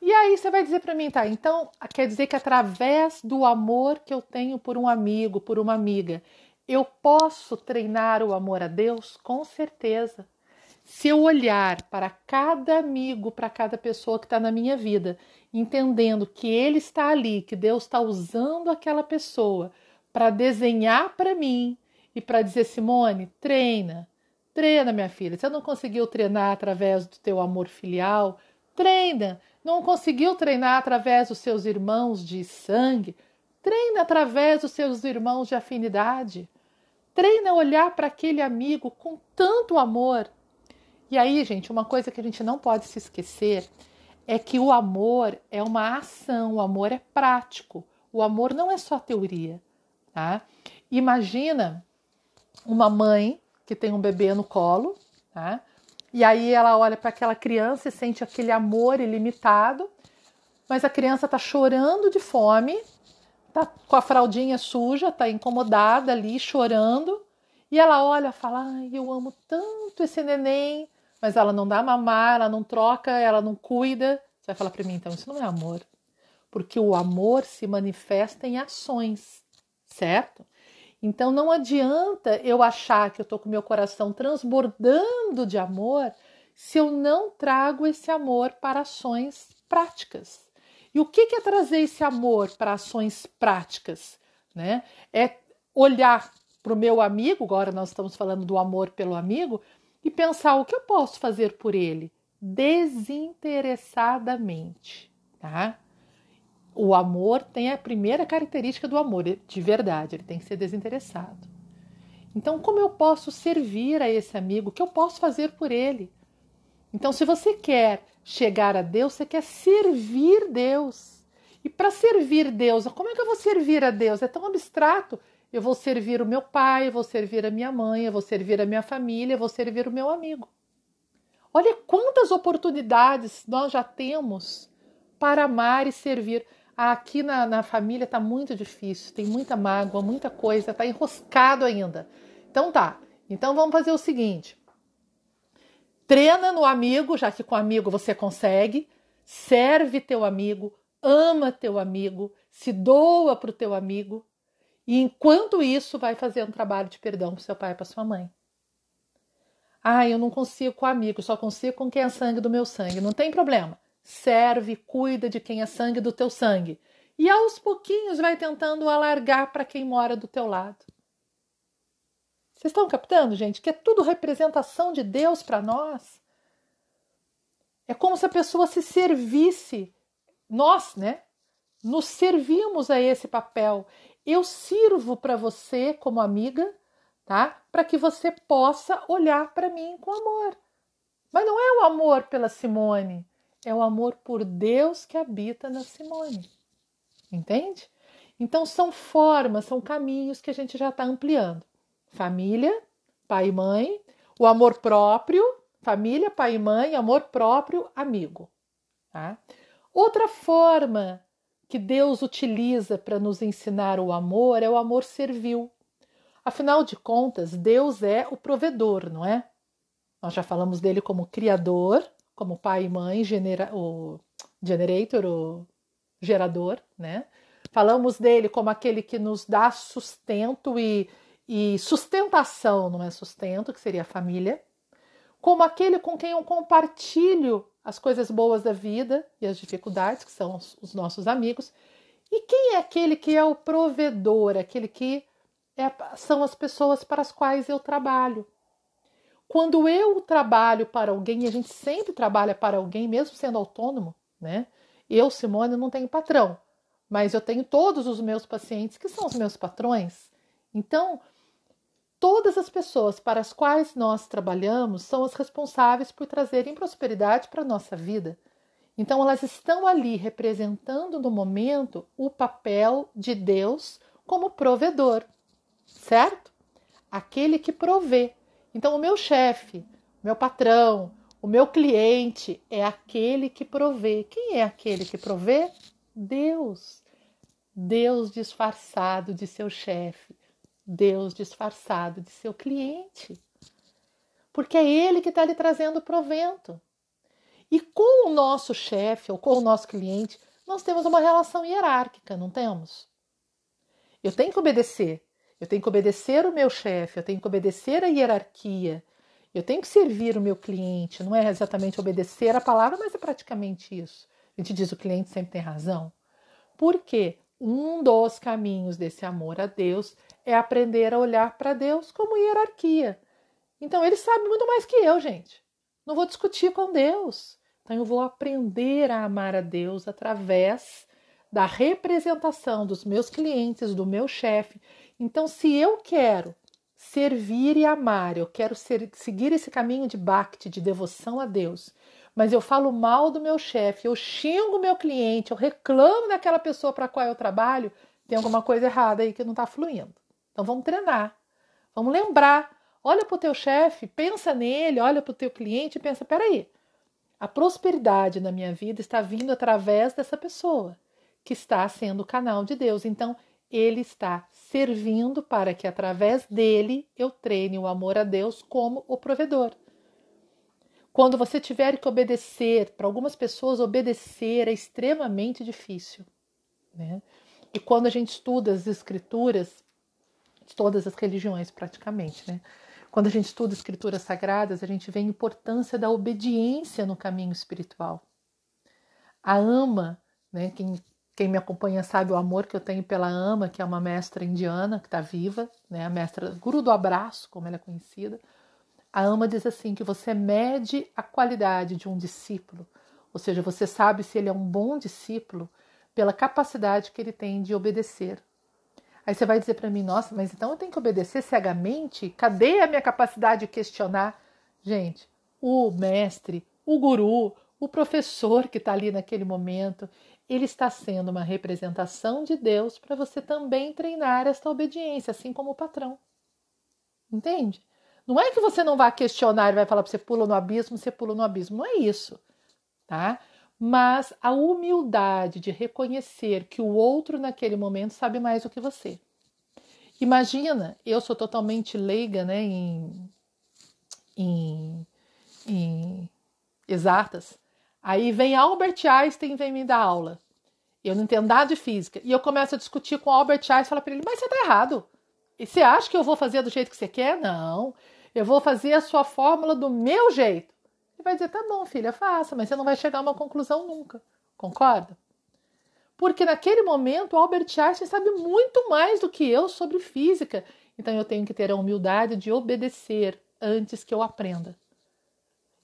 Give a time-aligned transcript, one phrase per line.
[0.00, 1.26] E aí você vai dizer para mim, tá?
[1.26, 5.74] Então quer dizer que através do amor que eu tenho por um amigo, por uma
[5.74, 6.22] amiga,
[6.66, 9.16] eu posso treinar o amor a Deus?
[9.22, 10.26] Com certeza.
[10.84, 15.16] Se eu olhar para cada amigo, para cada pessoa que está na minha vida,
[15.52, 19.70] entendendo que ele está ali, que Deus está usando aquela pessoa
[20.12, 21.78] para desenhar para mim
[22.14, 24.08] e para dizer: Simone, treina,
[24.54, 25.36] treina, minha filha.
[25.36, 28.38] Você não conseguiu treinar através do teu amor filial?
[28.74, 29.40] Treina.
[29.64, 33.16] Não conseguiu treinar através dos seus irmãos de sangue?
[33.62, 36.48] Treina através dos seus irmãos de afinidade.
[37.14, 40.28] Treina a olhar para aquele amigo com tanto amor
[41.12, 43.68] e aí, gente, uma coisa que a gente não pode se esquecer
[44.26, 47.84] é que o amor é uma ação, o amor é prático.
[48.10, 49.60] O amor não é só teoria,
[50.10, 50.40] tá?
[50.90, 51.84] Imagina
[52.64, 53.38] uma mãe
[53.72, 54.94] que tem um bebê no colo,
[55.32, 55.58] tá?
[56.12, 59.88] E aí ela olha para aquela criança e sente aquele amor ilimitado,
[60.68, 62.78] mas a criança está chorando de fome,
[63.50, 67.24] tá com a fraldinha suja, tá incomodada ali, chorando,
[67.70, 70.86] e ela olha e fala: Ai, eu amo tanto esse neném,
[71.18, 74.22] mas ela não dá mamar, ela não troca, ela não cuida.
[74.38, 75.80] Você vai falar para mim, então, isso não é amor.
[76.50, 79.42] Porque o amor se manifesta em ações,
[79.86, 80.44] certo?
[81.02, 86.12] Então não adianta eu achar que eu estou com meu coração transbordando de amor
[86.54, 90.46] se eu não trago esse amor para ações práticas.
[90.94, 94.20] E o que é trazer esse amor para ações práticas?
[94.54, 94.84] Né?
[95.12, 95.38] É
[95.74, 96.30] olhar
[96.62, 99.60] para o meu amigo, agora nós estamos falando do amor pelo amigo,
[100.04, 105.78] e pensar o que eu posso fazer por ele desinteressadamente, tá?
[106.74, 111.48] O amor tem a primeira característica do amor, de verdade, ele tem que ser desinteressado.
[112.34, 114.70] Então, como eu posso servir a esse amigo?
[114.70, 116.10] O que eu posso fazer por ele?
[116.92, 121.22] Então, se você quer chegar a Deus, você quer servir Deus.
[121.64, 124.22] E para servir Deus, como é que eu vou servir a Deus?
[124.22, 125.18] É tão abstrato.
[125.52, 128.60] Eu vou servir o meu pai, eu vou servir a minha mãe, eu vou servir
[128.60, 130.48] a minha família, eu vou servir o meu amigo.
[131.52, 134.70] Olha quantas oportunidades nós já temos
[135.18, 136.44] para amar e servir.
[136.76, 142.08] Aqui na, na família está muito difícil, tem muita mágoa, muita coisa, está enroscado ainda.
[142.50, 142.98] Então tá.
[143.28, 144.56] Então vamos fazer o seguinte:
[146.06, 148.88] treina no amigo, já que com amigo você consegue,
[149.24, 154.26] serve teu amigo, ama teu amigo, se doa para o teu amigo,
[154.86, 158.04] e enquanto isso, vai fazer um trabalho de perdão para seu pai e para sua
[158.04, 158.30] mãe.
[159.82, 163.00] Ah, eu não consigo com amigo, só consigo com quem é sangue do meu sangue.
[163.00, 163.78] Não tem problema.
[164.02, 166.80] Serve, cuida de quem é sangue do teu sangue.
[167.18, 170.84] e aos pouquinhos vai tentando alargar para quem mora do teu lado.
[172.54, 176.20] Vocês estão captando, gente, que é tudo representação de Deus para nós?
[177.86, 179.94] É como se a pessoa se servisse,
[180.48, 181.22] nós, né?
[181.82, 183.86] Nos servimos a esse papel.
[184.24, 186.72] Eu sirvo para você como amiga,
[187.24, 187.62] tá?
[187.70, 190.56] Para que você possa olhar para mim com amor.
[191.32, 193.26] Mas não é o amor pela Simone,
[193.64, 196.50] é o amor por Deus que habita na Simone.
[197.30, 197.88] Entende?
[198.38, 201.64] Então são formas, são caminhos que a gente já está ampliando.
[202.06, 202.82] Família,
[203.28, 204.00] pai e mãe,
[204.38, 205.42] o amor próprio,
[205.80, 208.50] família, pai e mãe, amor próprio, amigo.
[209.10, 209.38] Tá?
[209.94, 211.24] Outra forma
[211.68, 215.70] que Deus utiliza para nos ensinar o amor é o amor servil.
[216.44, 219.48] Afinal de contas, Deus é o provedor, não é?
[220.20, 222.04] Nós já falamos dele como criador,
[222.34, 224.18] como pai e mãe, genera, o
[224.62, 225.66] generator, o
[226.20, 227.26] gerador, né?
[227.70, 231.08] Falamos dele como aquele que nos dá sustento e,
[231.48, 234.62] e sustentação, não é sustento, que seria a família,
[235.40, 240.30] como aquele com quem eu compartilho as coisas boas da vida e as dificuldades, que
[240.30, 241.72] são os, os nossos amigos.
[242.30, 245.24] E quem é aquele que é o provedor, aquele que
[245.76, 248.46] é, são as pessoas para as quais eu trabalho.
[249.52, 254.14] Quando eu trabalho para alguém, e a gente sempre trabalha para alguém, mesmo sendo autônomo,
[254.40, 254.66] né?
[255.10, 256.56] Eu, Simone, não tenho patrão,
[257.06, 260.30] mas eu tenho todos os meus pacientes que são os meus patrões.
[260.72, 261.20] Então,
[262.18, 267.60] todas as pessoas para as quais nós trabalhamos são as responsáveis por trazerem prosperidade para
[267.60, 268.38] a nossa vida.
[268.96, 275.22] Então, elas estão ali representando no momento o papel de Deus como provedor,
[275.84, 276.50] certo?
[277.10, 278.34] Aquele que provê.
[278.74, 279.84] Então, o meu chefe,
[280.22, 284.24] meu patrão, o meu cliente é aquele que provê.
[284.24, 285.70] Quem é aquele que provê?
[286.14, 287.02] Deus.
[287.74, 290.36] Deus disfarçado de seu chefe.
[290.86, 293.42] Deus disfarçado de seu cliente.
[294.52, 296.80] Porque é ele que está lhe trazendo provento.
[297.70, 302.36] E com o nosso chefe ou com o nosso cliente, nós temos uma relação hierárquica,
[302.36, 303.08] não temos?
[304.22, 305.24] Eu tenho que obedecer.
[305.62, 309.00] Eu tenho que obedecer o meu chefe, eu tenho que obedecer a hierarquia,
[309.54, 313.18] eu tenho que servir o meu cliente, não é exatamente obedecer a palavra, mas é
[313.18, 314.26] praticamente isso.
[314.58, 316.12] A gente diz o cliente sempre tem razão.
[316.76, 322.36] Porque um dos caminhos desse amor a Deus é aprender a olhar para Deus como
[322.36, 323.16] hierarquia.
[323.80, 325.62] Então ele sabe muito mais que eu, gente.
[326.04, 327.56] Não vou discutir com Deus.
[327.84, 331.06] Então eu vou aprender a amar a Deus através
[331.52, 334.80] da representação dos meus clientes, do meu chefe.
[335.22, 336.52] Então, se eu quero
[336.96, 341.94] servir e amar, eu quero ser, seguir esse caminho de bhakti, de devoção a Deus,
[342.34, 346.92] mas eu falo mal do meu chefe, eu xingo meu cliente, eu reclamo daquela pessoa
[346.92, 347.92] para qual eu trabalho,
[348.26, 350.12] tem alguma coisa errada aí que não está fluindo.
[350.50, 351.36] Então vamos treinar,
[351.94, 352.76] vamos lembrar.
[353.04, 356.68] Olha para o teu chefe, pensa nele, olha para o teu cliente e pensa: peraí,
[357.38, 360.98] a prosperidade na minha vida está vindo através dessa pessoa
[361.44, 363.04] que está sendo o canal de Deus.
[363.04, 363.36] Então,
[363.72, 369.16] ele está servindo para que através dele eu treine o amor a Deus como o
[369.16, 369.72] provedor.
[371.12, 376.24] Quando você tiver que obedecer, para algumas pessoas obedecer é extremamente difícil.
[376.94, 377.20] Né?
[377.72, 379.82] E quando a gente estuda as escrituras,
[380.66, 382.60] de todas as religiões praticamente, né?
[383.10, 387.52] Quando a gente estuda escrituras sagradas, a gente vê a importância da obediência no caminho
[387.52, 388.26] espiritual.
[389.42, 390.18] A ama,
[390.50, 390.94] né, quem
[391.34, 394.44] quem me acompanha sabe o amor que eu tenho pela Ama, que é uma mestra
[394.44, 396.04] indiana que está viva, né?
[396.04, 398.38] a mestra Guru do Abraço, como ela é conhecida.
[399.12, 402.86] A Ama diz assim que você mede a qualidade de um discípulo,
[403.32, 405.68] ou seja, você sabe se ele é um bom discípulo
[406.14, 408.42] pela capacidade que ele tem de obedecer.
[409.26, 412.28] Aí você vai dizer para mim, nossa, mas então eu tenho que obedecer cegamente?
[412.30, 414.38] Cadê a minha capacidade de questionar?
[414.82, 415.28] Gente,
[415.60, 420.08] o mestre, o guru, o professor que está ali naquele momento,
[420.48, 425.70] ele está sendo uma representação de Deus para você também treinar esta obediência, assim como
[425.70, 426.18] o patrão.
[427.30, 427.82] Entende?
[428.26, 430.96] Não é que você não vai questionar e vai falar para você pula no abismo,
[430.96, 431.78] você pula no abismo.
[431.78, 432.38] Não é isso,
[433.06, 433.40] tá?
[433.78, 439.18] Mas a humildade de reconhecer que o outro naquele momento sabe mais do que você.
[440.20, 443.30] Imagina, eu sou totalmente leiga né, em,
[444.36, 445.06] em,
[445.66, 446.30] em
[446.86, 447.58] exatas.
[448.02, 450.38] Aí vem Albert Einstein vem me dar aula.
[451.04, 452.20] Eu não entendo nada de física.
[452.24, 455.06] E eu começo a discutir com Albert Einstein falo para ele: Mas você está errado.
[455.58, 457.38] E você acha que eu vou fazer do jeito que você quer?
[457.38, 457.94] Não.
[458.34, 460.74] Eu vou fazer a sua fórmula do meu jeito.
[461.14, 463.86] Ele vai dizer: Tá bom, filha, faça, mas você não vai chegar a uma conclusão
[463.86, 464.22] nunca.
[464.56, 465.16] Concorda?
[466.16, 470.64] Porque naquele momento, Albert Einstein sabe muito mais do que eu sobre física.
[470.96, 474.76] Então eu tenho que ter a humildade de obedecer antes que eu aprenda.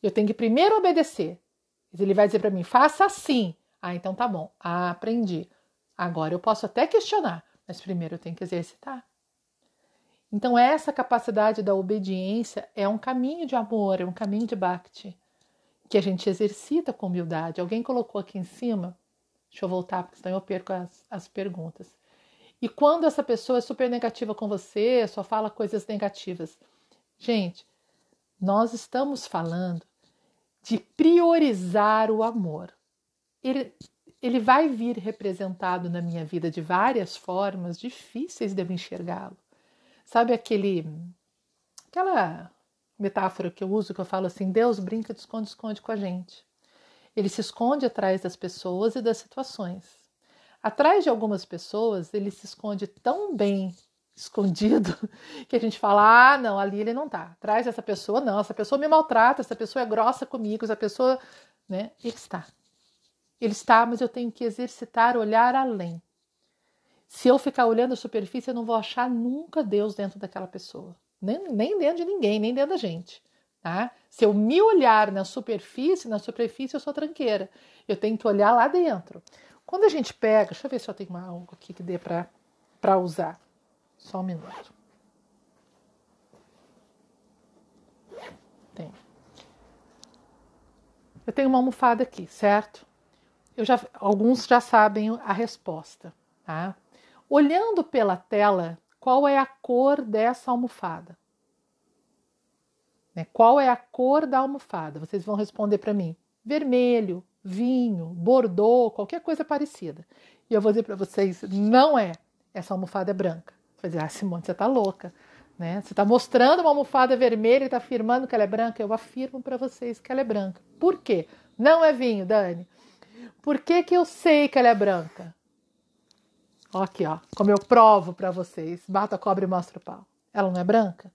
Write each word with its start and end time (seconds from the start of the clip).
Eu 0.01 0.11
tenho 0.11 0.27
que 0.27 0.35
primeiro 0.35 0.77
obedecer. 0.77 1.39
Ele 1.97 2.15
vai 2.15 2.27
dizer 2.27 2.41
para 2.41 2.51
mim: 2.51 2.63
faça 2.63 3.05
assim. 3.05 3.55
Ah, 3.81 3.95
então 3.95 4.15
tá 4.15 4.27
bom. 4.27 4.51
Ah, 4.59 4.91
aprendi. 4.91 5.49
Agora 5.97 6.35
eu 6.35 6.39
posso 6.39 6.67
até 6.67 6.87
questionar, 6.87 7.45
mas 7.67 7.81
primeiro 7.81 8.15
eu 8.15 8.19
tenho 8.19 8.37
que 8.37 8.45
exercitar. 8.45 9.05
Então, 10.31 10.59
essa 10.59 10.93
capacidade 10.93 11.63
da 11.63 11.75
obediência 11.75 12.69
é 12.77 12.87
um 12.87 12.99
caminho 12.99 13.47
de 13.47 13.57
amor, 13.57 14.01
é 14.01 14.05
um 14.05 14.13
caminho 14.13 14.47
de 14.47 14.55
bhakti, 14.55 15.19
que 15.89 15.97
a 15.97 16.03
gente 16.03 16.29
exercita 16.29 16.93
com 16.93 17.07
humildade. 17.07 17.61
Alguém 17.61 17.83
colocou 17.83 18.21
aqui 18.21 18.39
em 18.39 18.45
cima, 18.45 18.97
deixa 19.51 19.65
eu 19.65 19.69
voltar, 19.69 20.03
porque 20.03 20.21
senão 20.21 20.37
eu 20.37 20.41
perco 20.41 20.73
as, 20.73 21.03
as 21.11 21.27
perguntas. 21.27 21.97
E 22.61 22.69
quando 22.69 23.07
essa 23.07 23.23
pessoa 23.23 23.59
é 23.59 23.63
super 23.63 23.89
negativa 23.89 24.35
com 24.35 24.47
você, 24.47 25.07
só 25.09 25.25
fala 25.25 25.49
coisas 25.49 25.87
negativas. 25.87 26.59
Gente, 27.17 27.67
nós 28.39 28.75
estamos 28.75 29.27
falando 29.27 29.83
de 30.69 30.79
priorizar 30.79 32.11
o 32.11 32.23
amor. 32.23 32.71
Ele, 33.43 33.73
ele 34.21 34.39
vai 34.39 34.69
vir 34.69 34.99
representado 34.99 35.89
na 35.89 36.03
minha 36.03 36.27
vida 36.27 36.51
de 36.51 36.61
várias 36.61 37.17
formas 37.17 37.81
difíceis 37.81 38.53
de 38.53 38.61
eu 38.61 38.71
enxergá-lo. 38.71 39.37
Sabe 40.05 40.35
aquele 40.35 40.85
aquela 41.87 42.51
metáfora 42.99 43.51
que 43.51 43.65
eu 43.65 43.73
uso 43.73 43.95
que 43.95 44.01
eu 44.01 44.05
falo 44.05 44.27
assim, 44.27 44.53
Deus 44.53 44.79
brinca 44.79 45.15
de 45.15 45.21
esconde 45.21 45.49
esconde 45.49 45.81
com 45.81 45.91
a 45.91 45.97
gente. 45.97 46.45
Ele 47.17 47.31
se 47.31 47.41
esconde 47.41 47.87
atrás 47.87 48.21
das 48.21 48.37
pessoas 48.37 48.95
e 48.95 49.01
das 49.01 49.17
situações. 49.17 49.97
Atrás 50.63 51.03
de 51.03 51.09
algumas 51.09 51.47
pessoas, 51.47 52.13
ele 52.13 52.31
se 52.31 52.45
esconde 52.45 52.87
tão 52.87 53.35
bem 53.35 53.75
escondido 54.19 54.97
que 55.49 55.57
a 55.57 55.61
gente 55.61 55.79
fala: 55.79 56.35
"Ah, 56.35 56.39
não, 56.39 56.59
ali 56.59 56.81
ele 56.81 56.93
não 56.93 57.09
tá. 57.09 57.33
Atrás 57.33 57.67
dessa 57.67 57.83
pessoa 57.83 58.21
não, 58.21 58.41
essa 58.41 58.55
pessoa 58.55 58.79
me 58.79 58.89
maltrata, 58.89 59.41
essa 59.41 59.57
pessoa 59.57 59.83
é 59.83 59.87
grossa 59.87 60.27
comigo, 60.27 60.65
essa 60.65 60.77
pessoa, 60.77 61.19
né? 61.69 61.93
Ele 62.03 62.15
está. 62.15 62.47
Ele 63.41 63.53
está, 63.53 63.87
mas 63.87 64.01
eu 64.01 64.09
tenho 64.09 64.33
que 64.33 64.45
exercitar 64.45 65.17
olhar 65.17 65.55
além. 65.55 66.03
Se 67.07 67.29
eu 67.29 67.39
ficar 67.39 67.67
olhando 67.67 67.93
a 67.93 67.97
superfície, 67.97 68.51
eu 68.51 68.55
não 68.55 68.65
vou 68.65 68.77
achar 68.77 69.09
nunca 69.09 69.63
Deus 69.63 69.95
dentro 69.95 70.19
daquela 70.19 70.47
pessoa. 70.47 70.95
Nem, 71.21 71.49
nem 71.53 71.79
dentro 71.79 71.99
de 71.99 72.05
ninguém, 72.05 72.39
nem 72.39 72.53
dentro 72.53 72.71
da 72.71 72.77
gente. 72.77 73.23
Tá? 73.61 73.91
Se 74.11 74.25
eu 74.25 74.35
me 74.35 74.61
olhar 74.61 75.11
na 75.11 75.25
superfície, 75.25 76.09
na 76.09 76.19
superfície 76.19 76.77
eu 76.77 76.81
sou 76.81 76.93
tranqueira. 76.93 77.49
Eu 77.87 77.97
tenho 77.97 78.19
que 78.19 78.27
olhar 78.27 78.53
lá 78.53 78.69
dentro. 78.69 79.23
Quando 79.65 79.85
a 79.85 79.89
gente 79.89 80.13
pega, 80.13 80.51
deixa 80.51 80.67
eu 80.67 80.71
ver 80.71 80.79
se 80.79 80.89
eu 80.89 80.95
tenho 80.95 81.17
algo 81.17 81.55
aqui 81.55 81.73
que 81.73 81.83
dê 81.83 81.99
para 81.99 82.99
usar. 82.99 83.41
Só 83.99 84.21
um 84.21 84.23
minuto. 84.23 84.73
Tem. 88.75 88.91
Eu 91.27 91.33
tenho 91.33 91.49
uma 91.49 91.59
almofada 91.59 92.05
aqui, 92.05 92.27
certo? 92.27 92.87
Eu 93.57 93.65
já, 93.65 93.79
alguns 93.95 94.47
já 94.47 94.61
sabem 94.61 95.11
a 95.25 95.33
resposta, 95.33 96.15
tá? 96.45 96.75
Olhando 97.29 97.85
pela 97.85 98.17
tela, 98.17 98.79
qual 99.01 99.27
é 99.27 99.37
a 99.37 99.45
cor 99.45 100.01
dessa 100.01 100.51
almofada? 100.51 101.19
Né? 103.15 103.27
Qual 103.33 103.59
é 103.59 103.69
a 103.69 103.77
cor 103.77 104.27
da 104.27 104.39
almofada? 104.39 105.01
Vocês 105.01 105.25
vão 105.25 105.35
responder 105.35 105.79
para 105.79 105.93
mim: 105.93 106.17
vermelho, 106.45 107.23
vinho, 107.43 108.07
bordô, 108.07 108.93
qualquer 108.93 109.21
coisa 109.21 109.45
parecida. 109.45 110.07
E 110.49 110.55
eu 110.55 110.61
vou 110.61 110.71
dizer 110.71 110.85
para 110.85 110.95
vocês: 110.95 111.43
não 111.43 111.99
é. 111.99 112.13
Essa 112.55 112.73
almofada 112.73 113.11
é 113.11 113.15
branca. 113.15 113.58
Vai 113.81 113.91
dizer: 113.91 114.03
ah, 114.03 114.09
Simone, 114.09 114.45
você 114.45 114.53
está 114.53 114.67
louca. 114.67 115.13
Né? 115.59 115.81
Você 115.81 115.93
está 115.93 116.05
mostrando 116.05 116.61
uma 116.61 116.71
almofada 116.71 117.17
vermelha 117.17 117.65
e 117.65 117.67
está 117.67 117.79
afirmando 117.79 118.27
que 118.27 118.35
ela 118.35 118.45
é 118.45 118.47
branca. 118.47 118.83
Eu 118.83 118.93
afirmo 118.93 119.43
para 119.43 119.57
vocês 119.57 119.99
que 119.99 120.13
ela 120.13 120.21
é 120.21 120.25
branca. 120.25 120.61
Por 120.79 120.99
quê? 120.99 121.27
Não 121.59 121.85
é 121.85 121.93
vinho, 121.93 122.25
Dani. 122.25 122.67
Por 123.43 123.59
que, 123.59 123.83
que 123.83 123.97
eu 123.97 124.05
sei 124.05 124.49
que 124.49 124.59
ela 124.59 124.69
é 124.69 124.75
branca? 124.75 125.35
Ó 126.73 126.83
aqui, 126.83 127.07
ó, 127.07 127.19
como 127.37 127.51
eu 127.51 127.59
provo 127.59 128.13
para 128.13 128.31
vocês. 128.31 128.83
Bata 128.87 129.17
a 129.17 129.19
cobra 129.19 129.45
e 129.45 129.49
mostra 129.49 129.79
o 129.79 129.81
pau. 129.81 130.07
Ela 130.33 130.51
não 130.51 130.61
é 130.61 130.65
branca? 130.65 131.11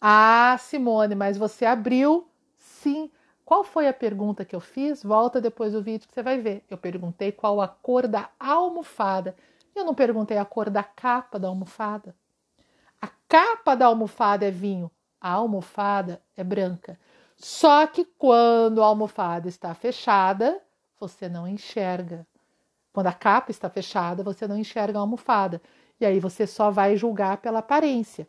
Ah, 0.00 0.56
Simone, 0.58 1.14
mas 1.14 1.36
você 1.36 1.64
abriu? 1.64 2.28
Sim. 2.58 3.10
Qual 3.44 3.62
foi 3.62 3.86
a 3.86 3.92
pergunta 3.92 4.44
que 4.44 4.56
eu 4.56 4.60
fiz? 4.60 5.02
Volta 5.04 5.40
depois 5.40 5.72
do 5.72 5.82
vídeo 5.82 6.08
que 6.08 6.14
você 6.14 6.22
vai 6.22 6.38
ver. 6.38 6.64
Eu 6.68 6.76
perguntei 6.76 7.30
qual 7.30 7.60
a 7.60 7.68
cor 7.68 8.08
da 8.08 8.28
almofada. 8.40 9.36
Eu 9.76 9.84
não 9.84 9.94
perguntei 9.94 10.38
a 10.38 10.44
cor 10.44 10.70
da 10.70 10.82
capa 10.82 11.38
da 11.38 11.48
almofada. 11.48 12.16
A 13.00 13.08
capa 13.28 13.74
da 13.74 13.84
almofada 13.84 14.46
é 14.46 14.50
vinho, 14.50 14.90
a 15.20 15.32
almofada 15.32 16.22
é 16.34 16.42
branca. 16.42 16.98
Só 17.36 17.86
que 17.86 18.02
quando 18.02 18.82
a 18.82 18.86
almofada 18.86 19.48
está 19.48 19.74
fechada, 19.74 20.58
você 20.98 21.28
não 21.28 21.46
enxerga. 21.46 22.26
Quando 22.90 23.08
a 23.08 23.12
capa 23.12 23.50
está 23.50 23.68
fechada, 23.68 24.22
você 24.22 24.48
não 24.48 24.56
enxerga 24.56 24.98
a 24.98 25.02
almofada. 25.02 25.60
E 26.00 26.06
aí 26.06 26.18
você 26.18 26.46
só 26.46 26.70
vai 26.70 26.96
julgar 26.96 27.36
pela 27.36 27.58
aparência. 27.58 28.26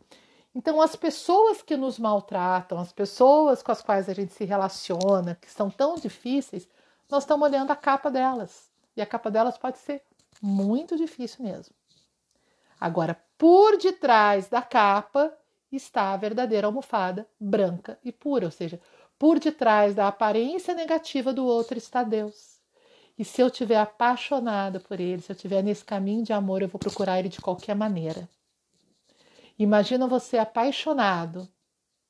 Então, 0.54 0.82
as 0.82 0.94
pessoas 0.96 1.62
que 1.62 1.78
nos 1.78 1.98
maltratam, 1.98 2.78
as 2.78 2.92
pessoas 2.92 3.62
com 3.62 3.72
as 3.72 3.80
quais 3.80 4.06
a 4.06 4.12
gente 4.12 4.34
se 4.34 4.44
relaciona, 4.44 5.34
que 5.40 5.50
são 5.50 5.70
tão 5.70 5.94
difíceis, 5.94 6.68
nós 7.08 7.22
estamos 7.22 7.48
olhando 7.48 7.70
a 7.70 7.76
capa 7.76 8.10
delas. 8.10 8.70
E 8.94 9.00
a 9.00 9.06
capa 9.06 9.30
delas 9.30 9.56
pode 9.56 9.78
ser 9.78 10.02
muito 10.40 10.96
difícil 10.96 11.44
mesmo. 11.44 11.74
Agora, 12.80 13.20
por 13.36 13.76
detrás 13.76 14.48
da 14.48 14.62
capa 14.62 15.32
está 15.70 16.12
a 16.12 16.16
verdadeira 16.16 16.66
almofada 16.66 17.28
branca 17.38 17.98
e 18.04 18.12
pura, 18.12 18.46
ou 18.46 18.50
seja, 18.50 18.80
por 19.18 19.38
detrás 19.38 19.94
da 19.94 20.08
aparência 20.08 20.74
negativa 20.74 21.32
do 21.32 21.44
outro 21.44 21.76
está 21.76 22.02
Deus. 22.02 22.58
E 23.18 23.24
se 23.24 23.40
eu 23.40 23.50
tiver 23.50 23.78
apaixonada 23.78 24.78
por 24.78 25.00
ele, 25.00 25.20
se 25.20 25.32
eu 25.32 25.36
tiver 25.36 25.62
nesse 25.62 25.84
caminho 25.84 26.22
de 26.22 26.32
amor, 26.32 26.62
eu 26.62 26.68
vou 26.68 26.78
procurar 26.78 27.18
ele 27.18 27.28
de 27.28 27.40
qualquer 27.40 27.74
maneira. 27.74 28.28
Imagina 29.58 30.06
você 30.06 30.38
apaixonado, 30.38 31.48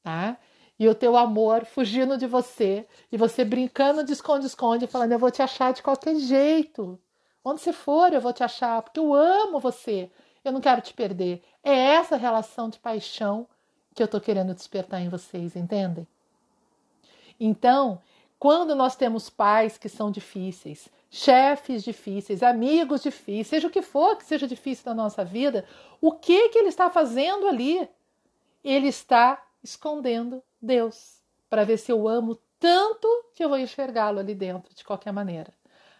tá? 0.03 0.39
E 0.79 0.87
o 0.87 0.95
teu 0.95 1.17
amor 1.17 1.65
fugindo 1.65 2.19
de 2.19 2.27
você, 2.27 2.87
e 3.11 3.17
você 3.17 3.43
brincando 3.43 4.05
de 4.05 4.13
esconde-esconde, 4.13 4.87
falando: 4.87 5.13
Eu 5.13 5.19
vou 5.19 5.31
te 5.31 5.41
achar 5.41 5.73
de 5.73 5.83
qualquer 5.83 6.15
jeito. 6.17 7.01
Onde 7.49 7.63
você 7.63 7.73
for, 7.73 8.13
eu 8.13 8.21
vou 8.21 8.33
te 8.33 8.45
achar, 8.45 8.83
porque 8.83 9.01
eu 9.01 9.15
amo 9.15 9.59
você. 9.59 10.11
Eu 10.45 10.53
não 10.53 10.61
quero 10.61 10.83
te 10.83 10.93
perder. 10.93 11.43
É 11.65 11.73
essa 11.73 12.15
relação 12.15 12.69
de 12.69 12.79
paixão 12.79 13.47
que 13.95 14.03
eu 14.03 14.05
estou 14.05 14.21
querendo 14.21 14.55
despertar 14.55 15.01
em 15.01 15.09
vocês, 15.09 15.57
entendem? 15.57 16.07
Então, 17.41 18.03
quando 18.39 18.75
nós 18.75 18.97
temos 18.97 19.31
pais 19.31 19.79
que 19.79 19.89
são 19.89 20.11
difíceis, 20.11 20.91
chefes 21.11 21.83
difíceis, 21.83 22.43
amigos 22.43 23.03
difíceis, 23.03 23.47
seja 23.47 23.67
o 23.67 23.71
que 23.71 23.81
for 23.81 24.17
que 24.17 24.27
seja 24.27 24.47
difícil 24.47 24.85
na 24.85 24.95
nossa 24.95 25.25
vida, 25.25 25.65
o 26.03 26.13
que 26.13 26.51
que 26.51 26.59
ele 26.59 26.69
está 26.69 26.91
fazendo 26.91 27.49
ali? 27.49 27.89
Ele 28.63 28.89
está 28.89 29.43
escondendo 29.65 30.43
Deus 30.61 31.23
para 31.49 31.65
ver 31.65 31.79
se 31.79 31.91
eu 31.91 32.07
amo 32.07 32.39
tanto 32.61 33.09
que 33.35 33.43
eu 33.43 33.49
vou 33.49 33.59
enxergá-lo 33.59 34.19
ali 34.19 34.35
dentro 34.35 34.75
de 34.75 34.85
qualquer 34.85 35.15
maneira. 35.15 35.58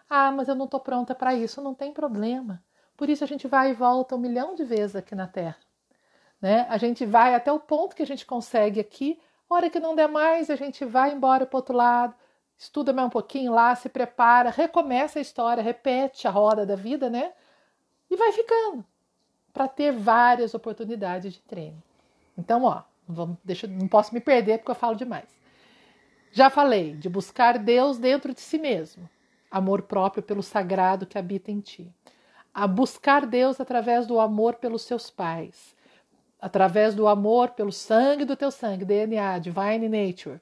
Ah, 0.09 0.31
mas 0.31 0.49
eu 0.49 0.55
não 0.55 0.65
estou 0.65 0.81
pronta 0.81 1.15
para 1.15 1.35
isso, 1.35 1.61
não 1.61 1.75
tem 1.75 1.93
problema. 1.93 2.63
Por 2.97 3.09
isso 3.09 3.23
a 3.23 3.27
gente 3.27 3.47
vai 3.47 3.71
e 3.71 3.75
volta 3.75 4.17
um 4.17 4.19
milhão 4.19 4.55
de 4.55 4.65
vezes 4.65 4.97
aqui 4.97 5.15
na 5.15 5.27
Terra. 5.27 5.57
Né? 6.41 6.67
A 6.69 6.79
gente 6.79 7.05
vai 7.05 7.35
até 7.35 7.53
o 7.53 7.61
ponto 7.61 7.95
que 7.95 8.03
a 8.03 8.07
gente 8.07 8.25
consegue 8.25 8.81
aqui, 8.81 9.21
hora 9.49 9.71
que 9.71 9.81
não 9.81 9.95
der 9.95 10.09
mais, 10.09 10.51
a 10.51 10.57
gente 10.57 10.85
vai 10.85 11.13
embora 11.13 11.47
para 11.47 11.57
outro 11.57 11.75
lado, 11.75 12.15
estuda 12.57 12.93
mais 12.93 13.07
um 13.07 13.11
pouquinho 13.11 13.53
lá, 13.53 13.75
se 13.75 13.89
prepara, 13.89 14.51
recomeça 14.51 15.19
a 15.19 15.23
história, 15.23 15.63
repete 15.63 16.27
a 16.27 16.31
roda 16.31 16.67
da 16.67 16.75
vida, 16.75 17.09
né? 17.09 17.33
E 18.11 18.17
vai 18.17 18.33
ficando 18.33 18.85
para 19.53 19.69
ter 19.69 19.93
várias 19.93 20.55
oportunidades 20.55 21.33
de 21.33 21.41
treino. 21.41 21.83
Então, 22.37 22.65
ó, 22.65 22.83
vamos, 23.07 23.37
deixa, 23.45 23.67
não 23.67 23.89
posso 23.89 24.15
me 24.15 24.21
perder 24.21 24.59
porque 24.59 24.71
eu 24.71 24.77
falo 24.77 24.95
demais. 24.95 25.29
Já 26.31 26.51
falei 26.51 26.95
de 26.95 27.09
buscar 27.09 27.59
Deus 27.59 27.99
dentro 27.99 28.35
de 28.35 28.41
si 28.41 28.59
mesmo, 28.59 29.09
amor 29.51 29.83
próprio 29.83 30.23
pelo 30.23 30.43
sagrado 30.43 31.07
que 31.07 31.19
habita 31.19 31.51
em 31.51 31.61
ti. 31.61 31.93
A 32.53 32.67
buscar 32.67 33.27
Deus 33.27 33.61
através 33.61 34.07
do 34.07 34.19
amor 34.19 34.57
pelos 34.57 34.83
seus 34.83 35.11
pais, 35.11 35.77
através 36.41 36.95
do 36.95 37.07
amor 37.07 37.51
pelo 37.51 37.73
sangue 37.73 38.25
do 38.25 38.37
teu 38.37 38.51
sangue, 38.51 38.85
DNA, 38.85 39.39
Divine 39.39 39.89
Nature 39.89 40.41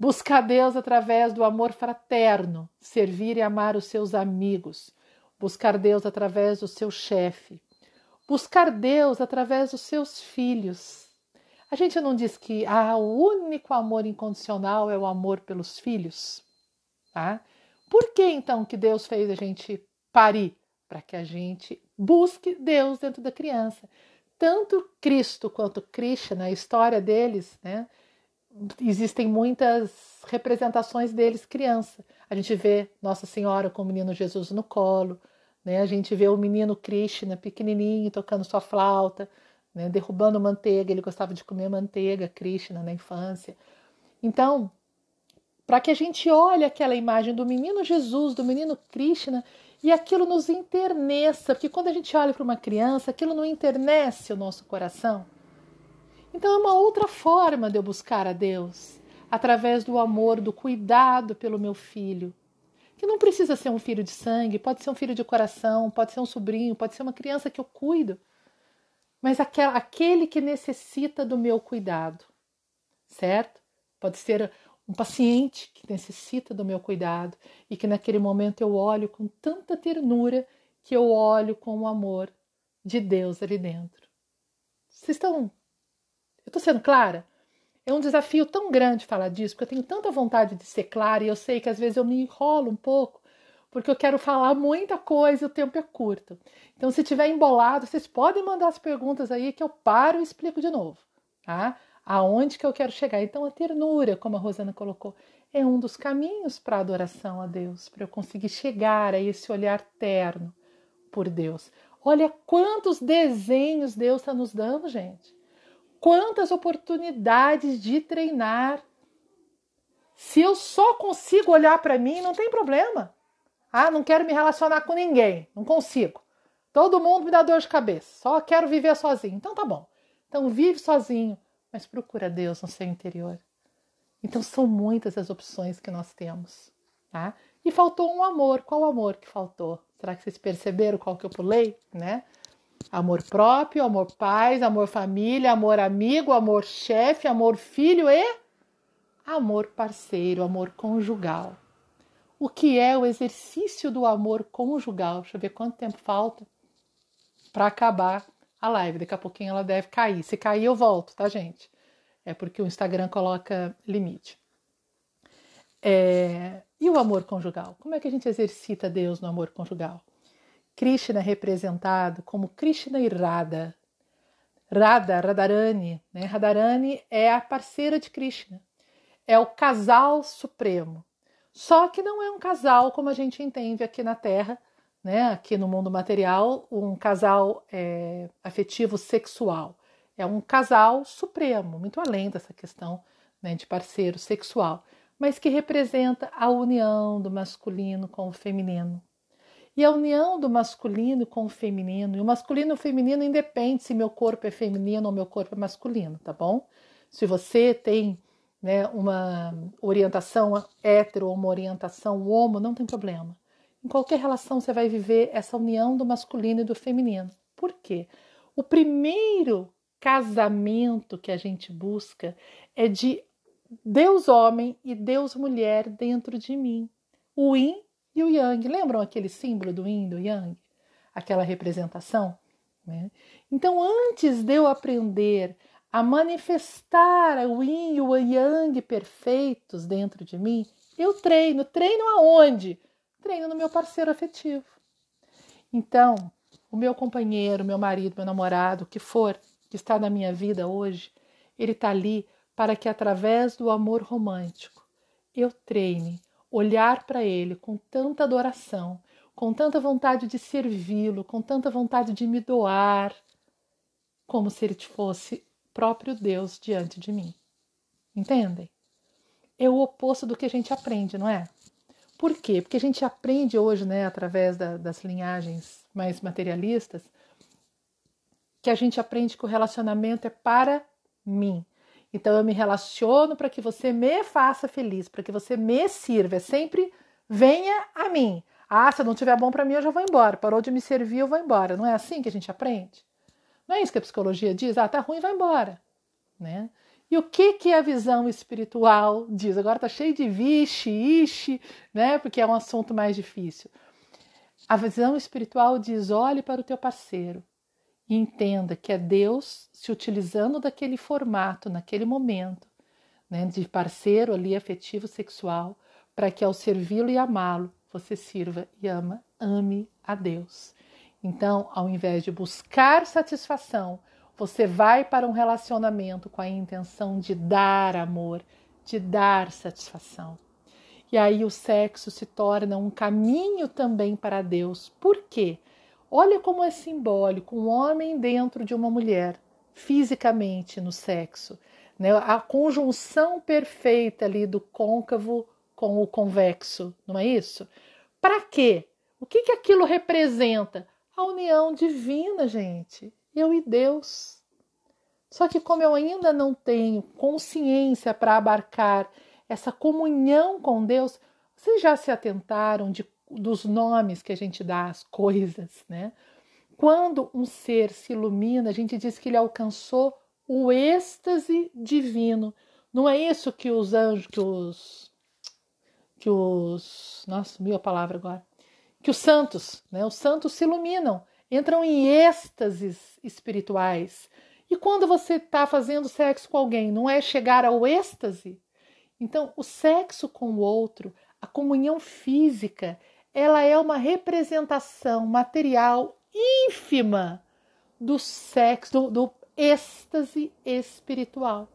Buscar 0.00 0.40
Deus 0.40 0.76
através 0.76 1.34
do 1.34 1.44
amor 1.44 1.72
fraterno, 1.72 2.66
servir 2.80 3.36
e 3.36 3.42
amar 3.42 3.76
os 3.76 3.84
seus 3.84 4.14
amigos. 4.14 4.90
Buscar 5.38 5.76
Deus 5.76 6.06
através 6.06 6.60
do 6.60 6.66
seu 6.66 6.90
chefe. 6.90 7.60
Buscar 8.26 8.70
Deus 8.70 9.20
através 9.20 9.72
dos 9.72 9.82
seus 9.82 10.18
filhos. 10.18 11.10
A 11.70 11.76
gente 11.76 12.00
não 12.00 12.14
diz 12.14 12.38
que 12.38 12.64
ah, 12.64 12.96
o 12.96 13.22
único 13.22 13.74
amor 13.74 14.06
incondicional 14.06 14.90
é 14.90 14.96
o 14.96 15.04
amor 15.04 15.40
pelos 15.40 15.78
filhos, 15.78 16.42
tá? 17.12 17.38
Por 17.90 18.14
que 18.14 18.22
então 18.22 18.64
que 18.64 18.78
Deus 18.78 19.06
fez 19.06 19.28
a 19.28 19.34
gente 19.34 19.84
parir 20.10 20.56
para 20.88 21.00
que 21.00 21.14
a 21.14 21.22
gente 21.22 21.80
busque 21.96 22.56
Deus 22.56 22.98
dentro 22.98 23.22
da 23.22 23.30
criança. 23.30 23.88
Tanto 24.36 24.90
Cristo 25.00 25.48
quanto 25.48 25.80
Krishna, 25.80 26.46
a 26.46 26.50
história 26.50 27.00
deles, 27.00 27.58
né? 27.62 27.86
Existem 28.80 29.28
muitas 29.28 29.92
representações 30.26 31.12
deles 31.12 31.46
criança. 31.46 32.04
A 32.28 32.34
gente 32.34 32.54
vê 32.56 32.90
Nossa 33.00 33.24
Senhora 33.24 33.70
com 33.70 33.82
o 33.82 33.84
menino 33.84 34.12
Jesus 34.12 34.50
no 34.50 34.64
colo, 34.64 35.20
né? 35.64 35.80
A 35.80 35.86
gente 35.86 36.12
vê 36.16 36.26
o 36.26 36.36
menino 36.36 36.74
Krishna 36.74 37.36
pequenininho 37.36 38.10
tocando 38.10 38.42
sua 38.42 38.60
flauta, 38.60 39.28
né? 39.72 39.88
derrubando 39.88 40.40
manteiga. 40.40 40.90
Ele 40.90 41.02
gostava 41.02 41.32
de 41.32 41.44
comer 41.44 41.68
manteiga, 41.68 42.26
Krishna 42.28 42.82
na 42.82 42.92
infância. 42.92 43.56
Então, 44.20 44.70
para 45.70 45.80
que 45.80 45.92
a 45.92 45.94
gente 45.94 46.28
olhe 46.28 46.64
aquela 46.64 46.96
imagem 46.96 47.32
do 47.32 47.46
menino 47.46 47.84
Jesus, 47.84 48.34
do 48.34 48.42
menino 48.42 48.76
Krishna, 48.90 49.44
e 49.80 49.92
aquilo 49.92 50.26
nos 50.26 50.48
interneça, 50.48 51.54
porque 51.54 51.68
quando 51.68 51.86
a 51.86 51.92
gente 51.92 52.16
olha 52.16 52.34
para 52.34 52.42
uma 52.42 52.56
criança, 52.56 53.12
aquilo 53.12 53.34
não 53.34 53.44
internece 53.44 54.32
o 54.32 54.36
nosso 54.36 54.64
coração. 54.64 55.24
Então 56.34 56.52
é 56.52 56.56
uma 56.56 56.74
outra 56.74 57.06
forma 57.06 57.70
de 57.70 57.78
eu 57.78 57.84
buscar 57.84 58.26
a 58.26 58.32
Deus, 58.32 58.98
através 59.30 59.84
do 59.84 59.96
amor, 59.96 60.40
do 60.40 60.52
cuidado 60.52 61.36
pelo 61.36 61.56
meu 61.56 61.72
filho, 61.72 62.34
que 62.96 63.06
não 63.06 63.16
precisa 63.16 63.54
ser 63.54 63.70
um 63.70 63.78
filho 63.78 64.02
de 64.02 64.10
sangue, 64.10 64.58
pode 64.58 64.82
ser 64.82 64.90
um 64.90 64.94
filho 64.96 65.14
de 65.14 65.22
coração, 65.22 65.88
pode 65.88 66.10
ser 66.10 66.18
um 66.18 66.26
sobrinho, 66.26 66.74
pode 66.74 66.96
ser 66.96 67.04
uma 67.04 67.12
criança 67.12 67.48
que 67.48 67.60
eu 67.60 67.64
cuido, 67.64 68.18
mas 69.22 69.38
aquele 69.38 70.26
que 70.26 70.40
necessita 70.40 71.24
do 71.24 71.38
meu 71.38 71.60
cuidado, 71.60 72.24
certo? 73.06 73.60
Pode 74.00 74.18
ser 74.18 74.50
um 74.90 74.92
paciente 74.92 75.70
que 75.72 75.88
necessita 75.88 76.52
do 76.52 76.64
meu 76.64 76.80
cuidado 76.80 77.36
e 77.70 77.76
que 77.76 77.86
naquele 77.86 78.18
momento 78.18 78.60
eu 78.60 78.74
olho 78.74 79.08
com 79.08 79.28
tanta 79.28 79.76
ternura 79.76 80.44
que 80.82 80.96
eu 80.96 81.08
olho 81.12 81.54
com 81.54 81.78
o 81.78 81.86
amor 81.86 82.28
de 82.84 82.98
Deus 82.98 83.40
ali 83.40 83.56
dentro. 83.56 84.08
Vocês 84.88 85.14
estão. 85.14 85.42
Eu 86.44 86.48
estou 86.48 86.60
sendo 86.60 86.80
clara? 86.80 87.24
É 87.86 87.92
um 87.92 88.00
desafio 88.00 88.44
tão 88.44 88.68
grande 88.72 89.06
falar 89.06 89.28
disso, 89.28 89.54
porque 89.54 89.64
eu 89.64 89.68
tenho 89.76 89.82
tanta 89.84 90.10
vontade 90.10 90.56
de 90.56 90.64
ser 90.64 90.84
clara 90.84 91.22
e 91.22 91.28
eu 91.28 91.36
sei 91.36 91.60
que 91.60 91.68
às 91.68 91.78
vezes 91.78 91.96
eu 91.96 92.04
me 92.04 92.22
enrolo 92.22 92.68
um 92.68 92.76
pouco, 92.76 93.22
porque 93.70 93.88
eu 93.88 93.96
quero 93.96 94.18
falar 94.18 94.54
muita 94.54 94.98
coisa 94.98 95.44
e 95.44 95.46
o 95.46 95.50
tempo 95.50 95.78
é 95.78 95.82
curto. 95.82 96.36
Então, 96.76 96.90
se 96.90 97.04
tiver 97.04 97.28
embolado, 97.28 97.86
vocês 97.86 98.08
podem 98.08 98.44
mandar 98.44 98.66
as 98.66 98.78
perguntas 98.78 99.30
aí 99.30 99.52
que 99.52 99.62
eu 99.62 99.68
paro 99.68 100.18
e 100.18 100.22
explico 100.22 100.60
de 100.60 100.68
novo, 100.68 100.98
tá? 101.44 101.78
Aonde 102.04 102.58
que 102.58 102.66
eu 102.66 102.72
quero 102.72 102.92
chegar? 102.92 103.22
Então, 103.22 103.44
a 103.44 103.50
ternura, 103.50 104.16
como 104.16 104.36
a 104.36 104.40
Rosana 104.40 104.72
colocou, 104.72 105.14
é 105.52 105.64
um 105.64 105.78
dos 105.78 105.96
caminhos 105.96 106.58
para 106.58 106.76
a 106.76 106.80
adoração 106.80 107.40
a 107.40 107.46
Deus, 107.46 107.88
para 107.88 108.04
eu 108.04 108.08
conseguir 108.08 108.48
chegar 108.48 109.14
a 109.14 109.20
esse 109.20 109.50
olhar 109.50 109.80
terno 109.98 110.54
por 111.10 111.28
Deus. 111.28 111.70
Olha 112.04 112.32
quantos 112.46 113.00
desenhos 113.00 113.94
Deus 113.94 114.22
está 114.22 114.32
nos 114.32 114.54
dando, 114.54 114.88
gente 114.88 115.38
quantas 116.00 116.50
oportunidades 116.50 117.80
de 117.80 118.00
treinar. 118.00 118.82
Se 120.16 120.40
eu 120.40 120.56
só 120.56 120.94
consigo 120.94 121.52
olhar 121.52 121.80
para 121.80 121.98
mim, 121.98 122.20
não 122.20 122.32
tem 122.32 122.50
problema. 122.50 123.14
Ah, 123.70 123.90
não 123.90 124.02
quero 124.02 124.24
me 124.24 124.32
relacionar 124.32 124.80
com 124.80 124.94
ninguém, 124.94 125.48
não 125.54 125.64
consigo. 125.64 126.20
Todo 126.72 127.00
mundo 127.00 127.24
me 127.24 127.30
dá 127.30 127.42
dor 127.42 127.60
de 127.60 127.68
cabeça, 127.68 128.08
só 128.20 128.40
quero 128.40 128.66
viver 128.66 128.96
sozinho. 128.96 129.36
Então 129.36 129.54
tá 129.54 129.64
bom. 129.64 129.86
Então 130.28 130.48
vive 130.48 130.78
sozinho, 130.78 131.38
mas 131.72 131.86
procura 131.86 132.28
Deus 132.28 132.62
no 132.62 132.68
seu 132.68 132.86
interior. 132.86 133.38
Então 134.22 134.42
são 134.42 134.66
muitas 134.66 135.16
as 135.16 135.30
opções 135.30 135.80
que 135.80 135.90
nós 135.90 136.12
temos, 136.12 136.72
tá? 137.10 137.34
E 137.64 137.70
faltou 137.70 138.14
um 138.14 138.22
amor. 138.22 138.62
Qual 138.62 138.84
amor 138.84 139.16
que 139.16 139.28
faltou? 139.28 139.78
Será 139.98 140.14
que 140.14 140.22
vocês 140.22 140.38
perceberam 140.38 140.98
qual 140.98 141.16
que 141.16 141.24
eu 141.24 141.30
pulei, 141.30 141.76
né? 141.92 142.24
Amor 142.90 143.22
próprio, 143.22 143.84
amor 143.84 144.10
pais, 144.12 144.62
amor 144.62 144.88
família, 144.88 145.52
amor 145.52 145.78
amigo, 145.78 146.32
amor 146.32 146.64
chefe, 146.64 147.28
amor 147.28 147.56
filho 147.56 148.08
e 148.08 148.40
amor 149.24 149.68
parceiro, 149.68 150.42
amor 150.42 150.70
conjugal. 150.72 151.56
O 152.38 152.48
que 152.48 152.78
é 152.78 152.96
o 152.96 153.04
exercício 153.04 153.90
do 153.90 154.06
amor 154.06 154.44
conjugal? 154.44 155.20
Deixa 155.20 155.36
eu 155.36 155.40
ver 155.40 155.50
quanto 155.50 155.76
tempo 155.76 155.98
falta 155.98 156.46
para 157.52 157.66
acabar 157.66 158.26
a 158.60 158.68
live. 158.68 158.98
Daqui 158.98 159.14
a 159.14 159.18
pouquinho 159.18 159.50
ela 159.50 159.64
deve 159.64 159.88
cair. 159.88 160.22
Se 160.22 160.36
cair, 160.36 160.64
eu 160.64 160.74
volto, 160.74 161.14
tá, 161.14 161.28
gente? 161.28 161.70
É 162.24 162.34
porque 162.34 162.60
o 162.62 162.66
Instagram 162.66 163.08
coloca 163.08 163.76
limite. 163.86 164.38
É... 165.82 166.62
E 166.80 166.88
o 166.90 166.98
amor 166.98 167.24
conjugal? 167.24 167.76
Como 167.80 167.94
é 167.94 168.00
que 168.00 168.08
a 168.08 168.10
gente 168.10 168.28
exercita 168.28 168.88
Deus 168.88 169.20
no 169.20 169.28
amor 169.28 169.50
conjugal? 169.50 170.02
Krishna 170.76 171.20
é 171.20 171.22
representado 171.22 172.22
como 172.22 172.48
Krishna 172.48 173.00
e 173.00 173.08
Radha. 173.08 173.74
Radha, 174.72 175.20
Radharani, 175.20 176.02
né? 176.12 176.24
Radharani 176.24 177.02
é 177.10 177.32
a 177.32 177.40
parceira 177.40 177.98
de 177.98 178.08
Krishna, 178.08 178.62
é 179.26 179.36
o 179.36 179.46
casal 179.46 180.22
supremo. 180.22 181.04
Só 181.52 181.88
que 181.88 182.02
não 182.02 182.22
é 182.22 182.30
um 182.30 182.38
casal 182.38 182.92
como 182.92 183.08
a 183.08 183.12
gente 183.12 183.42
entende 183.42 183.82
aqui 183.82 184.04
na 184.04 184.14
Terra, 184.14 184.56
né? 185.02 185.30
aqui 185.30 185.56
no 185.56 185.68
mundo 185.68 185.90
material, 185.90 186.66
um 186.70 186.94
casal 186.96 187.64
é, 187.72 188.28
afetivo 188.42 188.98
sexual. 188.98 189.78
É 190.16 190.26
um 190.26 190.40
casal 190.40 191.04
supremo, 191.04 191.78
muito 191.78 192.00
além 192.00 192.28
dessa 192.28 192.52
questão 192.52 193.02
né, 193.42 193.54
de 193.54 193.66
parceiro 193.66 194.18
sexual, 194.18 194.84
mas 195.18 195.38
que 195.38 195.48
representa 195.48 196.30
a 196.34 196.50
união 196.50 197.20
do 197.20 197.30
masculino 197.30 198.08
com 198.08 198.28
o 198.28 198.32
feminino. 198.32 199.02
E 199.76 199.84
a 199.84 199.90
união 199.90 200.38
do 200.38 200.50
masculino 200.50 201.24
com 201.24 201.46
o 201.46 201.48
feminino, 201.48 202.16
e 202.16 202.20
o 202.20 202.24
masculino 202.24 202.72
e 202.72 202.74
o 202.74 202.76
feminino 202.76 203.22
independe 203.22 203.82
se 203.82 203.94
meu 203.94 204.10
corpo 204.10 204.46
é 204.46 204.50
feminino 204.50 205.06
ou 205.06 205.12
meu 205.12 205.24
corpo 205.24 205.54
é 205.54 205.58
masculino, 205.58 206.18
tá 206.18 206.32
bom? 206.32 206.66
Se 207.08 207.24
você 207.24 207.72
tem 207.72 208.18
né, 208.60 208.86
uma 208.88 209.54
orientação 209.80 210.52
hétero 210.82 211.28
ou 211.28 211.34
uma 211.34 211.48
orientação 211.48 212.28
homo, 212.28 212.60
não 212.60 212.74
tem 212.74 212.84
problema. 212.84 213.36
Em 213.82 213.88
qualquer 213.88 214.18
relação 214.18 214.60
você 214.60 214.72
vai 214.72 214.88
viver 214.88 215.30
essa 215.32 215.56
união 215.56 215.96
do 215.96 216.04
masculino 216.04 216.60
e 216.60 216.64
do 216.64 216.74
feminino. 216.74 217.30
Por 217.56 217.72
quê? 217.72 218.08
O 218.54 218.62
primeiro 218.62 219.72
casamento 219.98 221.18
que 221.18 221.30
a 221.32 221.36
gente 221.36 221.72
busca 221.72 222.36
é 222.74 222.88
de 222.88 223.22
Deus 223.84 224.28
homem 224.28 224.76
e 224.84 224.94
Deus 224.94 225.34
mulher 225.34 225.88
dentro 225.88 226.38
de 226.38 226.56
mim. 226.56 226.88
O 227.36 227.56
yin 227.56 227.82
e 228.14 228.22
o 228.22 228.28
yang. 228.28 228.66
Lembram 228.66 229.00
aquele 229.00 229.28
símbolo 229.28 229.72
do 229.72 229.86
yin 229.86 230.06
e 230.06 230.10
do 230.10 230.18
yang? 230.18 230.56
Aquela 231.14 231.42
representação? 231.42 232.36
Né? 232.84 233.10
Então, 233.50 233.80
antes 233.80 234.42
de 234.42 234.54
eu 234.54 234.66
aprender 234.66 235.56
a 235.92 236.02
manifestar 236.02 237.46
o 237.46 237.62
yin 237.62 237.94
e 237.94 238.00
o 238.00 238.16
yang 238.16 238.80
perfeitos 238.82 239.86
dentro 239.86 240.24
de 240.24 240.36
mim, 240.38 240.66
eu 240.98 241.14
treino. 241.14 241.64
Treino 241.64 242.04
aonde? 242.18 242.78
Treino 243.20 243.48
no 243.48 243.54
meu 243.54 243.68
parceiro 243.68 244.10
afetivo. 244.10 244.64
Então, 245.72 246.14
o 246.70 246.76
meu 246.76 246.94
companheiro, 246.94 247.64
meu 247.64 247.78
marido, 247.78 248.14
meu 248.16 248.26
namorado, 248.26 248.84
o 248.84 248.86
que 248.86 248.98
for, 248.98 249.38
que 249.68 249.76
está 249.76 249.98
na 249.98 250.10
minha 250.10 250.32
vida 250.32 250.66
hoje, 250.66 251.12
ele 251.58 251.72
está 251.72 251.90
ali 251.90 252.26
para 252.56 252.74
que 252.74 252.88
através 252.88 253.56
do 253.56 253.70
amor 253.70 254.02
romântico 254.02 254.86
eu 255.34 255.52
treine 255.52 256.20
olhar 256.50 257.06
para 257.06 257.22
Ele 257.22 257.54
com 257.54 257.76
tanta 257.76 258.24
adoração, 258.24 259.00
com 259.34 259.52
tanta 259.52 259.78
vontade 259.78 260.26
de 260.26 260.38
servi-lo, 260.38 261.22
com 261.22 261.40
tanta 261.40 261.70
vontade 261.70 262.12
de 262.12 262.26
me 262.26 262.40
doar, 262.40 263.14
como 264.26 264.50
se 264.50 264.64
Ele 264.64 264.74
fosse 264.74 265.46
próprio 265.72 266.14
Deus 266.14 266.58
diante 266.58 266.98
de 266.98 267.12
mim. 267.12 267.32
Entendem? 268.14 268.68
É 269.56 269.68
o 269.68 269.78
oposto 269.78 270.26
do 270.26 270.36
que 270.36 270.46
a 270.46 270.50
gente 270.50 270.72
aprende, 270.72 271.16
não 271.16 271.28
é? 271.28 271.48
Por 272.20 272.34
quê? 272.34 272.60
Porque 272.60 272.76
a 272.76 272.80
gente 272.80 273.02
aprende 273.02 273.56
hoje, 273.56 273.86
né, 273.86 274.04
através 274.04 274.54
da, 274.54 274.76
das 274.76 275.02
linhagens 275.02 275.86
mais 275.94 276.20
materialistas, 276.20 277.02
que 278.60 278.68
a 278.68 278.74
gente 278.74 279.00
aprende 279.00 279.38
que 279.38 279.44
o 279.46 279.48
relacionamento 279.48 280.26
é 280.26 280.30
para 280.30 280.84
mim. 281.24 281.64
Então 282.12 282.36
eu 282.36 282.44
me 282.44 282.52
relaciono 282.52 283.34
para 283.34 283.48
que 283.48 283.62
você 283.62 283.90
me 283.90 284.22
faça 284.22 284.68
feliz, 284.68 285.08
para 285.08 285.22
que 285.22 285.32
você 285.32 285.56
me 285.56 285.88
sirva. 285.88 286.36
É 286.36 286.40
sempre 286.40 286.92
venha 287.26 287.86
a 287.94 288.10
mim. 288.10 288.42
Ah, 288.68 288.92
se 288.92 289.02
não 289.02 289.14
tiver 289.14 289.38
bom 289.38 289.50
para 289.50 289.64
mim, 289.64 289.72
eu 289.72 289.82
já 289.82 289.90
vou 289.90 290.02
embora. 290.02 290.36
Parou 290.36 290.60
de 290.60 290.70
me 290.70 290.82
servir, 290.82 291.20
eu 291.20 291.26
vou 291.26 291.38
embora. 291.38 291.74
Não 291.74 291.86
é 291.86 291.94
assim 291.94 292.20
que 292.20 292.28
a 292.28 292.32
gente 292.32 292.50
aprende? 292.50 293.02
Não 293.66 293.76
é 293.76 293.80
isso 293.80 293.92
que 293.92 293.98
a 293.98 294.02
psicologia 294.02 294.54
diz? 294.54 294.76
Ah, 294.76 294.86
tá 294.86 295.00
ruim, 295.00 295.20
vai 295.20 295.32
embora. 295.32 295.80
Né? 296.38 296.68
E 297.10 297.18
o 297.18 297.22
que, 297.22 297.54
que 297.54 297.72
a 297.72 297.82
visão 297.82 298.28
espiritual 298.28 299.26
diz? 299.28 299.58
Agora 299.58 299.78
tá 299.78 299.88
cheio 299.88 300.14
de 300.14 300.28
vixe, 300.28 300.90
ixe, 300.90 301.60
né? 301.92 302.18
Porque 302.18 302.40
é 302.40 302.46
um 302.46 302.54
assunto 302.54 302.94
mais 302.94 303.16
difícil. 303.16 303.68
A 304.68 304.76
visão 304.76 305.16
espiritual 305.16 305.78
diz: 305.78 306.10
olhe 306.10 306.42
para 306.42 306.60
o 306.60 306.64
teu 306.64 306.78
parceiro 306.78 307.42
e 308.08 308.14
entenda 308.14 308.76
que 308.76 308.92
é 308.92 308.98
Deus 308.98 309.68
se 309.72 309.90
utilizando 309.90 310.60
daquele 310.60 310.96
formato, 310.96 311.68
naquele 311.68 312.04
momento, 312.04 312.68
né, 313.28 313.46
de 313.46 313.68
parceiro 313.68 314.32
ali 314.32 314.54
afetivo 314.54 315.08
sexual, 315.08 315.78
para 316.14 316.30
que 316.30 316.44
ao 316.44 316.52
servi-lo 316.52 317.08
e 317.08 317.16
amá-lo, 317.16 317.72
você 317.92 318.14
sirva 318.14 318.68
e 318.80 318.88
ama, 318.88 319.24
ame 319.38 319.88
a 320.02 320.14
Deus. 320.14 320.74
Então, 321.22 321.68
ao 321.72 321.88
invés 321.88 322.24
de 322.24 322.32
buscar 322.32 323.06
satisfação, 323.06 324.00
você 324.40 324.66
vai 324.66 325.04
para 325.04 325.28
um 325.28 325.32
relacionamento 325.32 326.30
com 326.30 326.40
a 326.40 326.48
intenção 326.48 327.20
de 327.20 327.34
dar 327.34 327.94
amor, 327.94 328.42
de 328.86 328.98
dar 328.98 329.52
satisfação. 329.52 330.38
E 331.12 331.18
aí 331.18 331.44
o 331.44 331.50
sexo 331.50 332.10
se 332.10 332.24
torna 332.24 332.78
um 332.78 332.88
caminho 332.88 333.68
também 333.68 334.16
para 334.16 334.40
Deus. 334.40 334.88
Por 334.98 335.24
quê? 335.28 335.58
Olha 336.10 336.40
como 336.40 336.64
é 336.64 336.70
simbólico 336.70 337.54
um 337.54 337.68
homem 337.68 338.18
dentro 338.18 338.64
de 338.64 338.74
uma 338.74 338.90
mulher, 338.90 339.38
fisicamente 339.74 340.80
no 340.80 340.90
sexo. 340.90 341.58
Né? 341.98 342.10
A 342.16 342.40
conjunção 342.40 343.42
perfeita 343.42 344.24
ali 344.24 344.46
do 344.46 344.58
côncavo 344.58 345.46
com 345.76 346.02
o 346.02 346.06
convexo, 346.06 346.94
não 347.06 347.18
é 347.18 347.26
isso? 347.26 347.68
Para 348.22 348.40
quê? 348.40 348.88
O 349.20 349.26
que, 349.26 349.42
que 349.42 349.52
aquilo 349.52 349.84
representa? 349.84 350.88
A 351.14 351.24
união 351.24 351.74
divina, 351.74 352.48
gente. 352.48 353.12
Eu 353.34 353.52
e 353.54 353.60
Deus. 353.60 354.42
Só 355.30 355.46
que, 355.46 355.60
como 355.60 355.82
eu 355.82 355.94
ainda 355.94 356.32
não 356.32 356.52
tenho 356.52 357.02
consciência 357.02 358.12
para 358.12 358.36
abarcar 358.36 359.10
essa 359.48 359.70
comunhão 359.70 360.60
com 360.60 360.84
Deus, 360.84 361.20
vocês 361.54 361.80
já 361.80 361.96
se 361.96 362.10
atentaram 362.10 362.90
de, 362.90 363.06
dos 363.30 363.64
nomes 363.64 364.22
que 364.22 364.32
a 364.32 364.36
gente 364.36 364.64
dá 364.64 364.86
às 364.86 365.04
coisas, 365.04 365.84
né? 365.88 366.12
Quando 366.76 367.30
um 367.34 367.44
ser 367.44 367.90
se 367.90 368.12
ilumina, 368.12 368.70
a 368.70 368.72
gente 368.72 368.96
diz 368.96 369.18
que 369.18 369.28
ele 369.28 369.36
alcançou 369.36 370.16
o 370.48 370.72
êxtase 370.72 371.70
divino. 371.74 372.54
Não 372.92 373.08
é 373.08 373.16
isso 373.16 373.52
que 373.52 373.70
os 373.70 373.92
anjos, 373.92 374.26
que 374.26 374.40
os 374.40 375.10
que 376.20 376.30
os. 376.30 377.24
Nossa, 377.26 377.54
sumiu 377.54 377.74
a 377.74 377.80
palavra 377.80 378.18
agora. 378.18 378.46
Que 379.02 379.10
os 379.10 379.16
santos, 379.16 379.82
né? 379.90 380.04
Os 380.04 380.14
santos 380.14 380.52
se 380.52 380.64
iluminam, 380.64 381.24
entram 381.50 381.84
em 381.84 382.06
êxtases 382.08 383.18
espirituais. 383.22 384.28
E 384.70 384.76
quando 384.76 385.06
você 385.06 385.34
está 385.34 385.66
fazendo 385.66 386.08
sexo 386.08 386.48
com 386.48 386.56
alguém, 386.56 386.92
não 386.92 387.08
é 387.08 387.20
chegar 387.20 387.64
ao 387.64 387.86
êxtase? 387.86 388.60
Então, 389.18 389.52
o 389.56 389.62
sexo 389.62 390.28
com 390.28 390.50
o 390.50 390.60
outro, 390.60 391.14
a 391.40 391.46
comunhão 391.46 391.98
física, 391.98 392.98
ela 393.34 393.62
é 393.62 393.76
uma 393.78 393.96
representação 393.96 395.26
material 395.26 396.16
ínfima 396.34 397.42
do 398.00 398.18
sexo, 398.18 398.92
do, 398.92 399.10
do 399.10 399.32
êxtase 399.56 400.52
espiritual 400.64 401.68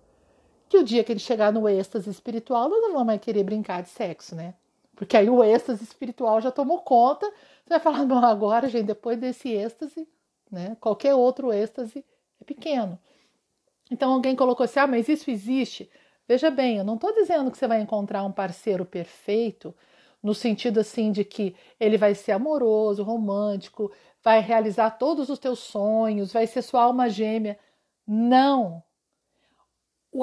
que 0.76 0.78
o 0.78 0.84
dia 0.84 1.04
que 1.04 1.12
ele 1.12 1.20
chegar 1.20 1.52
no 1.54 1.70
êxtase 1.70 2.10
espiritual, 2.10 2.70
nós 2.70 2.82
não 2.82 2.92
vamos 2.92 3.08
mais 3.08 3.22
querer 3.22 3.44
brincar 3.44 3.82
de 3.82 3.90
sexo, 3.90 4.36
né? 4.36 4.54
Porque 4.96 5.16
aí 5.16 5.30
o 5.30 5.44
êxtase 5.44 5.84
espiritual 5.84 6.42
já 6.42 6.52
tomou 6.52 6.80
conta. 6.80 7.32
Você 7.66 7.70
vai 7.70 7.80
falar, 7.80 8.06
não, 8.06 8.24
agora, 8.24 8.70
gente, 8.70 8.86
depois 8.86 9.18
desse 9.18 9.50
êxtase, 9.50 10.08
né? 10.52 10.78
Qualquer 10.80 11.16
outro 11.16 11.52
êxtase 11.52 12.06
é 12.40 12.44
pequeno. 12.44 13.00
Então 13.92 14.14
alguém 14.14 14.36
colocou 14.36 14.64
assim: 14.64 14.80
ah, 14.80 14.88
mas 14.88 15.10
isso 15.10 15.30
existe. 15.30 15.90
Veja 16.28 16.50
bem, 16.50 16.78
eu 16.78 16.84
não 16.84 16.96
estou 16.96 17.14
dizendo 17.14 17.52
que 17.52 17.58
você 17.58 17.68
vai 17.68 17.82
encontrar 17.82 18.24
um 18.24 18.32
parceiro 18.32 18.86
perfeito, 18.86 19.76
no 20.24 20.34
sentido 20.34 20.80
assim 20.80 21.12
de 21.12 21.24
que 21.24 21.56
ele 21.80 21.98
vai 21.98 22.16
ser 22.16 22.32
amoroso, 22.32 23.04
romântico, 23.04 23.92
vai 24.24 24.40
realizar 24.42 24.92
todos 24.92 25.30
os 25.30 25.38
teus 25.38 25.60
sonhos, 25.60 26.34
vai 26.34 26.48
ser 26.48 26.64
sua 26.64 26.84
alma 26.84 27.10
gêmea. 27.10 27.60
Não, 28.08 28.84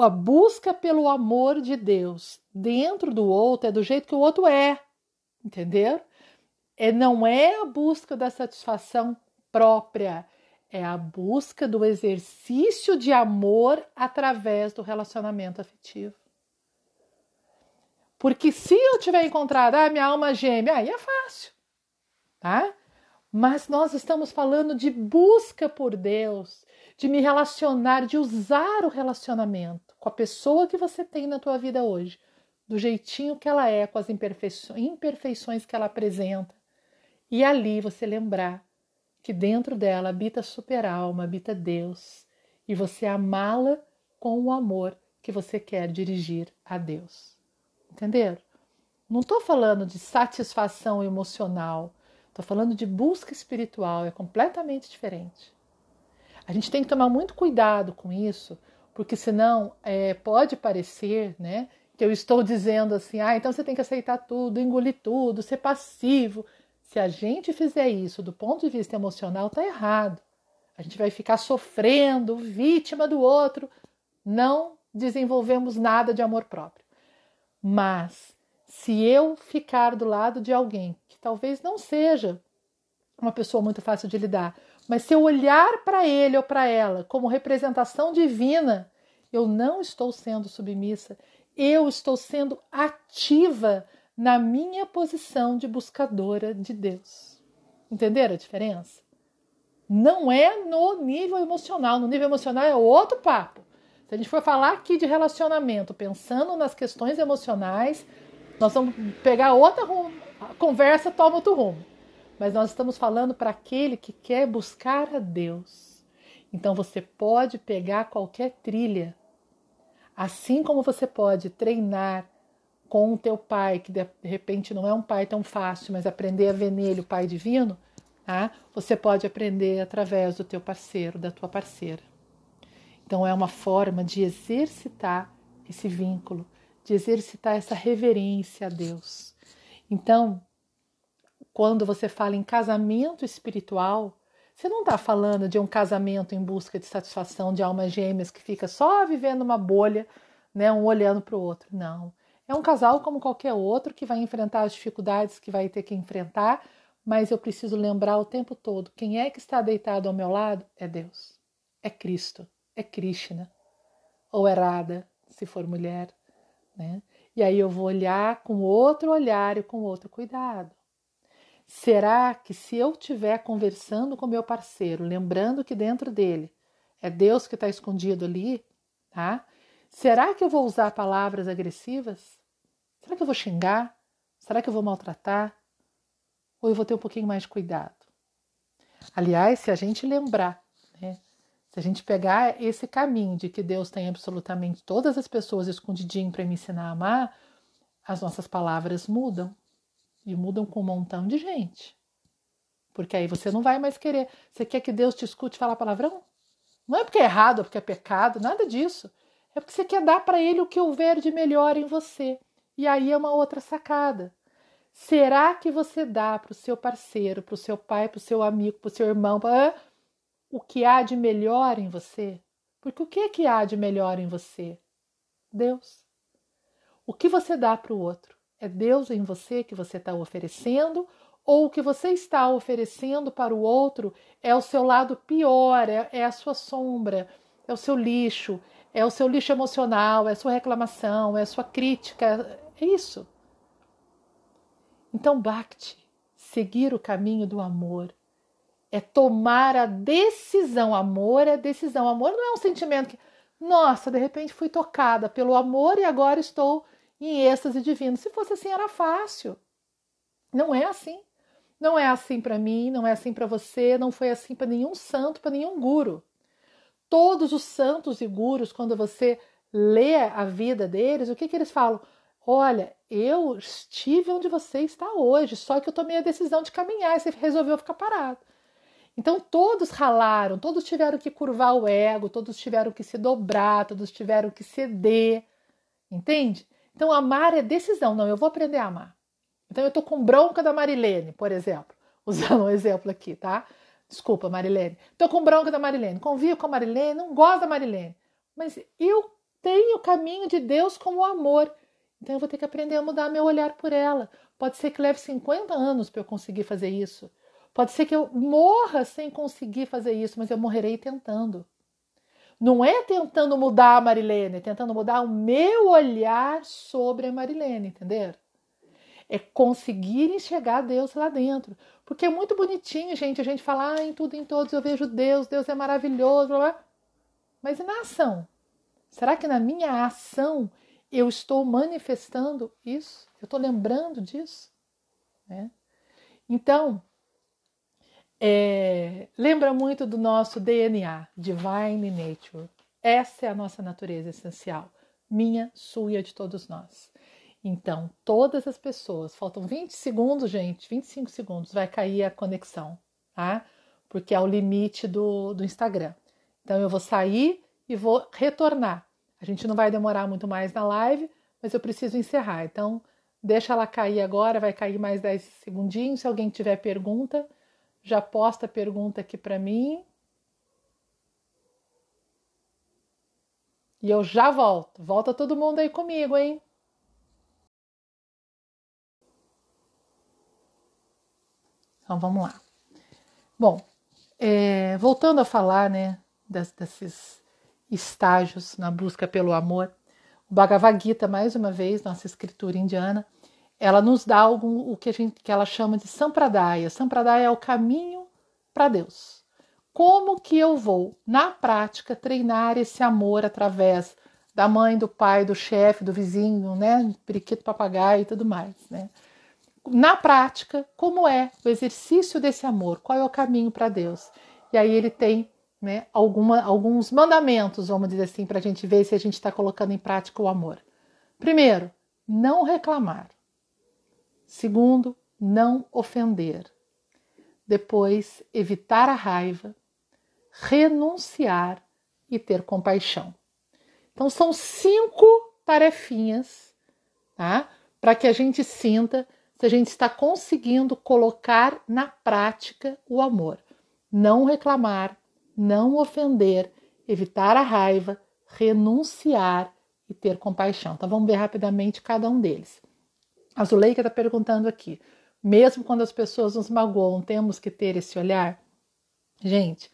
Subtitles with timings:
[0.01, 4.47] a busca pelo amor de Deus dentro do outro é do jeito que o outro
[4.47, 4.79] é,
[5.43, 6.01] entendeu?
[6.77, 9.15] É, não é a busca da satisfação
[9.51, 10.25] própria,
[10.69, 16.15] é a busca do exercício de amor através do relacionamento afetivo.
[18.17, 21.51] Porque se eu tiver encontrado a ah, minha alma gêmea, aí é fácil,
[22.39, 22.73] tá?
[23.31, 26.65] Mas nós estamos falando de busca por Deus,
[26.97, 31.57] de me relacionar, de usar o relacionamento com a pessoa que você tem na tua
[31.57, 32.19] vida hoje,
[32.67, 36.55] do jeitinho que ela é, com as imperfeições que ela apresenta.
[37.33, 38.63] E ali você lembrar
[39.23, 42.27] que dentro dela habita a super-alma, habita Deus,
[42.67, 43.79] e você amá-la
[44.19, 47.35] com o amor que você quer dirigir a Deus.
[47.91, 48.37] Entenderam?
[49.09, 51.91] Não estou falando de satisfação emocional,
[52.29, 55.51] estou falando de busca espiritual, é completamente diferente.
[56.45, 58.59] A gente tem que tomar muito cuidado com isso,
[58.93, 61.67] porque senão é, pode parecer, né,
[61.97, 65.57] que eu estou dizendo assim, ah, então você tem que aceitar tudo, engolir tudo, ser
[65.57, 66.45] passivo.
[66.93, 70.21] Se a gente fizer isso do ponto de vista emocional, tá errado.
[70.77, 73.67] A gente vai ficar sofrendo, vítima do outro.
[74.23, 76.85] Não desenvolvemos nada de amor próprio.
[77.59, 78.35] Mas
[78.67, 82.39] se eu ficar do lado de alguém que talvez não seja
[83.19, 84.55] uma pessoa muito fácil de lidar,
[84.87, 88.87] mas se eu olhar para ele ou para ela como representação divina,
[89.31, 91.17] eu não estou sendo submissa,
[91.57, 93.83] eu estou sendo ativa
[94.17, 97.41] na minha posição de buscadora de Deus.
[97.91, 99.01] Entenderam a diferença?
[99.89, 103.61] Não é no nível emocional, no nível emocional é outro papo.
[104.07, 108.05] Se a gente for falar aqui de relacionamento, pensando nas questões emocionais,
[108.59, 108.93] nós vamos
[109.23, 109.85] pegar outra
[110.57, 111.93] conversa, toma outro rumo
[112.43, 116.03] mas nós estamos falando para aquele que quer buscar a Deus.
[116.51, 119.15] Então você pode pegar qualquer trilha,
[120.15, 122.29] assim como você pode treinar
[122.93, 126.49] com o teu pai, que de repente não é um pai tão fácil, mas aprender
[126.49, 127.75] a ver nele o pai divino,
[128.23, 128.51] tá?
[128.75, 132.03] Você pode aprender através do teu parceiro, da tua parceira.
[133.03, 135.33] Então é uma forma de exercitar
[135.67, 136.45] esse vínculo,
[136.83, 139.33] de exercitar essa reverência a Deus.
[139.89, 140.39] Então,
[141.51, 144.19] quando você fala em casamento espiritual,
[144.53, 148.39] você não está falando de um casamento em busca de satisfação de almas gêmeas que
[148.39, 150.05] fica só vivendo uma bolha,
[150.53, 151.67] né, um olhando para o outro.
[151.71, 152.13] Não.
[152.47, 155.95] É um casal como qualquer outro que vai enfrentar as dificuldades que vai ter que
[155.95, 156.63] enfrentar,
[157.05, 160.65] mas eu preciso lembrar o tempo todo: quem é que está deitado ao meu lado
[160.75, 161.39] é Deus,
[161.81, 163.51] é Cristo, é Krishna,
[164.31, 166.09] ou errada, se for mulher.
[166.75, 167.01] Né?
[167.35, 170.71] E aí eu vou olhar com outro olhar e com outro cuidado.
[171.65, 176.51] Será que se eu estiver conversando com meu parceiro, lembrando que dentro dele
[177.01, 178.63] é Deus que está escondido ali,
[179.09, 179.45] tá?
[179.93, 182.39] Será que eu vou usar palavras agressivas?
[183.01, 183.95] Será que eu vou xingar?
[184.39, 185.55] Será que eu vou maltratar?
[186.59, 187.95] Ou eu vou ter um pouquinho mais de cuidado?
[189.15, 190.61] Aliás, se a gente lembrar,
[190.99, 191.19] né,
[191.69, 196.31] se a gente pegar esse caminho de que Deus tem absolutamente todas as pessoas escondidinho
[196.31, 197.37] para me ensinar a amar,
[198.03, 199.55] as nossas palavras mudam
[200.25, 201.95] e mudam com um montão de gente.
[202.93, 204.27] Porque aí você não vai mais querer.
[204.51, 206.23] Você quer que Deus te escute falar palavrão?
[206.87, 209.09] Não é porque é errado, é porque é pecado, nada disso.
[209.55, 212.39] É porque você quer dar para ele o que houver de melhor em você.
[212.77, 214.33] E aí é uma outra sacada.
[214.91, 218.43] Será que você dá para o seu parceiro, para o seu pai, para o seu
[218.43, 219.75] amigo, para o seu irmão, pra...
[220.51, 222.39] o que há de melhor em você?
[222.79, 224.77] Porque o que, é que há de melhor em você?
[225.51, 226.03] Deus.
[227.05, 228.35] O que você dá para o outro?
[228.59, 231.07] É Deus em você que você está oferecendo
[231.45, 236.09] ou o que você está oferecendo para o outro é o seu lado pior, é,
[236.11, 237.27] é, a sua sombra,
[237.67, 238.61] é o seu lixo,
[238.93, 243.27] é o seu lixo emocional, é a sua reclamação, é a sua crítica, é isso.
[245.13, 245.97] Então, Bhakti,
[246.35, 248.13] seguir o caminho do amor,
[248.91, 250.93] é tomar a decisão.
[250.93, 252.07] Amor é decisão.
[252.07, 253.19] Amor não é um sentimento que,
[253.59, 256.85] nossa, de repente fui tocada pelo amor e agora estou
[257.19, 258.17] em êxtase divino.
[258.17, 259.57] Se fosse assim, era fácil.
[260.51, 261.19] Não é assim.
[261.79, 264.93] Não é assim para mim, não é assim para você, não foi assim para nenhum
[264.93, 266.23] santo, para nenhum guru.
[267.13, 269.39] Todos os santos e gurus, quando você
[269.71, 272.01] lê a vida deles, o que, que eles falam?
[272.43, 277.15] Olha, eu estive onde você está hoje, só que eu tomei a decisão de caminhar
[277.15, 278.39] e você resolveu ficar parado.
[279.15, 284.11] Então todos ralaram, todos tiveram que curvar o ego, todos tiveram que se dobrar, todos
[284.11, 285.45] tiveram que ceder,
[286.09, 286.67] entende?
[286.95, 289.15] Então amar é decisão, não, eu vou aprender a amar.
[289.69, 291.95] Então eu tô com bronca da Marilene, por exemplo,
[292.25, 293.67] usando um exemplo aqui, tá?
[294.13, 294.95] Desculpa, Marilene.
[295.17, 298.15] Tô com bronca da Marilene, convivo com a Marilene, não gosto da Marilene,
[298.55, 301.73] mas eu tenho o caminho de Deus como amor.
[302.21, 304.29] Então eu vou ter que aprender a mudar meu olhar por ela.
[304.55, 307.31] Pode ser que leve 50 anos para eu conseguir fazer isso.
[307.73, 311.65] Pode ser que eu morra sem conseguir fazer isso, mas eu morrerei tentando.
[312.59, 317.87] Não é tentando mudar a Marilene, é tentando mudar o meu olhar sobre a Marilene,
[317.87, 318.37] entender?
[319.33, 321.75] É conseguir enxergar Deus lá dentro.
[322.05, 325.07] Porque é muito bonitinho, gente, a gente falar ah, em tudo em todos eu vejo
[325.07, 326.83] Deus, Deus é maravilhoso, blá, blá.
[327.59, 328.47] mas e na ação?
[329.09, 330.69] Será que na minha ação
[331.11, 333.27] eu estou manifestando isso?
[333.41, 334.71] Eu estou lembrando disso?
[335.47, 335.71] Né?
[336.47, 337.01] Então,
[338.39, 342.69] é, lembra muito do nosso DNA, Divine Nature.
[343.01, 344.91] Essa é a nossa natureza essencial,
[345.27, 347.09] minha, sua e de todos nós.
[347.63, 352.99] Então, todas as pessoas, faltam 20 segundos, gente, 25 segundos, vai cair a conexão,
[353.33, 353.65] tá?
[354.09, 356.13] Porque é o limite do, do Instagram.
[356.63, 359.07] Então, eu vou sair e vou retornar.
[359.39, 361.29] A gente não vai demorar muito mais na live,
[361.61, 362.65] mas eu preciso encerrar.
[362.65, 363.01] Então,
[363.41, 366.19] deixa ela cair agora, vai cair mais 10 segundinhos.
[366.19, 367.47] Se alguém tiver pergunta,
[368.01, 370.03] já posta a pergunta aqui para mim.
[374.01, 375.01] E eu já volto.
[375.01, 376.61] Volta todo mundo aí comigo, hein?
[382.03, 382.53] Então vamos lá.
[383.57, 383.81] Bom,
[384.39, 387.41] é, voltando a falar né, desses
[387.89, 389.93] estágios na busca pelo amor,
[390.49, 393.25] o Bhagavad Gita, mais uma vez, nossa escritura indiana,
[393.79, 396.89] ela nos dá algum, o que, a gente, que ela chama de Sampradaya.
[396.89, 398.27] Sampradaya é o caminho
[398.73, 399.43] para Deus.
[399.93, 404.15] Como que eu vou, na prática, treinar esse amor através
[404.55, 409.09] da mãe, do pai, do chefe, do vizinho, né, periquito, papagaio e tudo mais, né?
[409.87, 414.31] Na prática, como é o exercício desse amor, qual é o caminho para Deus.
[414.71, 415.49] E aí ele tem
[415.81, 419.51] né, alguma, alguns mandamentos, vamos dizer assim, para a gente ver se a gente está
[419.51, 420.81] colocando em prática o amor.
[421.37, 421.91] Primeiro,
[422.27, 423.29] não reclamar.
[424.47, 426.71] Segundo, não ofender.
[427.67, 429.75] Depois, evitar a raiva,
[430.51, 431.83] renunciar
[432.29, 433.33] e ter compaixão.
[434.13, 435.25] Então, são cinco
[435.65, 436.73] tarefinhas,
[437.35, 437.69] tá?
[437.99, 439.27] Para que a gente sinta
[439.63, 443.57] se a gente está conseguindo colocar na prática o amor.
[444.11, 445.17] Não reclamar,
[445.55, 446.69] não ofender,
[447.07, 449.73] evitar a raiva, renunciar
[450.09, 450.95] e ter compaixão.
[450.95, 452.81] Então vamos ver rapidamente cada um deles.
[453.55, 454.99] A Zuleika está perguntando aqui:
[455.41, 458.61] mesmo quando as pessoas nos magoam, temos que ter esse olhar?
[459.41, 459.89] Gente,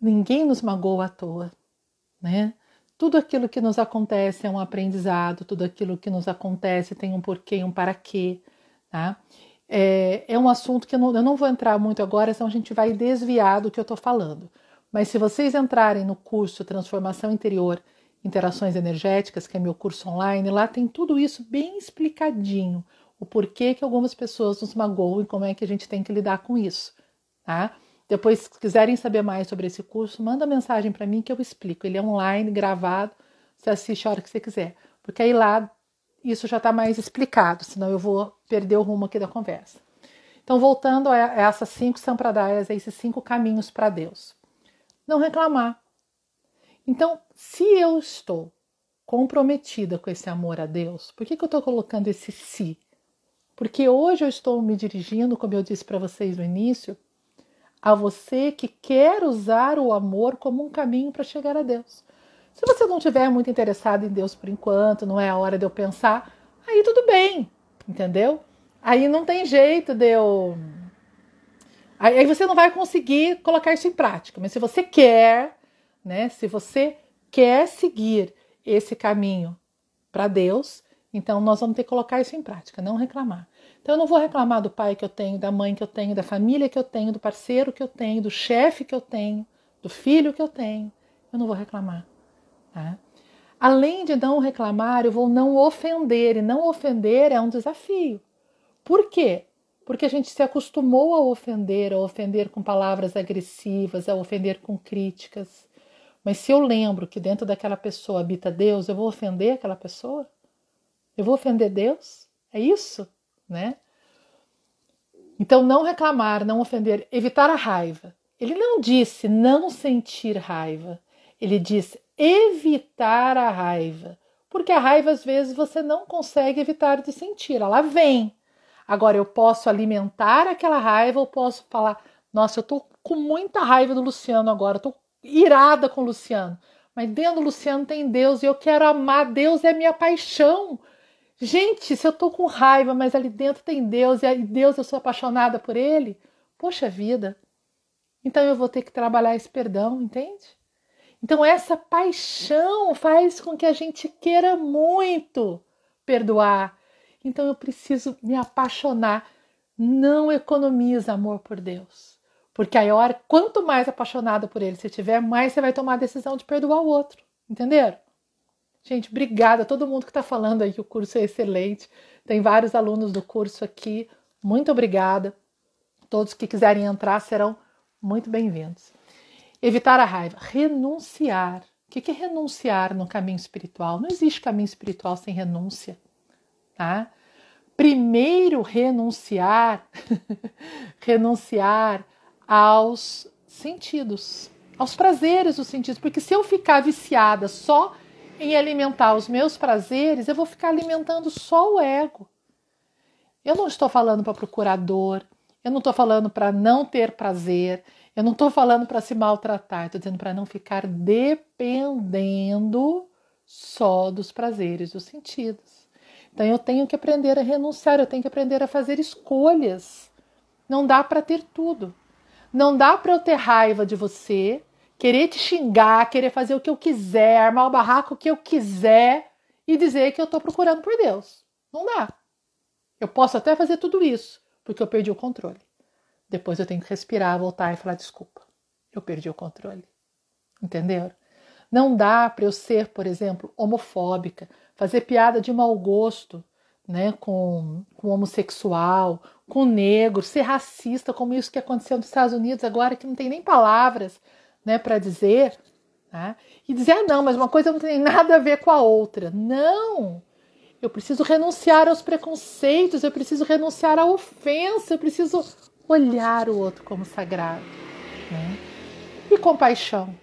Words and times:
ninguém 0.00 0.46
nos 0.46 0.62
magoa 0.62 1.04
à 1.04 1.08
toa, 1.10 1.52
né? 2.18 2.54
Tudo 2.96 3.18
aquilo 3.18 3.46
que 3.46 3.60
nos 3.60 3.78
acontece 3.78 4.46
é 4.46 4.50
um 4.50 4.58
aprendizado, 4.58 5.44
tudo 5.44 5.64
aquilo 5.64 5.98
que 5.98 6.08
nos 6.08 6.26
acontece 6.26 6.94
tem 6.94 7.12
um 7.12 7.20
porquê, 7.20 7.62
um 7.62 7.70
para 7.70 7.92
quê. 7.92 8.40
Tá? 8.96 9.14
É, 9.68 10.24
é 10.26 10.38
um 10.38 10.48
assunto 10.48 10.88
que 10.88 10.94
eu 10.94 10.98
não, 10.98 11.14
eu 11.14 11.22
não 11.22 11.36
vou 11.36 11.46
entrar 11.46 11.78
muito 11.78 12.02
agora, 12.02 12.32
senão 12.32 12.48
a 12.48 12.50
gente 12.50 12.72
vai 12.72 12.94
desviar 12.94 13.60
do 13.60 13.70
que 13.70 13.78
eu 13.78 13.82
estou 13.82 13.96
falando. 13.96 14.50
Mas 14.90 15.08
se 15.08 15.18
vocês 15.18 15.54
entrarem 15.54 16.02
no 16.06 16.16
curso 16.16 16.64
Transformação 16.64 17.30
Interior, 17.30 17.78
Interações 18.24 18.74
Energéticas, 18.74 19.46
que 19.46 19.54
é 19.54 19.60
meu 19.60 19.74
curso 19.74 20.08
online, 20.08 20.48
lá 20.48 20.66
tem 20.66 20.88
tudo 20.88 21.18
isso 21.18 21.44
bem 21.44 21.76
explicadinho. 21.76 22.82
O 23.20 23.26
porquê 23.26 23.74
que 23.74 23.84
algumas 23.84 24.14
pessoas 24.14 24.62
nos 24.62 24.74
magoam 24.74 25.20
e 25.20 25.26
como 25.26 25.44
é 25.44 25.52
que 25.52 25.62
a 25.62 25.68
gente 25.68 25.86
tem 25.86 26.02
que 26.02 26.10
lidar 26.10 26.38
com 26.38 26.56
isso. 26.56 26.94
Tá? 27.44 27.76
Depois, 28.08 28.38
se 28.40 28.58
quiserem 28.58 28.96
saber 28.96 29.20
mais 29.20 29.46
sobre 29.46 29.66
esse 29.66 29.82
curso, 29.82 30.22
manda 30.22 30.46
mensagem 30.46 30.90
para 30.90 31.06
mim 31.06 31.20
que 31.20 31.30
eu 31.30 31.36
explico. 31.38 31.86
Ele 31.86 31.98
é 31.98 32.02
online, 32.02 32.50
gravado, 32.50 33.12
você 33.58 33.68
assiste 33.68 34.08
a 34.08 34.12
hora 34.12 34.22
que 34.22 34.30
você 34.30 34.40
quiser. 34.40 34.74
Porque 35.02 35.22
aí 35.22 35.34
lá 35.34 35.70
isso 36.24 36.46
já 36.46 36.56
está 36.56 36.72
mais 36.72 36.98
explicado, 36.98 37.64
senão 37.64 37.90
eu 37.90 37.98
vou 37.98 38.36
perder 38.48 38.76
o 38.76 38.82
rumo 38.82 39.04
aqui 39.04 39.18
da 39.18 39.28
conversa. 39.28 39.78
Então, 40.42 40.60
voltando 40.60 41.08
a 41.08 41.16
essas 41.16 41.68
cinco 41.68 41.98
sampradayas, 41.98 42.70
a 42.70 42.74
esses 42.74 42.94
cinco 42.94 43.20
caminhos 43.20 43.70
para 43.70 43.90
Deus. 43.90 44.34
Não 45.06 45.18
reclamar. 45.18 45.82
Então, 46.86 47.20
se 47.34 47.64
eu 47.64 47.98
estou 47.98 48.52
comprometida 49.04 49.98
com 49.98 50.08
esse 50.10 50.30
amor 50.30 50.60
a 50.60 50.66
Deus, 50.66 51.10
por 51.12 51.26
que, 51.26 51.36
que 51.36 51.44
eu 51.44 51.46
estou 51.46 51.62
colocando 51.62 52.08
esse 52.08 52.30
si? 52.30 52.78
Porque 53.56 53.88
hoje 53.88 54.24
eu 54.24 54.28
estou 54.28 54.60
me 54.60 54.76
dirigindo, 54.76 55.36
como 55.36 55.54
eu 55.54 55.62
disse 55.62 55.84
para 55.84 55.98
vocês 55.98 56.36
no 56.36 56.44
início, 56.44 56.96
a 57.80 57.94
você 57.94 58.52
que 58.52 58.68
quer 58.68 59.24
usar 59.24 59.78
o 59.78 59.92
amor 59.92 60.36
como 60.36 60.64
um 60.64 60.70
caminho 60.70 61.10
para 61.10 61.24
chegar 61.24 61.56
a 61.56 61.62
Deus. 61.62 62.04
Se 62.56 62.64
você 62.64 62.86
não 62.86 62.96
estiver 62.96 63.28
muito 63.28 63.50
interessado 63.50 64.06
em 64.06 64.08
Deus 64.08 64.34
por 64.34 64.48
enquanto, 64.48 65.04
não 65.04 65.20
é 65.20 65.28
a 65.28 65.36
hora 65.36 65.58
de 65.58 65.66
eu 65.66 65.68
pensar, 65.68 66.34
aí 66.66 66.82
tudo 66.82 67.04
bem, 67.04 67.50
entendeu? 67.86 68.40
Aí 68.80 69.08
não 69.08 69.26
tem 69.26 69.44
jeito 69.44 69.94
de 69.94 70.06
eu. 70.06 70.56
Aí 71.98 72.24
você 72.24 72.46
não 72.46 72.54
vai 72.54 72.70
conseguir 72.70 73.42
colocar 73.42 73.74
isso 73.74 73.86
em 73.86 73.92
prática. 73.92 74.40
Mas 74.40 74.52
se 74.52 74.58
você 74.58 74.82
quer, 74.82 75.58
né? 76.02 76.30
Se 76.30 76.46
você 76.46 76.96
quer 77.30 77.68
seguir 77.68 78.32
esse 78.64 78.96
caminho 78.96 79.54
para 80.10 80.26
Deus, 80.26 80.82
então 81.12 81.42
nós 81.42 81.60
vamos 81.60 81.76
ter 81.76 81.82
que 81.82 81.90
colocar 81.90 82.22
isso 82.22 82.34
em 82.34 82.42
prática, 82.42 82.80
não 82.80 82.96
reclamar. 82.96 83.46
Então 83.82 83.96
eu 83.96 83.98
não 83.98 84.06
vou 84.06 84.18
reclamar 84.18 84.62
do 84.62 84.70
pai 84.70 84.96
que 84.96 85.04
eu 85.04 85.10
tenho, 85.10 85.38
da 85.38 85.52
mãe 85.52 85.74
que 85.74 85.82
eu 85.82 85.86
tenho, 85.86 86.14
da 86.14 86.22
família 86.22 86.70
que 86.70 86.78
eu 86.78 86.84
tenho, 86.84 87.12
do 87.12 87.18
parceiro 87.18 87.70
que 87.70 87.82
eu 87.82 87.88
tenho, 87.88 88.22
do 88.22 88.30
chefe 88.30 88.82
que 88.82 88.94
eu 88.94 89.00
tenho, 89.00 89.46
do 89.82 89.90
filho 89.90 90.32
que 90.32 90.40
eu 90.40 90.48
tenho. 90.48 90.90
Eu 91.30 91.38
não 91.38 91.46
vou 91.46 91.54
reclamar. 91.54 92.06
Tá? 92.76 92.98
Além 93.58 94.04
de 94.04 94.16
não 94.16 94.38
reclamar, 94.38 95.06
eu 95.06 95.10
vou 95.10 95.30
não 95.30 95.56
ofender, 95.56 96.36
e 96.36 96.42
não 96.42 96.68
ofender 96.68 97.32
é 97.32 97.40
um 97.40 97.48
desafio. 97.48 98.20
Por 98.84 99.08
quê? 99.08 99.46
Porque 99.86 100.04
a 100.04 100.10
gente 100.10 100.28
se 100.28 100.42
acostumou 100.42 101.14
a 101.14 101.20
ofender, 101.22 101.94
a 101.94 101.98
ofender 101.98 102.50
com 102.50 102.62
palavras 102.62 103.16
agressivas, 103.16 104.10
a 104.10 104.14
ofender 104.14 104.60
com 104.60 104.76
críticas. 104.76 105.66
Mas 106.22 106.36
se 106.36 106.52
eu 106.52 106.60
lembro 106.60 107.06
que 107.06 107.18
dentro 107.18 107.46
daquela 107.46 107.78
pessoa 107.78 108.20
habita 108.20 108.50
Deus, 108.50 108.90
eu 108.90 108.94
vou 108.94 109.08
ofender 109.08 109.54
aquela 109.54 109.74
pessoa? 109.74 110.28
Eu 111.16 111.24
vou 111.24 111.32
ofender 111.32 111.70
Deus? 111.70 112.28
É 112.52 112.60
isso, 112.60 113.08
né? 113.48 113.76
Então, 115.40 115.62
não 115.62 115.82
reclamar, 115.82 116.44
não 116.44 116.60
ofender, 116.60 117.08
evitar 117.10 117.48
a 117.48 117.56
raiva. 117.56 118.14
Ele 118.38 118.54
não 118.54 118.82
disse 118.82 119.28
não 119.28 119.70
sentir 119.70 120.36
raiva. 120.36 121.00
Ele 121.40 121.58
disse 121.58 121.98
evitar 122.16 123.36
a 123.36 123.50
raiva. 123.50 124.18
Porque 124.48 124.72
a 124.72 124.78
raiva, 124.78 125.10
às 125.10 125.24
vezes, 125.24 125.54
você 125.54 125.82
não 125.82 126.06
consegue 126.06 126.60
evitar 126.60 127.02
de 127.02 127.12
sentir, 127.12 127.60
ela 127.60 127.82
vem. 127.82 128.34
Agora, 128.86 129.16
eu 129.16 129.24
posso 129.24 129.68
alimentar 129.68 130.46
aquela 130.46 130.78
raiva, 130.78 131.20
eu 131.20 131.26
posso 131.26 131.66
falar: 131.68 132.02
nossa, 132.32 132.60
eu 132.60 132.62
tô 132.62 132.84
com 133.02 133.16
muita 133.16 133.60
raiva 133.60 133.94
do 133.94 134.00
Luciano 134.02 134.50
agora, 134.50 134.76
eu 134.76 134.80
tô 134.80 134.94
irada 135.22 135.88
com 135.88 136.02
o 136.02 136.04
Luciano. 136.04 136.58
Mas 136.94 137.10
dentro 137.10 137.36
do 137.36 137.40
Luciano 137.42 137.84
tem 137.84 138.08
Deus 138.10 138.42
e 138.42 138.46
eu 138.46 138.54
quero 138.54 138.86
amar. 138.86 139.30
Deus 139.32 139.62
é 139.64 139.72
minha 139.72 139.92
paixão. 139.92 140.78
Gente, 141.38 141.94
se 141.94 142.06
eu 142.06 142.12
tô 142.12 142.30
com 142.30 142.46
raiva, 142.46 142.94
mas 142.94 143.14
ali 143.14 143.28
dentro 143.28 143.62
tem 143.62 143.86
Deus 143.86 144.22
e 144.22 144.34
Deus 144.38 144.78
eu 144.78 144.84
sou 144.84 144.96
apaixonada 144.96 145.58
por 145.58 145.76
Ele, 145.76 146.18
poxa 146.56 146.88
vida. 146.88 147.36
Então 148.24 148.42
eu 148.42 148.56
vou 148.56 148.68
ter 148.68 148.82
que 148.82 148.90
trabalhar 148.90 149.36
esse 149.36 149.48
perdão, 149.48 150.00
entende? 150.00 150.55
Então, 151.26 151.44
essa 151.44 151.76
paixão 151.76 152.94
faz 152.94 153.40
com 153.40 153.56
que 153.56 153.66
a 153.66 153.72
gente 153.72 154.08
queira 154.08 154.54
muito 154.56 155.60
perdoar. 156.04 156.78
Então, 157.24 157.48
eu 157.48 157.54
preciso 157.56 158.16
me 158.22 158.36
apaixonar. 158.36 159.28
Não 159.76 160.30
economiza 160.30 161.14
amor 161.14 161.40
por 161.40 161.60
Deus. 161.60 162.16
Porque 162.54 162.78
a 162.78 162.94
hora, 162.94 163.20
quanto 163.26 163.66
mais 163.66 163.88
apaixonado 163.88 164.46
por 164.46 164.62
Ele 164.62 164.76
você 164.76 164.88
tiver, 164.88 165.20
mais 165.20 165.52
você 165.52 165.60
vai 165.60 165.72
tomar 165.72 165.94
a 165.94 165.96
decisão 165.96 166.36
de 166.36 166.44
perdoar 166.44 166.80
o 166.80 166.86
outro. 166.86 167.20
Entenderam? 167.50 167.98
Gente, 168.84 169.10
obrigada 169.10 169.64
a 169.64 169.66
todo 169.66 169.84
mundo 169.84 170.04
que 170.04 170.10
está 170.10 170.22
falando 170.22 170.62
aí 170.62 170.72
que 170.72 170.80
o 170.80 170.84
curso 170.84 171.18
é 171.18 171.22
excelente. 171.22 171.90
Tem 172.24 172.40
vários 172.40 172.72
alunos 172.72 173.10
do 173.10 173.20
curso 173.20 173.64
aqui. 173.64 174.08
Muito 174.40 174.70
obrigada. 174.70 175.34
Todos 176.08 176.34
que 176.34 176.46
quiserem 176.46 176.84
entrar 176.84 177.18
serão 177.18 177.56
muito 178.00 178.30
bem-vindos. 178.30 178.94
Evitar 179.60 179.98
a 180.00 180.04
raiva. 180.04 180.36
Renunciar. 180.40 181.62
O 181.86 181.90
que 181.90 182.10
é 182.10 182.14
renunciar 182.14 182.94
no 182.94 183.06
caminho 183.06 183.36
espiritual? 183.36 184.00
Não 184.00 184.08
existe 184.08 184.40
caminho 184.40 184.64
espiritual 184.64 185.16
sem 185.16 185.32
renúncia. 185.32 185.98
Tá? 186.74 187.10
Primeiro, 187.76 188.62
renunciar, 188.62 189.86
renunciar 191.00 192.04
aos 192.46 193.26
sentidos, 193.46 194.50
aos 194.78 194.96
prazeres 194.96 195.56
dos 195.56 195.68
sentidos. 195.68 196.00
Porque 196.00 196.20
se 196.20 196.34
eu 196.34 196.42
ficar 196.42 196.80
viciada 196.80 197.48
só 197.48 197.94
em 198.40 198.56
alimentar 198.56 199.14
os 199.14 199.28
meus 199.28 199.56
prazeres, 199.56 200.28
eu 200.28 200.34
vou 200.34 200.46
ficar 200.46 200.68
alimentando 200.68 201.30
só 201.30 201.74
o 201.74 201.80
ego. 201.80 202.28
Eu 203.44 203.54
não 203.54 203.66
estou 203.66 203.88
falando 203.88 204.24
para 204.24 204.34
procurar 204.34 204.76
dor, 204.76 205.24
eu 205.62 205.70
não 205.70 205.78
estou 205.78 205.92
falando 205.92 206.28
para 206.28 206.50
não 206.50 206.84
ter 206.84 207.12
prazer, 207.12 207.84
eu 208.16 208.24
não 208.24 208.32
estou 208.32 208.50
falando 208.50 208.86
para 208.86 209.02
se 209.02 209.14
maltratar, 209.14 209.84
estou 209.86 209.98
dizendo 209.98 210.16
para 210.16 210.32
não 210.32 210.46
ficar 210.46 210.86
dependendo 210.86 212.26
só 213.44 214.10
dos 214.10 214.32
prazeres 214.32 214.92
dos 214.92 215.04
sentidos. 215.04 215.86
Então 216.32 216.46
eu 216.46 216.58
tenho 216.58 216.86
que 216.86 216.96
aprender 216.96 217.38
a 217.38 217.42
renunciar, 217.42 218.00
eu 218.00 218.06
tenho 218.06 218.22
que 218.22 218.28
aprender 218.28 218.62
a 218.62 218.66
fazer 218.66 218.98
escolhas. 218.98 220.10
Não 220.66 220.86
dá 220.86 221.04
para 221.04 221.20
ter 221.20 221.42
tudo. 221.42 221.94
Não 222.50 222.74
dá 222.74 222.96
para 222.96 223.12
eu 223.12 223.20
ter 223.20 223.34
raiva 223.34 223.84
de 223.84 223.94
você, 223.94 224.62
querer 224.98 225.28
te 225.28 225.38
xingar, 225.38 226.08
querer 226.08 226.30
fazer 226.30 226.54
o 226.54 226.60
que 226.60 226.70
eu 226.70 226.76
quiser, 226.76 227.36
armar 227.36 227.66
o 227.66 227.70
barraco 227.70 228.16
que 228.16 228.30
eu 228.30 228.36
quiser 228.36 229.30
e 229.68 229.76
dizer 229.76 230.12
que 230.12 230.20
eu 230.20 230.24
estou 230.24 230.40
procurando 230.40 230.80
por 230.80 230.96
Deus. 230.96 231.44
Não 231.70 231.84
dá. 231.84 232.08
Eu 232.98 233.08
posso 233.08 233.36
até 233.36 233.54
fazer 233.54 233.76
tudo 233.76 234.02
isso, 234.02 234.40
porque 234.64 234.82
eu 234.82 234.86
perdi 234.86 235.10
o 235.10 235.14
controle. 235.14 235.65
Depois 236.28 236.58
eu 236.58 236.66
tenho 236.66 236.80
que 236.80 236.90
respirar, 236.90 237.38
voltar 237.38 237.72
e 237.72 237.76
falar 237.76 237.94
desculpa. 237.94 238.42
Eu 238.92 239.02
perdi 239.02 239.28
o 239.28 239.34
controle. 239.34 239.84
Entenderam? 240.62 241.12
Não 241.70 241.96
dá 241.96 242.30
para 242.30 242.44
eu 242.44 242.52
ser, 242.52 242.88
por 242.88 243.06
exemplo, 243.06 243.52
homofóbica, 243.56 244.48
fazer 244.74 245.02
piada 245.02 245.40
de 245.40 245.52
mau 245.52 245.76
gosto, 245.78 246.42
né, 246.86 247.12
com, 247.12 247.84
com 247.96 248.08
homossexual, 248.08 249.22
com 249.48 249.64
negro, 249.64 250.22
ser 250.22 250.42
racista, 250.42 251.12
como 251.12 251.34
isso 251.34 251.50
que 251.50 251.58
aconteceu 251.58 251.96
nos 251.96 252.06
Estados 252.06 252.32
Unidos 252.32 252.64
agora, 252.64 252.94
que 252.94 253.06
não 253.06 253.14
tem 253.14 253.28
nem 253.28 253.42
palavras, 253.42 254.20
né, 254.64 254.78
para 254.78 254.98
dizer, 254.98 255.58
né? 256.12 256.36
e 256.68 256.74
dizer 256.74 256.92
ah, 256.92 257.04
não, 257.04 257.22
mas 257.22 257.36
uma 257.36 257.48
coisa 257.48 257.72
não 257.72 257.80
tem 257.80 257.98
nada 257.98 258.36
a 258.36 258.38
ver 258.38 258.58
com 258.58 258.70
a 258.70 258.80
outra. 258.80 259.30
Não! 259.30 260.22
Eu 260.80 260.90
preciso 260.90 261.22
renunciar 261.22 261.88
aos 261.88 262.02
preconceitos, 262.02 263.02
eu 263.02 263.10
preciso 263.10 263.44
renunciar 263.44 263.98
à 263.98 264.04
ofensa, 264.04 264.94
eu 264.94 264.98
preciso 264.98 265.44
olhar 265.88 266.48
o 266.48 266.58
outro 266.58 266.84
como 266.84 267.04
sagrado. 267.04 267.62
Né? 268.30 268.56
E 269.30 269.38
compaixão. 269.38 270.14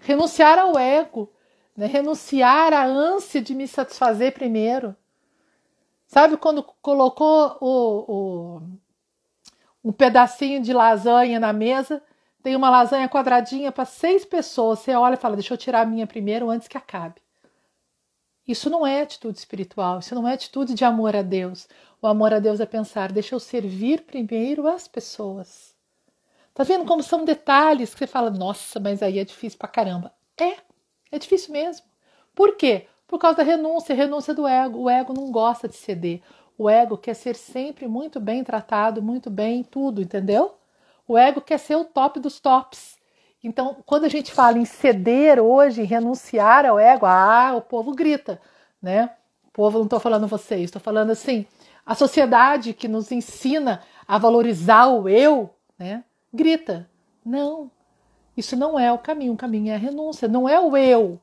Renunciar 0.00 0.58
ao 0.58 0.78
ego, 0.78 1.30
né? 1.76 1.86
renunciar 1.86 2.72
à 2.72 2.84
ânsia 2.84 3.40
de 3.40 3.54
me 3.54 3.66
satisfazer 3.66 4.32
primeiro. 4.32 4.96
Sabe 6.06 6.36
quando 6.36 6.62
colocou 6.62 7.58
o, 7.60 8.12
o, 8.12 8.62
um 9.84 9.92
pedacinho 9.92 10.62
de 10.62 10.72
lasanha 10.72 11.38
na 11.38 11.52
mesa, 11.52 12.02
tem 12.42 12.56
uma 12.56 12.70
lasanha 12.70 13.08
quadradinha 13.08 13.70
para 13.70 13.84
seis 13.84 14.24
pessoas, 14.24 14.78
você 14.78 14.94
olha 14.94 15.14
e 15.14 15.18
fala: 15.18 15.36
Deixa 15.36 15.52
eu 15.52 15.58
tirar 15.58 15.82
a 15.82 15.86
minha 15.86 16.06
primeiro 16.06 16.48
antes 16.48 16.66
que 16.66 16.78
acabe. 16.78 17.20
Isso 18.46 18.70
não 18.70 18.86
é 18.86 19.02
atitude 19.02 19.36
espiritual, 19.36 19.98
isso 19.98 20.14
não 20.14 20.26
é 20.26 20.32
atitude 20.32 20.72
de 20.72 20.82
amor 20.82 21.14
a 21.14 21.20
Deus. 21.20 21.68
O 22.00 22.06
amor 22.06 22.32
a 22.32 22.38
Deus 22.38 22.60
é 22.60 22.66
pensar, 22.66 23.10
deixa 23.10 23.34
eu 23.34 23.40
servir 23.40 24.02
primeiro 24.02 24.68
as 24.68 24.86
pessoas. 24.86 25.74
Tá 26.54 26.62
vendo 26.62 26.84
como 26.84 27.02
são 27.02 27.24
detalhes 27.24 27.92
que 27.92 27.98
você 27.98 28.06
fala, 28.06 28.30
nossa, 28.30 28.78
mas 28.78 29.02
aí 29.02 29.18
é 29.18 29.24
difícil 29.24 29.58
pra 29.58 29.68
caramba. 29.68 30.12
É, 30.40 30.56
é 31.10 31.18
difícil 31.18 31.52
mesmo. 31.52 31.86
Por 32.34 32.56
quê? 32.56 32.86
Por 33.06 33.18
causa 33.18 33.38
da 33.38 33.42
renúncia, 33.42 33.94
renúncia 33.94 34.32
do 34.32 34.46
ego. 34.46 34.82
O 34.82 34.90
ego 34.90 35.12
não 35.12 35.32
gosta 35.32 35.66
de 35.66 35.76
ceder. 35.76 36.20
O 36.56 36.68
ego 36.68 36.96
quer 36.96 37.14
ser 37.14 37.34
sempre 37.34 37.88
muito 37.88 38.20
bem 38.20 38.44
tratado, 38.44 39.02
muito 39.02 39.30
bem 39.30 39.64
tudo, 39.64 40.02
entendeu? 40.02 40.54
O 41.06 41.16
ego 41.16 41.40
quer 41.40 41.58
ser 41.58 41.76
o 41.76 41.84
top 41.84 42.20
dos 42.20 42.38
tops. 42.38 42.96
Então, 43.42 43.76
quando 43.86 44.04
a 44.04 44.08
gente 44.08 44.32
fala 44.32 44.58
em 44.58 44.64
ceder 44.64 45.40
hoje, 45.40 45.82
renunciar 45.84 46.66
ao 46.66 46.78
ego, 46.78 47.06
ah, 47.06 47.54
o 47.56 47.62
povo 47.62 47.92
grita, 47.92 48.40
né? 48.82 49.10
O 49.46 49.50
povo, 49.52 49.78
não 49.78 49.84
estou 49.84 50.00
falando 50.00 50.26
vocês, 50.26 50.62
estou 50.62 50.82
falando 50.82 51.10
assim, 51.10 51.46
a 51.88 51.94
sociedade 51.94 52.74
que 52.74 52.86
nos 52.86 53.10
ensina 53.10 53.82
a 54.06 54.18
valorizar 54.18 54.88
o 54.88 55.08
eu, 55.08 55.48
né, 55.78 56.04
grita. 56.30 56.86
Não. 57.24 57.70
Isso 58.36 58.54
não 58.54 58.78
é 58.78 58.92
o 58.92 58.98
caminho. 58.98 59.32
O 59.32 59.38
caminho 59.38 59.70
é 59.70 59.74
a 59.74 59.78
renúncia. 59.78 60.28
Não 60.28 60.46
é 60.46 60.60
o 60.60 60.76
eu. 60.76 61.18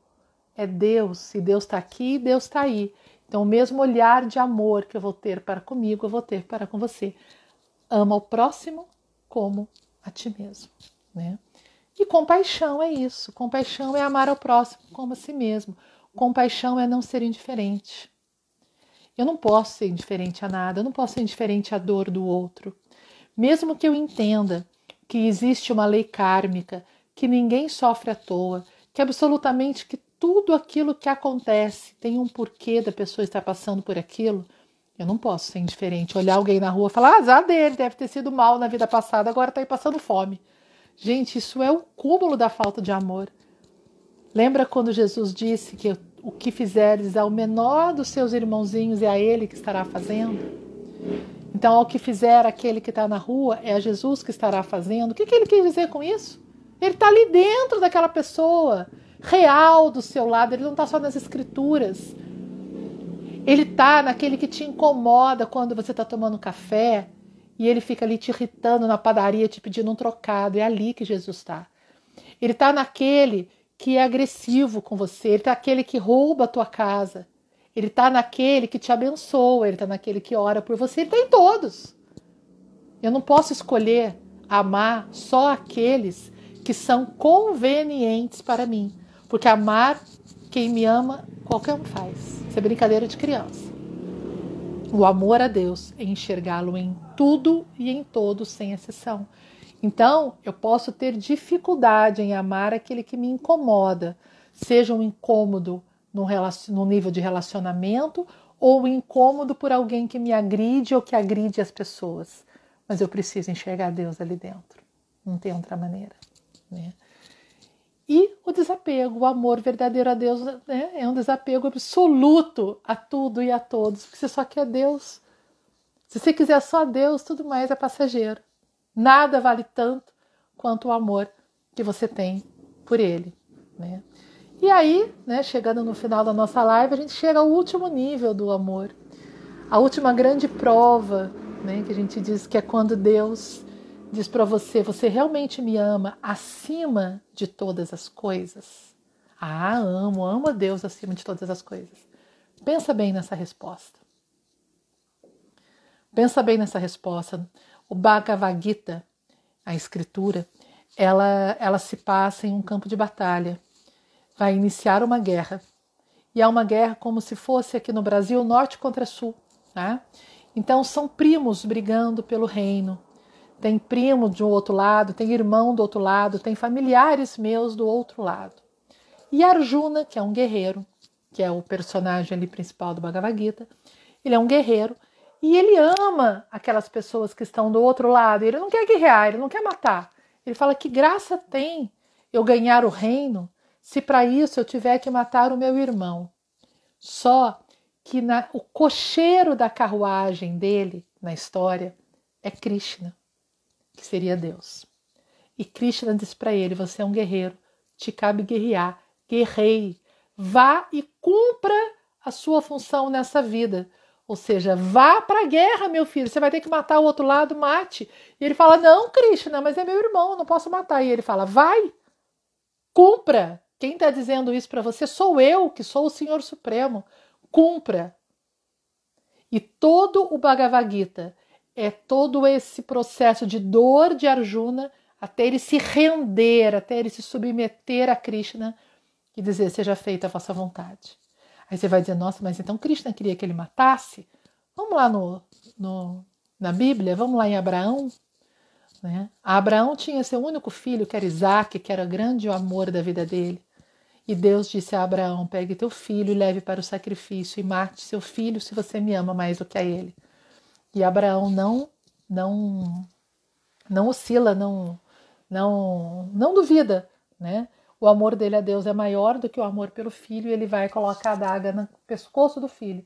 É 0.56 0.66
Deus. 0.66 1.18
Se 1.18 1.40
Deus 1.40 1.62
está 1.62 1.78
aqui, 1.78 2.18
Deus 2.18 2.42
está 2.42 2.62
aí. 2.62 2.92
Então, 3.28 3.42
o 3.42 3.46
mesmo 3.46 3.80
olhar 3.80 4.26
de 4.26 4.40
amor 4.40 4.86
que 4.86 4.96
eu 4.96 5.00
vou 5.00 5.12
ter 5.12 5.40
para 5.40 5.60
comigo, 5.60 6.04
eu 6.04 6.10
vou 6.10 6.20
ter 6.20 6.42
para 6.42 6.66
com 6.66 6.80
você. 6.80 7.14
Ama 7.88 8.16
o 8.16 8.20
próximo 8.20 8.88
como 9.28 9.68
a 10.02 10.10
ti 10.10 10.34
mesmo. 10.36 10.68
Né? 11.14 11.38
E 11.96 12.04
compaixão 12.04 12.82
é 12.82 12.90
isso. 12.90 13.32
Compaixão 13.32 13.96
é 13.96 14.02
amar 14.02 14.28
ao 14.28 14.36
próximo 14.36 14.82
como 14.92 15.12
a 15.12 15.16
si 15.16 15.32
mesmo. 15.32 15.76
Compaixão 16.16 16.80
é 16.80 16.88
não 16.88 17.00
ser 17.00 17.22
indiferente. 17.22 18.10
Eu 19.16 19.24
não 19.24 19.36
posso 19.36 19.78
ser 19.78 19.88
indiferente 19.88 20.44
a 20.44 20.48
nada, 20.48 20.80
eu 20.80 20.84
não 20.84 20.92
posso 20.92 21.14
ser 21.14 21.22
indiferente 21.22 21.74
à 21.74 21.78
dor 21.78 22.10
do 22.10 22.24
outro. 22.26 22.76
Mesmo 23.36 23.76
que 23.76 23.86
eu 23.86 23.94
entenda 23.94 24.66
que 25.08 25.26
existe 25.26 25.72
uma 25.72 25.86
lei 25.86 26.04
kármica, 26.04 26.84
que 27.14 27.26
ninguém 27.26 27.68
sofre 27.68 28.10
à 28.10 28.14
toa, 28.14 28.64
que 28.92 29.00
absolutamente 29.00 29.86
que 29.86 29.96
tudo 30.18 30.54
aquilo 30.54 30.94
que 30.94 31.08
acontece 31.08 31.94
tem 32.00 32.18
um 32.18 32.26
porquê 32.26 32.80
da 32.80 32.92
pessoa 32.92 33.24
estar 33.24 33.42
passando 33.42 33.82
por 33.82 33.98
aquilo, 33.98 34.44
eu 34.98 35.06
não 35.06 35.18
posso 35.18 35.52
ser 35.52 35.58
indiferente. 35.58 36.16
Olhar 36.16 36.36
alguém 36.36 36.58
na 36.58 36.70
rua 36.70 36.88
e 36.88 36.92
falar, 36.92 37.14
ah, 37.14 37.18
azar 37.18 37.46
dele, 37.46 37.76
deve 37.76 37.96
ter 37.96 38.08
sido 38.08 38.32
mal 38.32 38.58
na 38.58 38.68
vida 38.68 38.86
passada, 38.86 39.28
agora 39.28 39.50
está 39.50 39.60
aí 39.60 39.66
passando 39.66 39.98
fome. 39.98 40.40
Gente, 40.96 41.38
isso 41.38 41.62
é 41.62 41.70
o 41.70 41.82
cúmulo 41.94 42.36
da 42.36 42.48
falta 42.48 42.80
de 42.80 42.90
amor. 42.90 43.28
Lembra 44.34 44.64
quando 44.64 44.92
Jesus 44.92 45.32
disse 45.34 45.76
que 45.76 45.96
o 46.26 46.32
que 46.32 46.50
fizeres 46.50 47.16
ao 47.16 47.30
menor 47.30 47.94
dos 47.94 48.08
seus 48.08 48.32
irmãozinhos 48.32 49.00
é 49.00 49.06
a 49.06 49.16
ele 49.16 49.46
que 49.46 49.54
estará 49.54 49.84
fazendo? 49.84 50.36
Então, 51.54 51.72
ao 51.74 51.86
que 51.86 52.00
fizer 52.00 52.44
aquele 52.44 52.80
que 52.80 52.90
está 52.90 53.06
na 53.06 53.16
rua, 53.16 53.60
é 53.62 53.74
a 53.74 53.78
Jesus 53.78 54.24
que 54.24 54.32
estará 54.32 54.64
fazendo. 54.64 55.12
O 55.12 55.14
que, 55.14 55.24
que 55.24 55.32
ele 55.32 55.46
quis 55.46 55.62
dizer 55.62 55.88
com 55.88 56.02
isso? 56.02 56.42
Ele 56.80 56.94
está 56.94 57.06
ali 57.06 57.30
dentro 57.30 57.78
daquela 57.78 58.08
pessoa, 58.08 58.88
real 59.20 59.88
do 59.88 60.02
seu 60.02 60.26
lado, 60.26 60.52
ele 60.52 60.64
não 60.64 60.72
está 60.72 60.84
só 60.84 60.98
nas 60.98 61.14
escrituras. 61.14 62.16
Ele 63.46 63.62
está 63.62 64.02
naquele 64.02 64.36
que 64.36 64.48
te 64.48 64.64
incomoda 64.64 65.46
quando 65.46 65.76
você 65.76 65.92
está 65.92 66.04
tomando 66.04 66.40
café 66.40 67.06
e 67.56 67.68
ele 67.68 67.80
fica 67.80 68.04
ali 68.04 68.18
te 68.18 68.32
irritando 68.32 68.88
na 68.88 68.98
padaria, 68.98 69.46
te 69.46 69.60
pedindo 69.60 69.92
um 69.92 69.94
trocado. 69.94 70.58
É 70.58 70.62
ali 70.62 70.92
que 70.92 71.04
Jesus 71.04 71.36
está. 71.36 71.68
Ele 72.42 72.52
está 72.52 72.72
naquele 72.72 73.48
que 73.78 73.96
é 73.96 74.02
agressivo 74.02 74.80
com 74.80 74.96
você, 74.96 75.28
ele 75.28 75.36
está 75.36 75.50
naquele 75.50 75.84
que 75.84 75.98
rouba 75.98 76.44
a 76.44 76.48
tua 76.48 76.66
casa. 76.66 77.26
Ele 77.74 77.88
está 77.88 78.08
naquele 78.08 78.66
que 78.66 78.78
te 78.78 78.90
abençoa, 78.90 79.66
ele 79.66 79.74
está 79.74 79.86
naquele 79.86 80.20
que 80.20 80.34
ora 80.34 80.62
por 80.62 80.76
você, 80.76 81.02
ele 81.02 81.08
está 81.08 81.18
em 81.18 81.28
todos. 81.28 81.94
Eu 83.02 83.10
não 83.10 83.20
posso 83.20 83.52
escolher 83.52 84.16
amar 84.48 85.08
só 85.12 85.52
aqueles 85.52 86.32
que 86.64 86.72
são 86.72 87.04
convenientes 87.04 88.40
para 88.40 88.66
mim, 88.66 88.94
porque 89.28 89.46
amar 89.46 90.00
quem 90.50 90.70
me 90.70 90.84
ama, 90.86 91.28
qualquer 91.44 91.74
um 91.74 91.84
faz. 91.84 92.42
Isso 92.48 92.58
é 92.58 92.62
brincadeira 92.62 93.06
de 93.06 93.16
criança. 93.16 93.70
O 94.90 95.04
amor 95.04 95.42
a 95.42 95.48
Deus 95.48 95.92
é 95.98 96.04
enxergá-lo 96.04 96.78
em 96.78 96.96
tudo 97.16 97.66
e 97.78 97.90
em 97.90 98.02
todos, 98.02 98.48
sem 98.48 98.72
exceção. 98.72 99.28
Então, 99.82 100.34
eu 100.44 100.52
posso 100.52 100.90
ter 100.90 101.16
dificuldade 101.16 102.22
em 102.22 102.34
amar 102.34 102.72
aquele 102.72 103.02
que 103.02 103.16
me 103.16 103.28
incomoda, 103.28 104.16
seja 104.52 104.94
um 104.94 105.02
incômodo 105.02 105.82
no, 106.12 106.86
nível 106.86 107.10
de 107.10 107.20
relacionamento 107.20 108.26
ou 108.58 108.82
um 108.82 108.86
incômodo 108.86 109.54
por 109.54 109.70
alguém 109.70 110.08
que 110.08 110.18
me 110.18 110.32
agride 110.32 110.94
ou 110.94 111.02
que 111.02 111.14
agride 111.14 111.60
as 111.60 111.70
pessoas. 111.70 112.44
Mas 112.88 113.00
eu 113.00 113.08
preciso 113.08 113.50
enxergar 113.50 113.90
Deus 113.90 114.20
ali 114.20 114.36
dentro. 114.36 114.82
Não 115.24 115.36
tem 115.36 115.52
outra 115.52 115.76
maneira. 115.76 116.14
Né? 116.70 116.92
E 118.08 118.34
o 118.44 118.52
desapego, 118.52 119.18
o 119.18 119.26
amor 119.26 119.60
verdadeiro 119.60 120.08
a 120.08 120.14
Deus 120.14 120.40
né, 120.66 120.92
é 120.94 121.08
um 121.08 121.12
desapego 121.14 121.66
absoluto 121.66 122.80
a 122.84 122.94
tudo 122.94 123.42
e 123.42 123.50
a 123.50 123.58
todos, 123.58 124.04
porque 124.04 124.16
você 124.16 124.28
só 124.28 124.44
quer 124.44 124.64
Deus. 124.64 125.20
Se 126.06 126.20
você 126.20 126.32
quiser 126.32 126.60
só 126.60 126.84
Deus, 126.84 127.24
tudo 127.24 127.44
mais 127.44 127.70
é 127.70 127.74
passageiro. 127.74 128.40
Nada 128.96 129.42
vale 129.42 129.62
tanto 129.62 130.14
quanto 130.56 130.88
o 130.88 130.92
amor 130.92 131.28
que 131.74 131.82
você 131.82 132.08
tem 132.08 132.42
por 132.86 132.98
Ele. 132.98 133.34
Né? 133.78 134.02
E 134.62 134.70
aí, 134.70 135.14
né, 135.26 135.42
chegando 135.42 135.84
no 135.84 135.92
final 135.92 136.24
da 136.24 136.32
nossa 136.32 136.62
live, 136.62 136.94
a 136.94 136.96
gente 136.96 137.12
chega 137.12 137.40
ao 137.40 137.50
último 137.50 137.88
nível 137.88 138.32
do 138.32 138.50
amor, 138.50 138.96
a 139.70 139.78
última 139.78 140.14
grande 140.14 140.48
prova, 140.48 141.30
né, 141.62 141.82
que 141.82 141.92
a 141.92 141.94
gente 141.94 142.20
diz 142.22 142.46
que 142.46 142.56
é 142.56 142.62
quando 142.62 142.96
Deus 142.96 143.62
diz 144.10 144.26
para 144.26 144.44
você: 144.44 144.82
Você 144.82 145.08
realmente 145.08 145.60
me 145.60 145.76
ama 145.76 146.16
acima 146.22 147.22
de 147.34 147.46
todas 147.46 147.92
as 147.92 148.08
coisas? 148.08 148.96
Ah, 149.38 149.76
amo, 149.76 150.24
amo 150.24 150.48
a 150.48 150.52
Deus 150.52 150.84
acima 150.84 151.14
de 151.14 151.22
todas 151.22 151.50
as 151.50 151.60
coisas. 151.60 152.08
Pensa 152.64 152.94
bem 152.94 153.12
nessa 153.12 153.34
resposta. 153.34 154.00
Pensa 156.14 156.42
bem 156.42 156.56
nessa 156.56 156.78
resposta. 156.78 157.46
O 157.88 157.94
Bhagavad 157.94 158.62
Gita, 158.62 159.04
a 159.64 159.74
escritura, 159.74 160.46
ela, 160.96 161.56
ela 161.60 161.78
se 161.78 161.96
passa 161.96 162.46
em 162.46 162.52
um 162.52 162.62
campo 162.62 162.88
de 162.88 162.96
batalha. 162.96 163.60
Vai 164.36 164.54
iniciar 164.54 165.02
uma 165.02 165.18
guerra. 165.18 165.60
E 166.34 166.42
é 166.42 166.46
uma 166.46 166.64
guerra 166.64 166.94
como 166.94 167.20
se 167.20 167.34
fosse 167.34 167.76
aqui 167.76 167.92
no 167.92 168.02
Brasil, 168.02 168.42
norte 168.44 168.78
contra 168.78 169.06
sul. 169.06 169.34
Tá? 169.72 170.02
Então 170.54 170.82
são 170.82 171.08
primos 171.08 171.64
brigando 171.64 172.22
pelo 172.22 172.46
reino 172.46 172.98
tem 173.60 173.78
primo 173.78 174.28
de 174.28 174.44
um 174.44 174.48
outro 174.48 174.74
lado, 174.74 175.14
tem 175.14 175.32
irmão 175.32 175.74
do 175.74 175.80
outro 175.80 176.00
lado, 176.00 176.38
tem 176.38 176.54
familiares 176.54 177.38
meus 177.38 177.74
do 177.74 177.86
outro 177.86 178.22
lado. 178.22 178.54
E 179.32 179.42
Arjuna, 179.42 180.04
que 180.04 180.18
é 180.18 180.22
um 180.22 180.32
guerreiro, 180.32 180.84
que 181.32 181.42
é 181.42 181.50
o 181.50 181.62
personagem 181.62 182.36
ali 182.36 182.46
principal 182.46 182.94
do 182.94 183.00
Bhagavad 183.00 183.36
Gita, 183.36 183.66
ele 184.24 184.34
é 184.34 184.38
um 184.38 184.46
guerreiro 184.46 184.96
e 185.42 185.56
ele 185.56 185.76
ama 185.76 186.46
aquelas 186.50 186.88
pessoas 186.88 187.34
que 187.34 187.42
estão 187.42 187.70
do 187.70 187.82
outro 187.82 188.08
lado. 188.08 188.44
Ele 188.44 188.58
não 188.58 188.70
quer 188.70 188.86
guerrear, 188.86 189.28
ele 189.28 189.38
não 189.38 189.48
quer 189.48 189.62
matar. 189.62 190.10
Ele 190.44 190.54
fala 190.54 190.74
que 190.74 190.88
graça 190.88 191.36
tem 191.36 191.92
eu 192.32 192.42
ganhar 192.44 192.84
o 192.84 192.88
reino 192.88 193.50
se 193.80 194.00
para 194.00 194.24
isso 194.24 194.58
eu 194.58 194.64
tiver 194.64 194.98
que 194.98 195.10
matar 195.10 195.52
o 195.52 195.56
meu 195.56 195.78
irmão. 195.78 196.30
Só 196.98 197.60
que 198.02 198.20
na, 198.20 198.48
o 198.52 198.60
cocheiro 198.60 199.54
da 199.54 199.68
carruagem 199.68 200.58
dele 200.58 201.06
na 201.20 201.32
história 201.32 201.96
é 202.42 202.50
Krishna 202.50 203.16
que 203.96 204.06
seria 204.06 204.36
Deus. 204.36 204.84
E 205.58 205.64
Krishna 205.64 206.14
diz 206.14 206.34
para 206.34 206.52
ele: 206.52 206.74
Você 206.74 207.02
é 207.02 207.04
um 207.04 207.10
guerreiro, 207.10 207.56
te 207.96 208.12
cabe 208.12 208.42
guerrear, 208.42 209.02
guerrei, 209.28 209.98
vá 210.36 210.86
e 210.92 211.02
cumpra 211.20 211.74
a 212.24 212.30
sua 212.30 212.60
função 212.60 213.08
nessa 213.08 213.42
vida. 213.42 213.90
Ou 214.28 214.34
seja, 214.34 214.74
vá 214.74 215.20
para 215.20 215.44
a 215.44 215.46
guerra, 215.46 215.88
meu 215.88 216.04
filho. 216.04 216.28
Você 216.28 216.40
vai 216.40 216.50
ter 216.50 216.60
que 216.60 216.68
matar 216.68 216.98
o 216.98 217.04
outro 217.04 217.24
lado, 217.24 217.54
mate. 217.54 218.10
E 218.40 218.44
ele 218.44 218.54
fala: 218.54 218.76
Não, 218.76 219.08
Krishna, 219.10 219.60
mas 219.60 219.78
é 219.78 219.84
meu 219.84 219.98
irmão, 219.98 220.36
não 220.36 220.44
posso 220.44 220.68
matar. 220.68 221.02
E 221.02 221.08
ele 221.08 221.22
fala: 221.22 221.44
Vai, 221.44 221.92
cumpra. 222.92 223.62
Quem 223.78 223.92
está 223.92 224.10
dizendo 224.10 224.54
isso 224.54 224.68
para 224.68 224.82
você 224.82 225.06
sou 225.06 225.40
eu, 225.40 225.70
que 225.70 225.84
sou 225.84 226.06
o 226.06 226.10
Senhor 226.10 226.42
Supremo. 226.42 227.04
Cumpra. 227.50 228.16
E 229.52 229.60
todo 229.60 230.32
o 230.34 230.38
Bhagavad 230.38 230.90
Gita 230.90 231.36
é 231.74 231.90
todo 231.90 232.46
esse 232.46 232.82
processo 232.82 233.46
de 233.46 233.60
dor 233.60 234.14
de 234.14 234.26
Arjuna 234.26 234.90
até 235.20 235.46
ele 235.46 235.58
se 235.58 235.78
render, 235.78 236.74
até 236.74 236.98
ele 236.98 237.10
se 237.10 237.22
submeter 237.22 238.10
a 238.10 238.16
Krishna 238.16 238.76
e 239.36 239.42
dizer: 239.42 239.70
Seja 239.70 239.94
feita 239.94 240.26
a 240.26 240.30
vossa 240.30 240.52
vontade. 240.52 241.16
Aí 241.70 241.76
você 241.76 241.88
vai 241.88 242.00
dizer: 242.00 242.14
Nossa, 242.14 242.42
mas 242.42 242.58
então 242.60 242.78
Krishna 242.78 243.12
queria 243.12 243.36
que 243.36 243.44
ele 243.44 243.52
matasse? 243.52 244.28
Vamos 244.76 244.94
lá 244.94 245.08
no, 245.08 245.42
no 245.78 246.24
na 246.58 246.72
Bíblia, 246.72 247.16
vamos 247.16 247.36
lá 247.36 247.48
em 247.48 247.56
Abraão. 247.56 248.08
Né? 249.02 249.30
Abraão 249.42 249.94
tinha 249.94 250.24
seu 250.24 250.44
único 250.44 250.70
filho, 250.70 251.06
que 251.06 251.16
era 251.16 251.24
Isaac, 251.24 251.78
que 251.78 251.92
era 251.92 252.04
o 252.04 252.08
grande 252.08 252.48
amor 252.48 252.90
da 252.90 253.02
vida 253.02 253.24
dele. 253.26 253.62
E 254.26 254.34
Deus 254.34 254.68
disse 254.68 254.96
a 254.96 255.02
Abraão: 255.02 255.46
Pegue 255.46 255.74
teu 255.74 255.90
filho 255.90 256.32
e 256.32 256.34
leve 256.34 256.60
para 256.60 256.80
o 256.80 256.82
sacrifício 256.82 257.60
e 257.60 257.62
mate 257.62 258.00
seu 258.02 258.20
filho 258.20 258.60
se 258.60 258.74
você 258.74 259.00
me 259.00 259.14
ama 259.14 259.32
mais 259.34 259.58
do 259.58 259.64
que 259.64 259.78
a 259.78 259.84
ele. 259.84 260.14
E 260.94 261.04
Abraão 261.04 261.50
não 261.50 261.88
não 262.28 263.06
não 263.88 264.08
oscila, 264.08 264.54
não 264.54 264.98
não 265.48 266.28
não 266.32 266.54
duvida, 266.54 267.08
né? 267.38 267.68
O 267.98 268.06
amor 268.06 268.36
dele 268.36 268.56
a 268.56 268.60
Deus 268.60 268.86
é 268.86 268.92
maior 268.92 269.38
do 269.38 269.48
que 269.48 269.58
o 269.58 269.64
amor 269.64 269.90
pelo 269.90 270.10
filho, 270.10 270.48
e 270.48 270.52
ele 270.52 270.66
vai 270.66 270.88
colocar 270.88 271.30
a 271.30 271.32
adaga 271.32 271.72
no 271.72 271.88
pescoço 272.06 272.60
do 272.60 272.68
filho. 272.68 273.04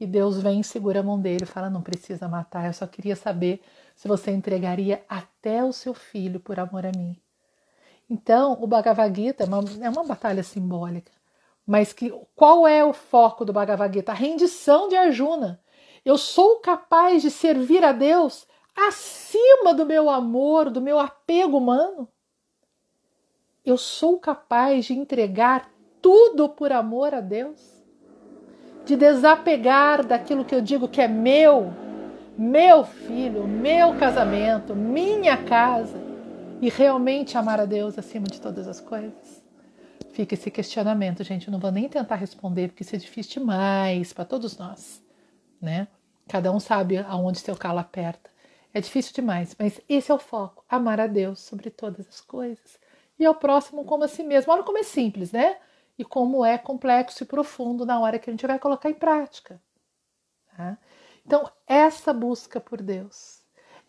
E 0.00 0.06
Deus 0.06 0.40
vem, 0.40 0.62
segura 0.62 1.00
a 1.00 1.02
mão 1.02 1.20
dele 1.20 1.44
fala: 1.44 1.68
Não 1.68 1.82
precisa 1.82 2.26
matar, 2.26 2.66
eu 2.66 2.72
só 2.72 2.86
queria 2.86 3.14
saber 3.14 3.60
se 3.94 4.08
você 4.08 4.30
entregaria 4.30 5.04
até 5.08 5.62
o 5.62 5.72
seu 5.72 5.92
filho 5.92 6.40
por 6.40 6.58
amor 6.58 6.86
a 6.86 6.92
mim. 6.96 7.14
Então, 8.08 8.56
o 8.60 8.66
Bhagavad 8.66 9.14
Gita 9.14 9.44
é 9.44 9.46
uma, 9.46 9.60
é 9.82 9.90
uma 9.90 10.04
batalha 10.04 10.42
simbólica. 10.42 11.12
Mas 11.66 11.92
que, 11.92 12.10
qual 12.34 12.66
é 12.66 12.82
o 12.82 12.94
foco 12.94 13.44
do 13.44 13.52
Bhagavad 13.52 13.94
Gita? 13.94 14.12
A 14.12 14.14
rendição 14.14 14.88
de 14.88 14.96
Arjuna. 14.96 15.60
Eu 16.04 16.16
sou 16.16 16.60
capaz 16.60 17.20
de 17.22 17.30
servir 17.30 17.84
a 17.84 17.92
Deus 17.92 18.46
acima 18.74 19.74
do 19.74 19.84
meu 19.84 20.08
amor, 20.08 20.70
do 20.70 20.80
meu 20.80 20.98
apego 20.98 21.58
humano? 21.58 22.08
Eu 23.64 23.76
sou 23.76 24.18
capaz 24.18 24.86
de 24.86 24.94
entregar 24.94 25.70
tudo 26.00 26.48
por 26.48 26.72
amor 26.72 27.14
a 27.14 27.20
Deus? 27.20 27.60
De 28.84 28.96
desapegar 28.96 30.04
daquilo 30.04 30.44
que 30.44 30.54
eu 30.54 30.60
digo 30.60 30.88
que 30.88 31.00
é 31.00 31.08
meu, 31.08 31.72
meu 32.36 32.84
filho, 32.84 33.46
meu 33.46 33.94
casamento, 33.98 34.74
minha 34.74 35.36
casa 35.44 35.98
e 36.60 36.68
realmente 36.70 37.36
amar 37.36 37.60
a 37.60 37.66
Deus 37.66 37.98
acima 37.98 38.26
de 38.26 38.40
todas 38.40 38.66
as 38.66 38.80
coisas? 38.80 39.42
Fica 40.12 40.34
esse 40.34 40.50
questionamento, 40.50 41.22
gente. 41.22 41.46
Eu 41.46 41.52
não 41.52 41.60
vou 41.60 41.70
nem 41.70 41.88
tentar 41.88 42.16
responder 42.16 42.68
porque 42.68 42.82
isso 42.82 42.96
é 42.96 42.98
difícil 42.98 43.40
demais 43.40 44.12
para 44.12 44.24
todos 44.24 44.56
nós, 44.56 45.02
né? 45.60 45.86
Cada 46.26 46.50
um 46.50 46.58
sabe 46.58 46.96
aonde 46.98 47.38
seu 47.38 47.56
calo 47.56 47.78
aperta. 47.78 48.30
É 48.72 48.80
difícil 48.80 49.12
demais, 49.14 49.54
mas 49.58 49.80
esse 49.88 50.10
é 50.10 50.14
o 50.14 50.18
foco: 50.18 50.64
amar 50.68 50.98
a 51.00 51.06
Deus 51.06 51.40
sobre 51.40 51.70
todas 51.70 52.08
as 52.08 52.20
coisas 52.20 52.79
e 53.20 53.26
ao 53.26 53.34
próximo 53.34 53.84
como 53.84 54.02
a 54.02 54.08
si 54.08 54.24
mesmo. 54.24 54.50
Olha 54.50 54.62
como 54.62 54.78
é 54.78 54.82
simples, 54.82 55.30
né? 55.30 55.58
E 55.98 56.04
como 56.04 56.42
é 56.42 56.56
complexo 56.56 57.22
e 57.22 57.26
profundo 57.26 57.84
na 57.84 58.00
hora 58.00 58.18
que 58.18 58.30
a 58.30 58.32
gente 58.32 58.46
vai 58.46 58.58
colocar 58.58 58.88
em 58.88 58.94
prática. 58.94 59.60
Tá? 60.56 60.78
Então, 61.24 61.48
essa 61.66 62.14
busca 62.14 62.58
por 62.58 62.80
Deus, 62.80 63.42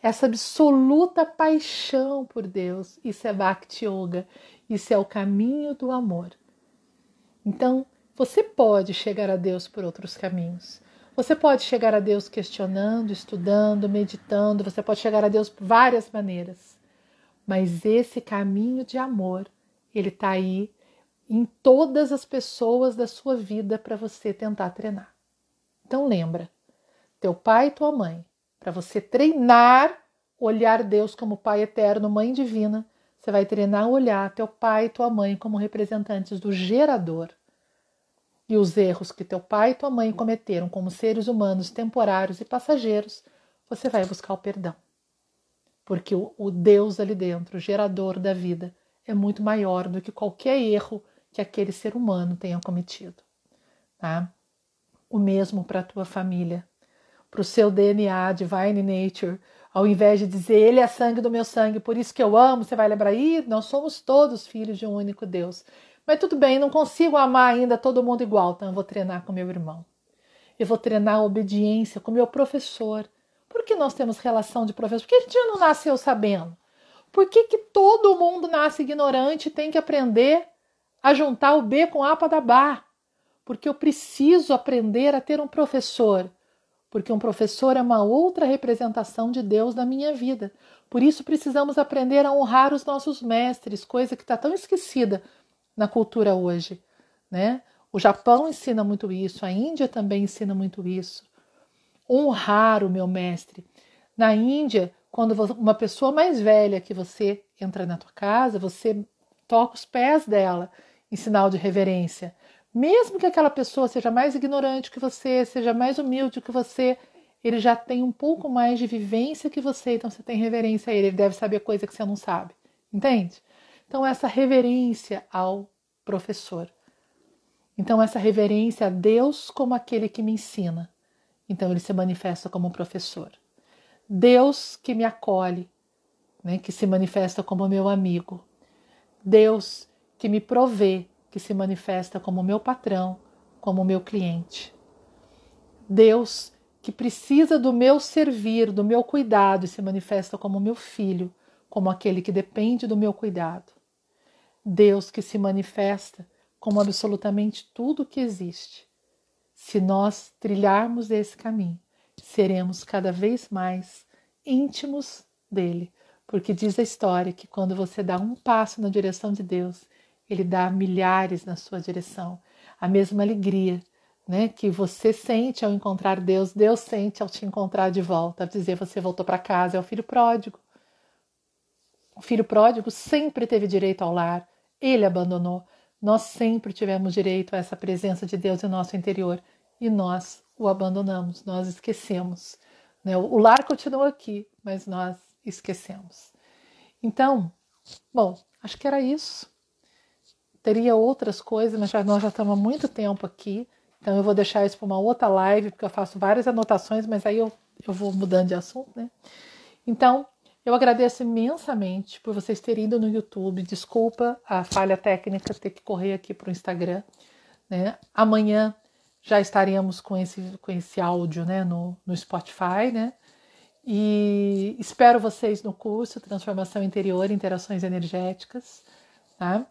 essa 0.03 0.25
absoluta 0.25 1.25
paixão 1.25 2.25
por 2.25 2.45
Deus, 2.45 2.99
isso 3.05 3.25
é 3.25 3.31
Bhakti 3.31 3.85
Yoga, 3.85 4.27
isso 4.69 4.93
é 4.93 4.97
o 4.97 5.05
caminho 5.05 5.73
do 5.73 5.91
amor. 5.91 6.33
Então, 7.45 7.85
você 8.13 8.43
pode 8.43 8.93
chegar 8.93 9.29
a 9.29 9.37
Deus 9.37 9.69
por 9.69 9.85
outros 9.85 10.17
caminhos. 10.17 10.81
Você 11.15 11.35
pode 11.35 11.63
chegar 11.63 11.95
a 11.95 11.99
Deus 12.01 12.27
questionando, 12.27 13.11
estudando, 13.11 13.87
meditando, 13.87 14.63
você 14.63 14.83
pode 14.83 14.99
chegar 14.99 15.23
a 15.23 15.29
Deus 15.29 15.47
por 15.47 15.65
várias 15.65 16.11
maneiras. 16.11 16.80
Mas 17.45 17.85
esse 17.85 18.21
caminho 18.21 18.85
de 18.85 18.97
amor, 18.97 19.47
ele 19.93 20.09
está 20.09 20.29
aí 20.29 20.73
em 21.29 21.45
todas 21.63 22.11
as 22.11 22.25
pessoas 22.25 22.95
da 22.95 23.07
sua 23.07 23.35
vida 23.35 23.77
para 23.77 23.95
você 23.95 24.33
tentar 24.33 24.69
treinar. 24.71 25.13
Então 25.85 26.07
lembra, 26.07 26.49
teu 27.19 27.33
pai 27.33 27.67
e 27.67 27.71
tua 27.71 27.91
mãe, 27.91 28.25
para 28.59 28.71
você 28.71 29.01
treinar 29.01 29.97
olhar 30.39 30.83
Deus 30.83 31.13
como 31.13 31.37
Pai 31.37 31.61
eterno, 31.61 32.09
Mãe 32.09 32.33
divina, 32.33 32.85
você 33.19 33.31
vai 33.31 33.45
treinar 33.45 33.87
olhar 33.87 34.33
teu 34.33 34.47
pai 34.47 34.85
e 34.85 34.89
tua 34.89 35.09
mãe 35.09 35.35
como 35.35 35.57
representantes 35.57 36.39
do 36.39 36.51
gerador 36.51 37.29
e 38.51 38.57
os 38.57 38.75
erros 38.75 39.13
que 39.13 39.23
teu 39.23 39.39
pai 39.39 39.71
e 39.71 39.75
tua 39.75 39.89
mãe 39.89 40.11
cometeram 40.11 40.67
como 40.67 40.91
seres 40.91 41.29
humanos 41.29 41.69
temporários 41.69 42.41
e 42.41 42.45
passageiros, 42.45 43.23
você 43.69 43.87
vai 43.87 44.05
buscar 44.05 44.33
o 44.33 44.37
perdão. 44.37 44.75
Porque 45.91 46.15
o, 46.15 46.33
o 46.37 46.49
Deus 46.49 47.01
ali 47.01 47.13
dentro, 47.13 47.57
o 47.57 47.59
gerador 47.59 48.17
da 48.17 48.33
vida, 48.33 48.73
é 49.05 49.13
muito 49.13 49.43
maior 49.43 49.89
do 49.89 49.99
que 49.99 50.09
qualquer 50.09 50.57
erro 50.57 51.03
que 51.33 51.41
aquele 51.41 51.73
ser 51.73 51.97
humano 51.97 52.37
tenha 52.37 52.61
cometido. 52.63 53.21
Tá? 53.97 54.33
O 55.09 55.19
mesmo 55.19 55.65
para 55.65 55.81
a 55.81 55.83
tua 55.83 56.05
família, 56.05 56.65
para 57.29 57.41
o 57.41 57.43
seu 57.43 57.69
DNA, 57.69 58.31
Divine 58.31 58.81
Nature, 58.81 59.37
ao 59.73 59.85
invés 59.85 60.21
de 60.21 60.27
dizer 60.27 60.61
ele 60.61 60.79
é 60.79 60.87
sangue 60.87 61.19
do 61.19 61.29
meu 61.29 61.43
sangue, 61.43 61.77
por 61.77 61.97
isso 61.97 62.13
que 62.13 62.23
eu 62.23 62.37
amo, 62.37 62.63
você 62.63 62.73
vai 62.73 62.87
lembrar, 62.87 63.09
aí 63.09 63.43
nós 63.45 63.65
somos 63.65 63.99
todos 63.99 64.47
filhos 64.47 64.77
de 64.77 64.85
um 64.85 64.93
único 64.93 65.25
Deus. 65.25 65.65
Mas 66.07 66.19
tudo 66.19 66.37
bem, 66.37 66.57
não 66.57 66.69
consigo 66.69 67.17
amar 67.17 67.53
ainda 67.53 67.77
todo 67.77 68.01
mundo 68.01 68.23
igual, 68.23 68.53
então 68.53 68.69
eu 68.69 68.73
vou 68.73 68.85
treinar 68.85 69.25
com 69.25 69.33
meu 69.33 69.49
irmão. 69.49 69.85
Eu 70.57 70.65
vou 70.65 70.77
treinar 70.77 71.15
a 71.15 71.21
obediência 71.21 71.99
com 71.99 72.11
meu 72.11 72.27
professor. 72.27 73.09
Por 73.51 73.63
que 73.63 73.75
nós 73.75 73.93
temos 73.93 74.17
relação 74.17 74.65
de 74.65 74.73
professor? 74.73 75.01
Por 75.01 75.09
que 75.09 75.15
a 75.15 75.21
gente 75.21 75.37
não 75.39 75.59
nasceu 75.59 75.97
sabendo? 75.97 76.55
Por 77.11 77.29
que, 77.29 77.43
que 77.43 77.57
todo 77.57 78.17
mundo 78.17 78.47
nasce 78.47 78.83
ignorante 78.83 79.47
e 79.47 79.51
tem 79.51 79.69
que 79.69 79.77
aprender 79.77 80.47
a 81.03 81.13
juntar 81.13 81.55
o 81.55 81.61
B 81.61 81.87
com 81.87 82.03
A 82.03 82.15
para 82.15 82.29
dar 82.29 82.41
bar? 82.41 82.85
Porque 83.43 83.67
eu 83.67 83.73
preciso 83.73 84.53
aprender 84.53 85.13
a 85.13 85.19
ter 85.19 85.41
um 85.41 85.47
professor. 85.47 86.31
Porque 86.89 87.11
um 87.11 87.19
professor 87.19 87.75
é 87.75 87.81
uma 87.81 88.01
outra 88.01 88.45
representação 88.45 89.31
de 89.31 89.41
Deus 89.41 89.75
na 89.75 89.85
minha 89.85 90.13
vida. 90.13 90.51
Por 90.89 91.03
isso 91.03 91.23
precisamos 91.23 91.77
aprender 91.77 92.25
a 92.25 92.31
honrar 92.31 92.73
os 92.73 92.85
nossos 92.85 93.21
mestres, 93.21 93.83
coisa 93.83 94.15
que 94.15 94.23
está 94.23 94.37
tão 94.37 94.53
esquecida 94.53 95.21
na 95.75 95.87
cultura 95.87 96.35
hoje, 96.35 96.81
né? 97.29 97.61
O 97.93 97.99
Japão 97.99 98.47
ensina 98.47 98.83
muito 98.83 99.11
isso, 99.11 99.45
a 99.45 99.51
Índia 99.51 99.87
também 99.87 100.23
ensina 100.23 100.55
muito 100.55 100.87
isso. 100.87 101.23
Honrar 102.09 102.83
o 102.83 102.89
meu 102.89 103.07
mestre. 103.07 103.65
Na 104.17 104.35
Índia, 104.35 104.93
quando 105.09 105.31
uma 105.53 105.73
pessoa 105.73 106.11
mais 106.11 106.39
velha 106.39 106.81
que 106.81 106.93
você 106.93 107.43
entra 107.59 107.85
na 107.85 107.97
tua 107.97 108.11
casa, 108.11 108.59
você 108.59 109.05
toca 109.47 109.75
os 109.75 109.85
pés 109.85 110.25
dela 110.25 110.71
em 111.11 111.15
sinal 111.15 111.49
de 111.49 111.57
reverência. 111.57 112.35
Mesmo 112.73 113.19
que 113.19 113.25
aquela 113.25 113.49
pessoa 113.49 113.87
seja 113.87 114.09
mais 114.09 114.33
ignorante 114.33 114.89
que 114.89 114.99
você, 114.99 115.43
seja 115.43 115.73
mais 115.73 115.97
humilde 115.97 116.39
que 116.39 116.51
você, 116.51 116.97
ele 117.43 117.59
já 117.59 117.75
tem 117.75 118.03
um 118.03 118.11
pouco 118.11 118.47
mais 118.47 118.79
de 118.79 118.87
vivência 118.87 119.49
que 119.49 119.59
você, 119.59 119.95
então 119.95 120.09
você 120.09 120.23
tem 120.23 120.37
reverência 120.37 120.91
a 120.91 120.95
ele, 120.95 121.07
ele 121.07 121.17
deve 121.17 121.35
saber 121.35 121.59
coisa 121.61 121.85
que 121.85 121.93
você 121.93 122.05
não 122.05 122.15
sabe. 122.15 122.53
Entende? 122.93 123.41
Então, 123.87 124.05
essa 124.05 124.27
reverência 124.27 125.25
ao 125.31 125.69
professor. 126.05 126.71
Então, 127.77 128.01
essa 128.01 128.19
reverência 128.19 128.87
a 128.87 128.89
Deus 128.89 129.49
como 129.49 129.73
aquele 129.73 130.07
que 130.07 130.21
me 130.21 130.33
ensina. 130.33 130.90
Então, 131.51 131.69
ele 131.69 131.81
se 131.81 131.91
manifesta 131.91 132.47
como 132.47 132.71
professor. 132.71 133.29
Deus 134.07 134.77
que 134.77 134.95
me 134.95 135.03
acolhe, 135.03 135.69
né, 136.41 136.57
que 136.57 136.71
se 136.71 136.87
manifesta 136.87 137.43
como 137.43 137.67
meu 137.67 137.89
amigo. 137.89 138.41
Deus 139.21 139.89
que 140.17 140.29
me 140.29 140.39
provê, 140.39 141.07
que 141.29 141.41
se 141.41 141.53
manifesta 141.53 142.21
como 142.21 142.41
meu 142.41 142.57
patrão, 142.57 143.19
como 143.59 143.83
meu 143.83 143.99
cliente. 143.99 144.73
Deus 145.89 146.53
que 146.81 146.89
precisa 146.89 147.59
do 147.59 147.73
meu 147.73 147.99
servir, 147.99 148.71
do 148.71 148.81
meu 148.81 149.03
cuidado 149.03 149.65
e 149.65 149.67
se 149.67 149.81
manifesta 149.81 150.37
como 150.37 150.57
meu 150.57 150.73
filho, 150.73 151.35
como 151.69 151.89
aquele 151.89 152.21
que 152.21 152.31
depende 152.31 152.87
do 152.87 152.95
meu 152.95 153.13
cuidado. 153.13 153.73
Deus 154.63 155.11
que 155.11 155.21
se 155.21 155.37
manifesta 155.37 156.25
como 156.61 156.79
absolutamente 156.79 157.69
tudo 157.73 158.05
que 158.05 158.21
existe. 158.21 158.89
Se 159.63 159.79
nós 159.79 160.33
trilharmos 160.39 161.11
esse 161.11 161.37
caminho, 161.37 161.79
seremos 162.19 162.83
cada 162.83 163.11
vez 163.11 163.47
mais 163.47 164.07
íntimos 164.43 165.23
dele, 165.51 165.93
porque 166.25 166.51
diz 166.51 166.79
a 166.79 166.81
história 166.81 167.31
que 167.31 167.45
quando 167.45 167.75
você 167.75 168.01
dá 168.01 168.17
um 168.17 168.33
passo 168.33 168.81
na 168.81 168.89
direção 168.89 169.31
de 169.31 169.43
Deus, 169.43 169.85
ele 170.27 170.43
dá 170.43 170.71
milhares 170.71 171.45
na 171.45 171.55
sua 171.55 171.79
direção. 171.79 172.41
A 172.79 172.87
mesma 172.87 173.21
alegria 173.21 173.79
né, 174.27 174.49
que 174.49 174.67
você 174.67 175.13
sente 175.13 175.63
ao 175.63 175.71
encontrar 175.71 176.19
Deus, 176.19 176.53
Deus 176.53 176.79
sente 176.79 177.21
ao 177.21 177.29
te 177.29 177.45
encontrar 177.45 177.91
de 177.91 178.01
volta, 178.01 178.47
dizer 178.47 178.75
você 178.75 178.99
voltou 178.99 179.23
para 179.23 179.37
casa, 179.37 179.77
é 179.77 179.79
o 179.79 179.83
filho 179.83 180.03
pródigo. 180.03 180.59
O 182.15 182.21
filho 182.21 182.43
pródigo 182.43 182.89
sempre 182.89 183.45
teve 183.45 183.67
direito 183.67 184.01
ao 184.01 184.11
lar, 184.11 184.49
ele 184.81 185.05
abandonou. 185.05 185.63
Nós 186.01 186.23
sempre 186.23 186.73
tivemos 186.73 187.13
direito 187.13 187.53
a 187.53 187.57
essa 187.57 187.75
presença 187.75 188.25
de 188.25 188.35
Deus 188.35 188.63
em 188.63 188.67
nosso 188.67 188.95
interior 188.95 189.41
e 189.79 189.89
nós 189.89 190.43
o 190.57 190.67
abandonamos, 190.67 191.43
nós 191.45 191.67
esquecemos. 191.67 192.57
Né? 193.03 193.17
O 193.17 193.37
lar 193.37 193.63
continua 193.63 194.07
aqui, 194.07 194.47
mas 194.63 194.85
nós 194.85 195.17
esquecemos. 195.45 196.31
Então, 197.01 197.51
bom, 198.13 198.37
acho 198.61 198.77
que 198.77 198.87
era 198.87 199.01
isso. 199.01 199.49
Teria 200.61 200.95
outras 200.95 201.41
coisas, 201.41 201.79
mas 201.79 201.89
já, 201.89 202.03
nós 202.03 202.21
já 202.21 202.29
estamos 202.29 202.53
há 202.53 202.55
muito 202.55 202.87
tempo 202.87 203.25
aqui, 203.25 203.67
então 203.99 204.15
eu 204.17 204.23
vou 204.23 204.33
deixar 204.33 204.65
isso 204.65 204.77
para 204.77 204.85
uma 204.85 204.99
outra 204.99 205.27
live, 205.27 205.71
porque 205.71 205.85
eu 205.85 205.89
faço 205.89 206.19
várias 206.19 206.47
anotações, 206.47 207.07
mas 207.07 207.25
aí 207.25 207.37
eu, 207.37 207.51
eu 207.87 207.93
vou 207.93 208.11
mudando 208.11 208.47
de 208.47 208.55
assunto, 208.55 208.91
né? 208.95 209.09
Então, 209.85 210.27
eu 210.65 210.75
agradeço 210.75 211.23
imensamente 211.23 212.19
por 212.21 212.33
vocês 212.33 212.59
terem 212.59 212.85
ido 212.85 212.99
no 212.99 213.09
YouTube. 213.09 213.63
Desculpa 213.63 214.39
a 214.47 214.63
falha 214.63 214.95
técnica 214.95 215.53
ter 215.53 215.71
que 215.71 215.81
correr 215.81 216.13
aqui 216.13 216.33
para 216.33 216.49
o 216.49 216.51
Instagram. 216.51 217.01
Né? 217.69 217.97
Amanhã 218.13 218.75
já 219.23 219.41
estaremos 219.41 219.99
com 219.99 220.15
esse, 220.15 220.41
com 220.61 220.71
esse 220.71 221.01
áudio 221.01 221.45
né? 221.45 221.63
no, 221.63 221.97
no 222.05 222.15
Spotify. 222.15 222.91
Né? 222.93 223.13
E 223.85 224.75
espero 224.77 225.19
vocês 225.19 225.63
no 225.63 225.73
curso 225.73 226.21
Transformação 226.21 226.83
Interior 226.83 227.31
e 227.31 227.33
Interações 227.33 227.83
Energéticas. 227.83 228.83
Tá? 229.39 229.65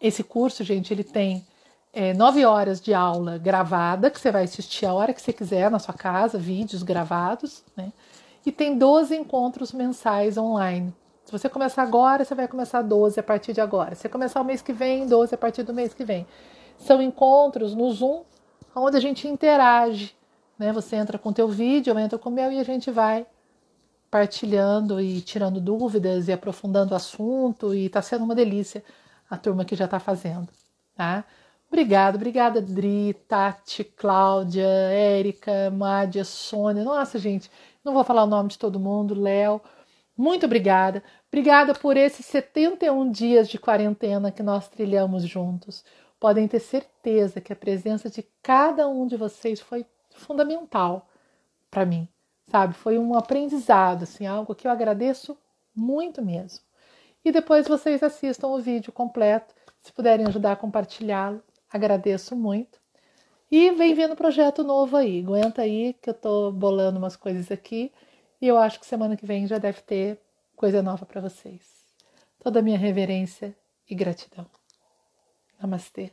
Esse 0.00 0.24
curso, 0.24 0.64
gente, 0.64 0.94
ele 0.94 1.04
tem 1.04 1.46
é, 1.92 2.14
nove 2.14 2.42
horas 2.46 2.80
de 2.80 2.94
aula 2.94 3.36
gravada, 3.36 4.10
que 4.10 4.18
você 4.18 4.30
vai 4.30 4.44
assistir 4.44 4.86
a 4.86 4.94
hora 4.94 5.12
que 5.12 5.20
você 5.20 5.32
quiser 5.32 5.70
na 5.70 5.78
sua 5.78 5.92
casa, 5.92 6.38
vídeos 6.38 6.82
gravados, 6.82 7.62
né? 7.76 7.92
E 8.44 8.52
tem 8.52 8.76
12 8.76 9.14
encontros 9.16 9.72
mensais 9.72 10.36
online. 10.36 10.94
Se 11.24 11.32
você 11.32 11.48
começar 11.48 11.82
agora, 11.82 12.24
você 12.24 12.34
vai 12.34 12.48
começar 12.48 12.82
12 12.82 13.20
a 13.20 13.22
partir 13.22 13.52
de 13.52 13.60
agora. 13.60 13.94
Se 13.94 14.02
você 14.02 14.08
começar 14.08 14.40
o 14.40 14.44
mês 14.44 14.62
que 14.62 14.72
vem, 14.72 15.06
12 15.06 15.34
a 15.34 15.38
partir 15.38 15.62
do 15.62 15.72
mês 15.72 15.94
que 15.94 16.04
vem. 16.04 16.26
São 16.78 17.00
encontros 17.00 17.74
no 17.74 17.90
Zoom, 17.92 18.22
onde 18.74 18.96
a 18.96 19.00
gente 19.00 19.28
interage. 19.28 20.14
Né? 20.58 20.72
Você 20.72 20.96
entra 20.96 21.18
com 21.18 21.28
o 21.28 21.32
teu 21.32 21.48
vídeo, 21.48 21.92
eu 21.92 21.98
entro 21.98 22.18
com 22.18 22.30
o 22.30 22.32
meu 22.32 22.50
e 22.50 22.58
a 22.58 22.64
gente 22.64 22.90
vai 22.90 23.26
partilhando 24.10 25.00
e 25.00 25.20
tirando 25.20 25.60
dúvidas 25.60 26.26
e 26.26 26.32
aprofundando 26.32 26.92
o 26.92 26.96
assunto 26.96 27.72
e 27.74 27.86
está 27.86 28.02
sendo 28.02 28.24
uma 28.24 28.34
delícia 28.34 28.82
a 29.30 29.36
turma 29.36 29.64
que 29.64 29.76
já 29.76 29.84
está 29.84 30.00
fazendo, 30.00 30.48
tá? 30.96 31.24
Obrigada, 31.68 32.16
obrigada 32.16 32.60
Dri, 32.60 33.14
Tati, 33.28 33.84
Cláudia, 33.84 34.66
Érica, 34.66 35.70
Mádia, 35.70 36.24
Sônia. 36.24 36.82
Nossa, 36.82 37.16
gente, 37.16 37.48
não 37.84 37.94
vou 37.94 38.04
falar 38.04 38.24
o 38.24 38.28
nome 38.28 38.50
de 38.50 38.58
todo 38.58 38.80
mundo, 38.80 39.14
Léo. 39.14 39.60
Muito 40.16 40.46
obrigada. 40.46 41.02
Obrigada 41.28 41.74
por 41.74 41.96
esses 41.96 42.26
71 42.26 43.10
dias 43.10 43.48
de 43.48 43.58
quarentena 43.58 44.30
que 44.30 44.42
nós 44.42 44.68
trilhamos 44.68 45.22
juntos. 45.22 45.84
Podem 46.18 46.46
ter 46.46 46.60
certeza 46.60 47.40
que 47.40 47.52
a 47.52 47.56
presença 47.56 48.10
de 48.10 48.22
cada 48.42 48.86
um 48.88 49.06
de 49.06 49.16
vocês 49.16 49.60
foi 49.60 49.86
fundamental 50.10 51.08
para 51.70 51.86
mim, 51.86 52.06
sabe? 52.48 52.74
Foi 52.74 52.98
um 52.98 53.16
aprendizado, 53.16 54.02
assim, 54.02 54.26
algo 54.26 54.54
que 54.54 54.66
eu 54.66 54.70
agradeço 54.70 55.38
muito 55.74 56.20
mesmo. 56.20 56.64
E 57.24 57.30
depois 57.30 57.68
vocês 57.68 58.02
assistam 58.02 58.48
o 58.48 58.60
vídeo 58.60 58.92
completo, 58.92 59.54
se 59.80 59.92
puderem 59.92 60.26
ajudar 60.26 60.52
a 60.52 60.56
compartilhá-lo, 60.56 61.42
agradeço 61.70 62.34
muito. 62.36 62.79
E 63.50 63.72
vem 63.72 63.94
vindo 63.94 64.14
projeto 64.14 64.62
novo 64.62 64.96
aí, 64.96 65.20
aguenta 65.20 65.62
aí 65.62 65.92
que 65.94 66.08
eu 66.10 66.14
tô 66.14 66.52
bolando 66.52 66.98
umas 66.98 67.16
coisas 67.16 67.50
aqui 67.50 67.92
e 68.40 68.46
eu 68.46 68.56
acho 68.56 68.78
que 68.78 68.86
semana 68.86 69.16
que 69.16 69.26
vem 69.26 69.46
já 69.46 69.58
deve 69.58 69.80
ter 69.82 70.20
coisa 70.54 70.80
nova 70.82 71.04
para 71.04 71.20
vocês. 71.20 71.84
Toda 72.38 72.60
a 72.60 72.62
minha 72.62 72.78
reverência 72.78 73.56
e 73.88 73.94
gratidão. 73.94 74.46
Namastê. 75.60 76.12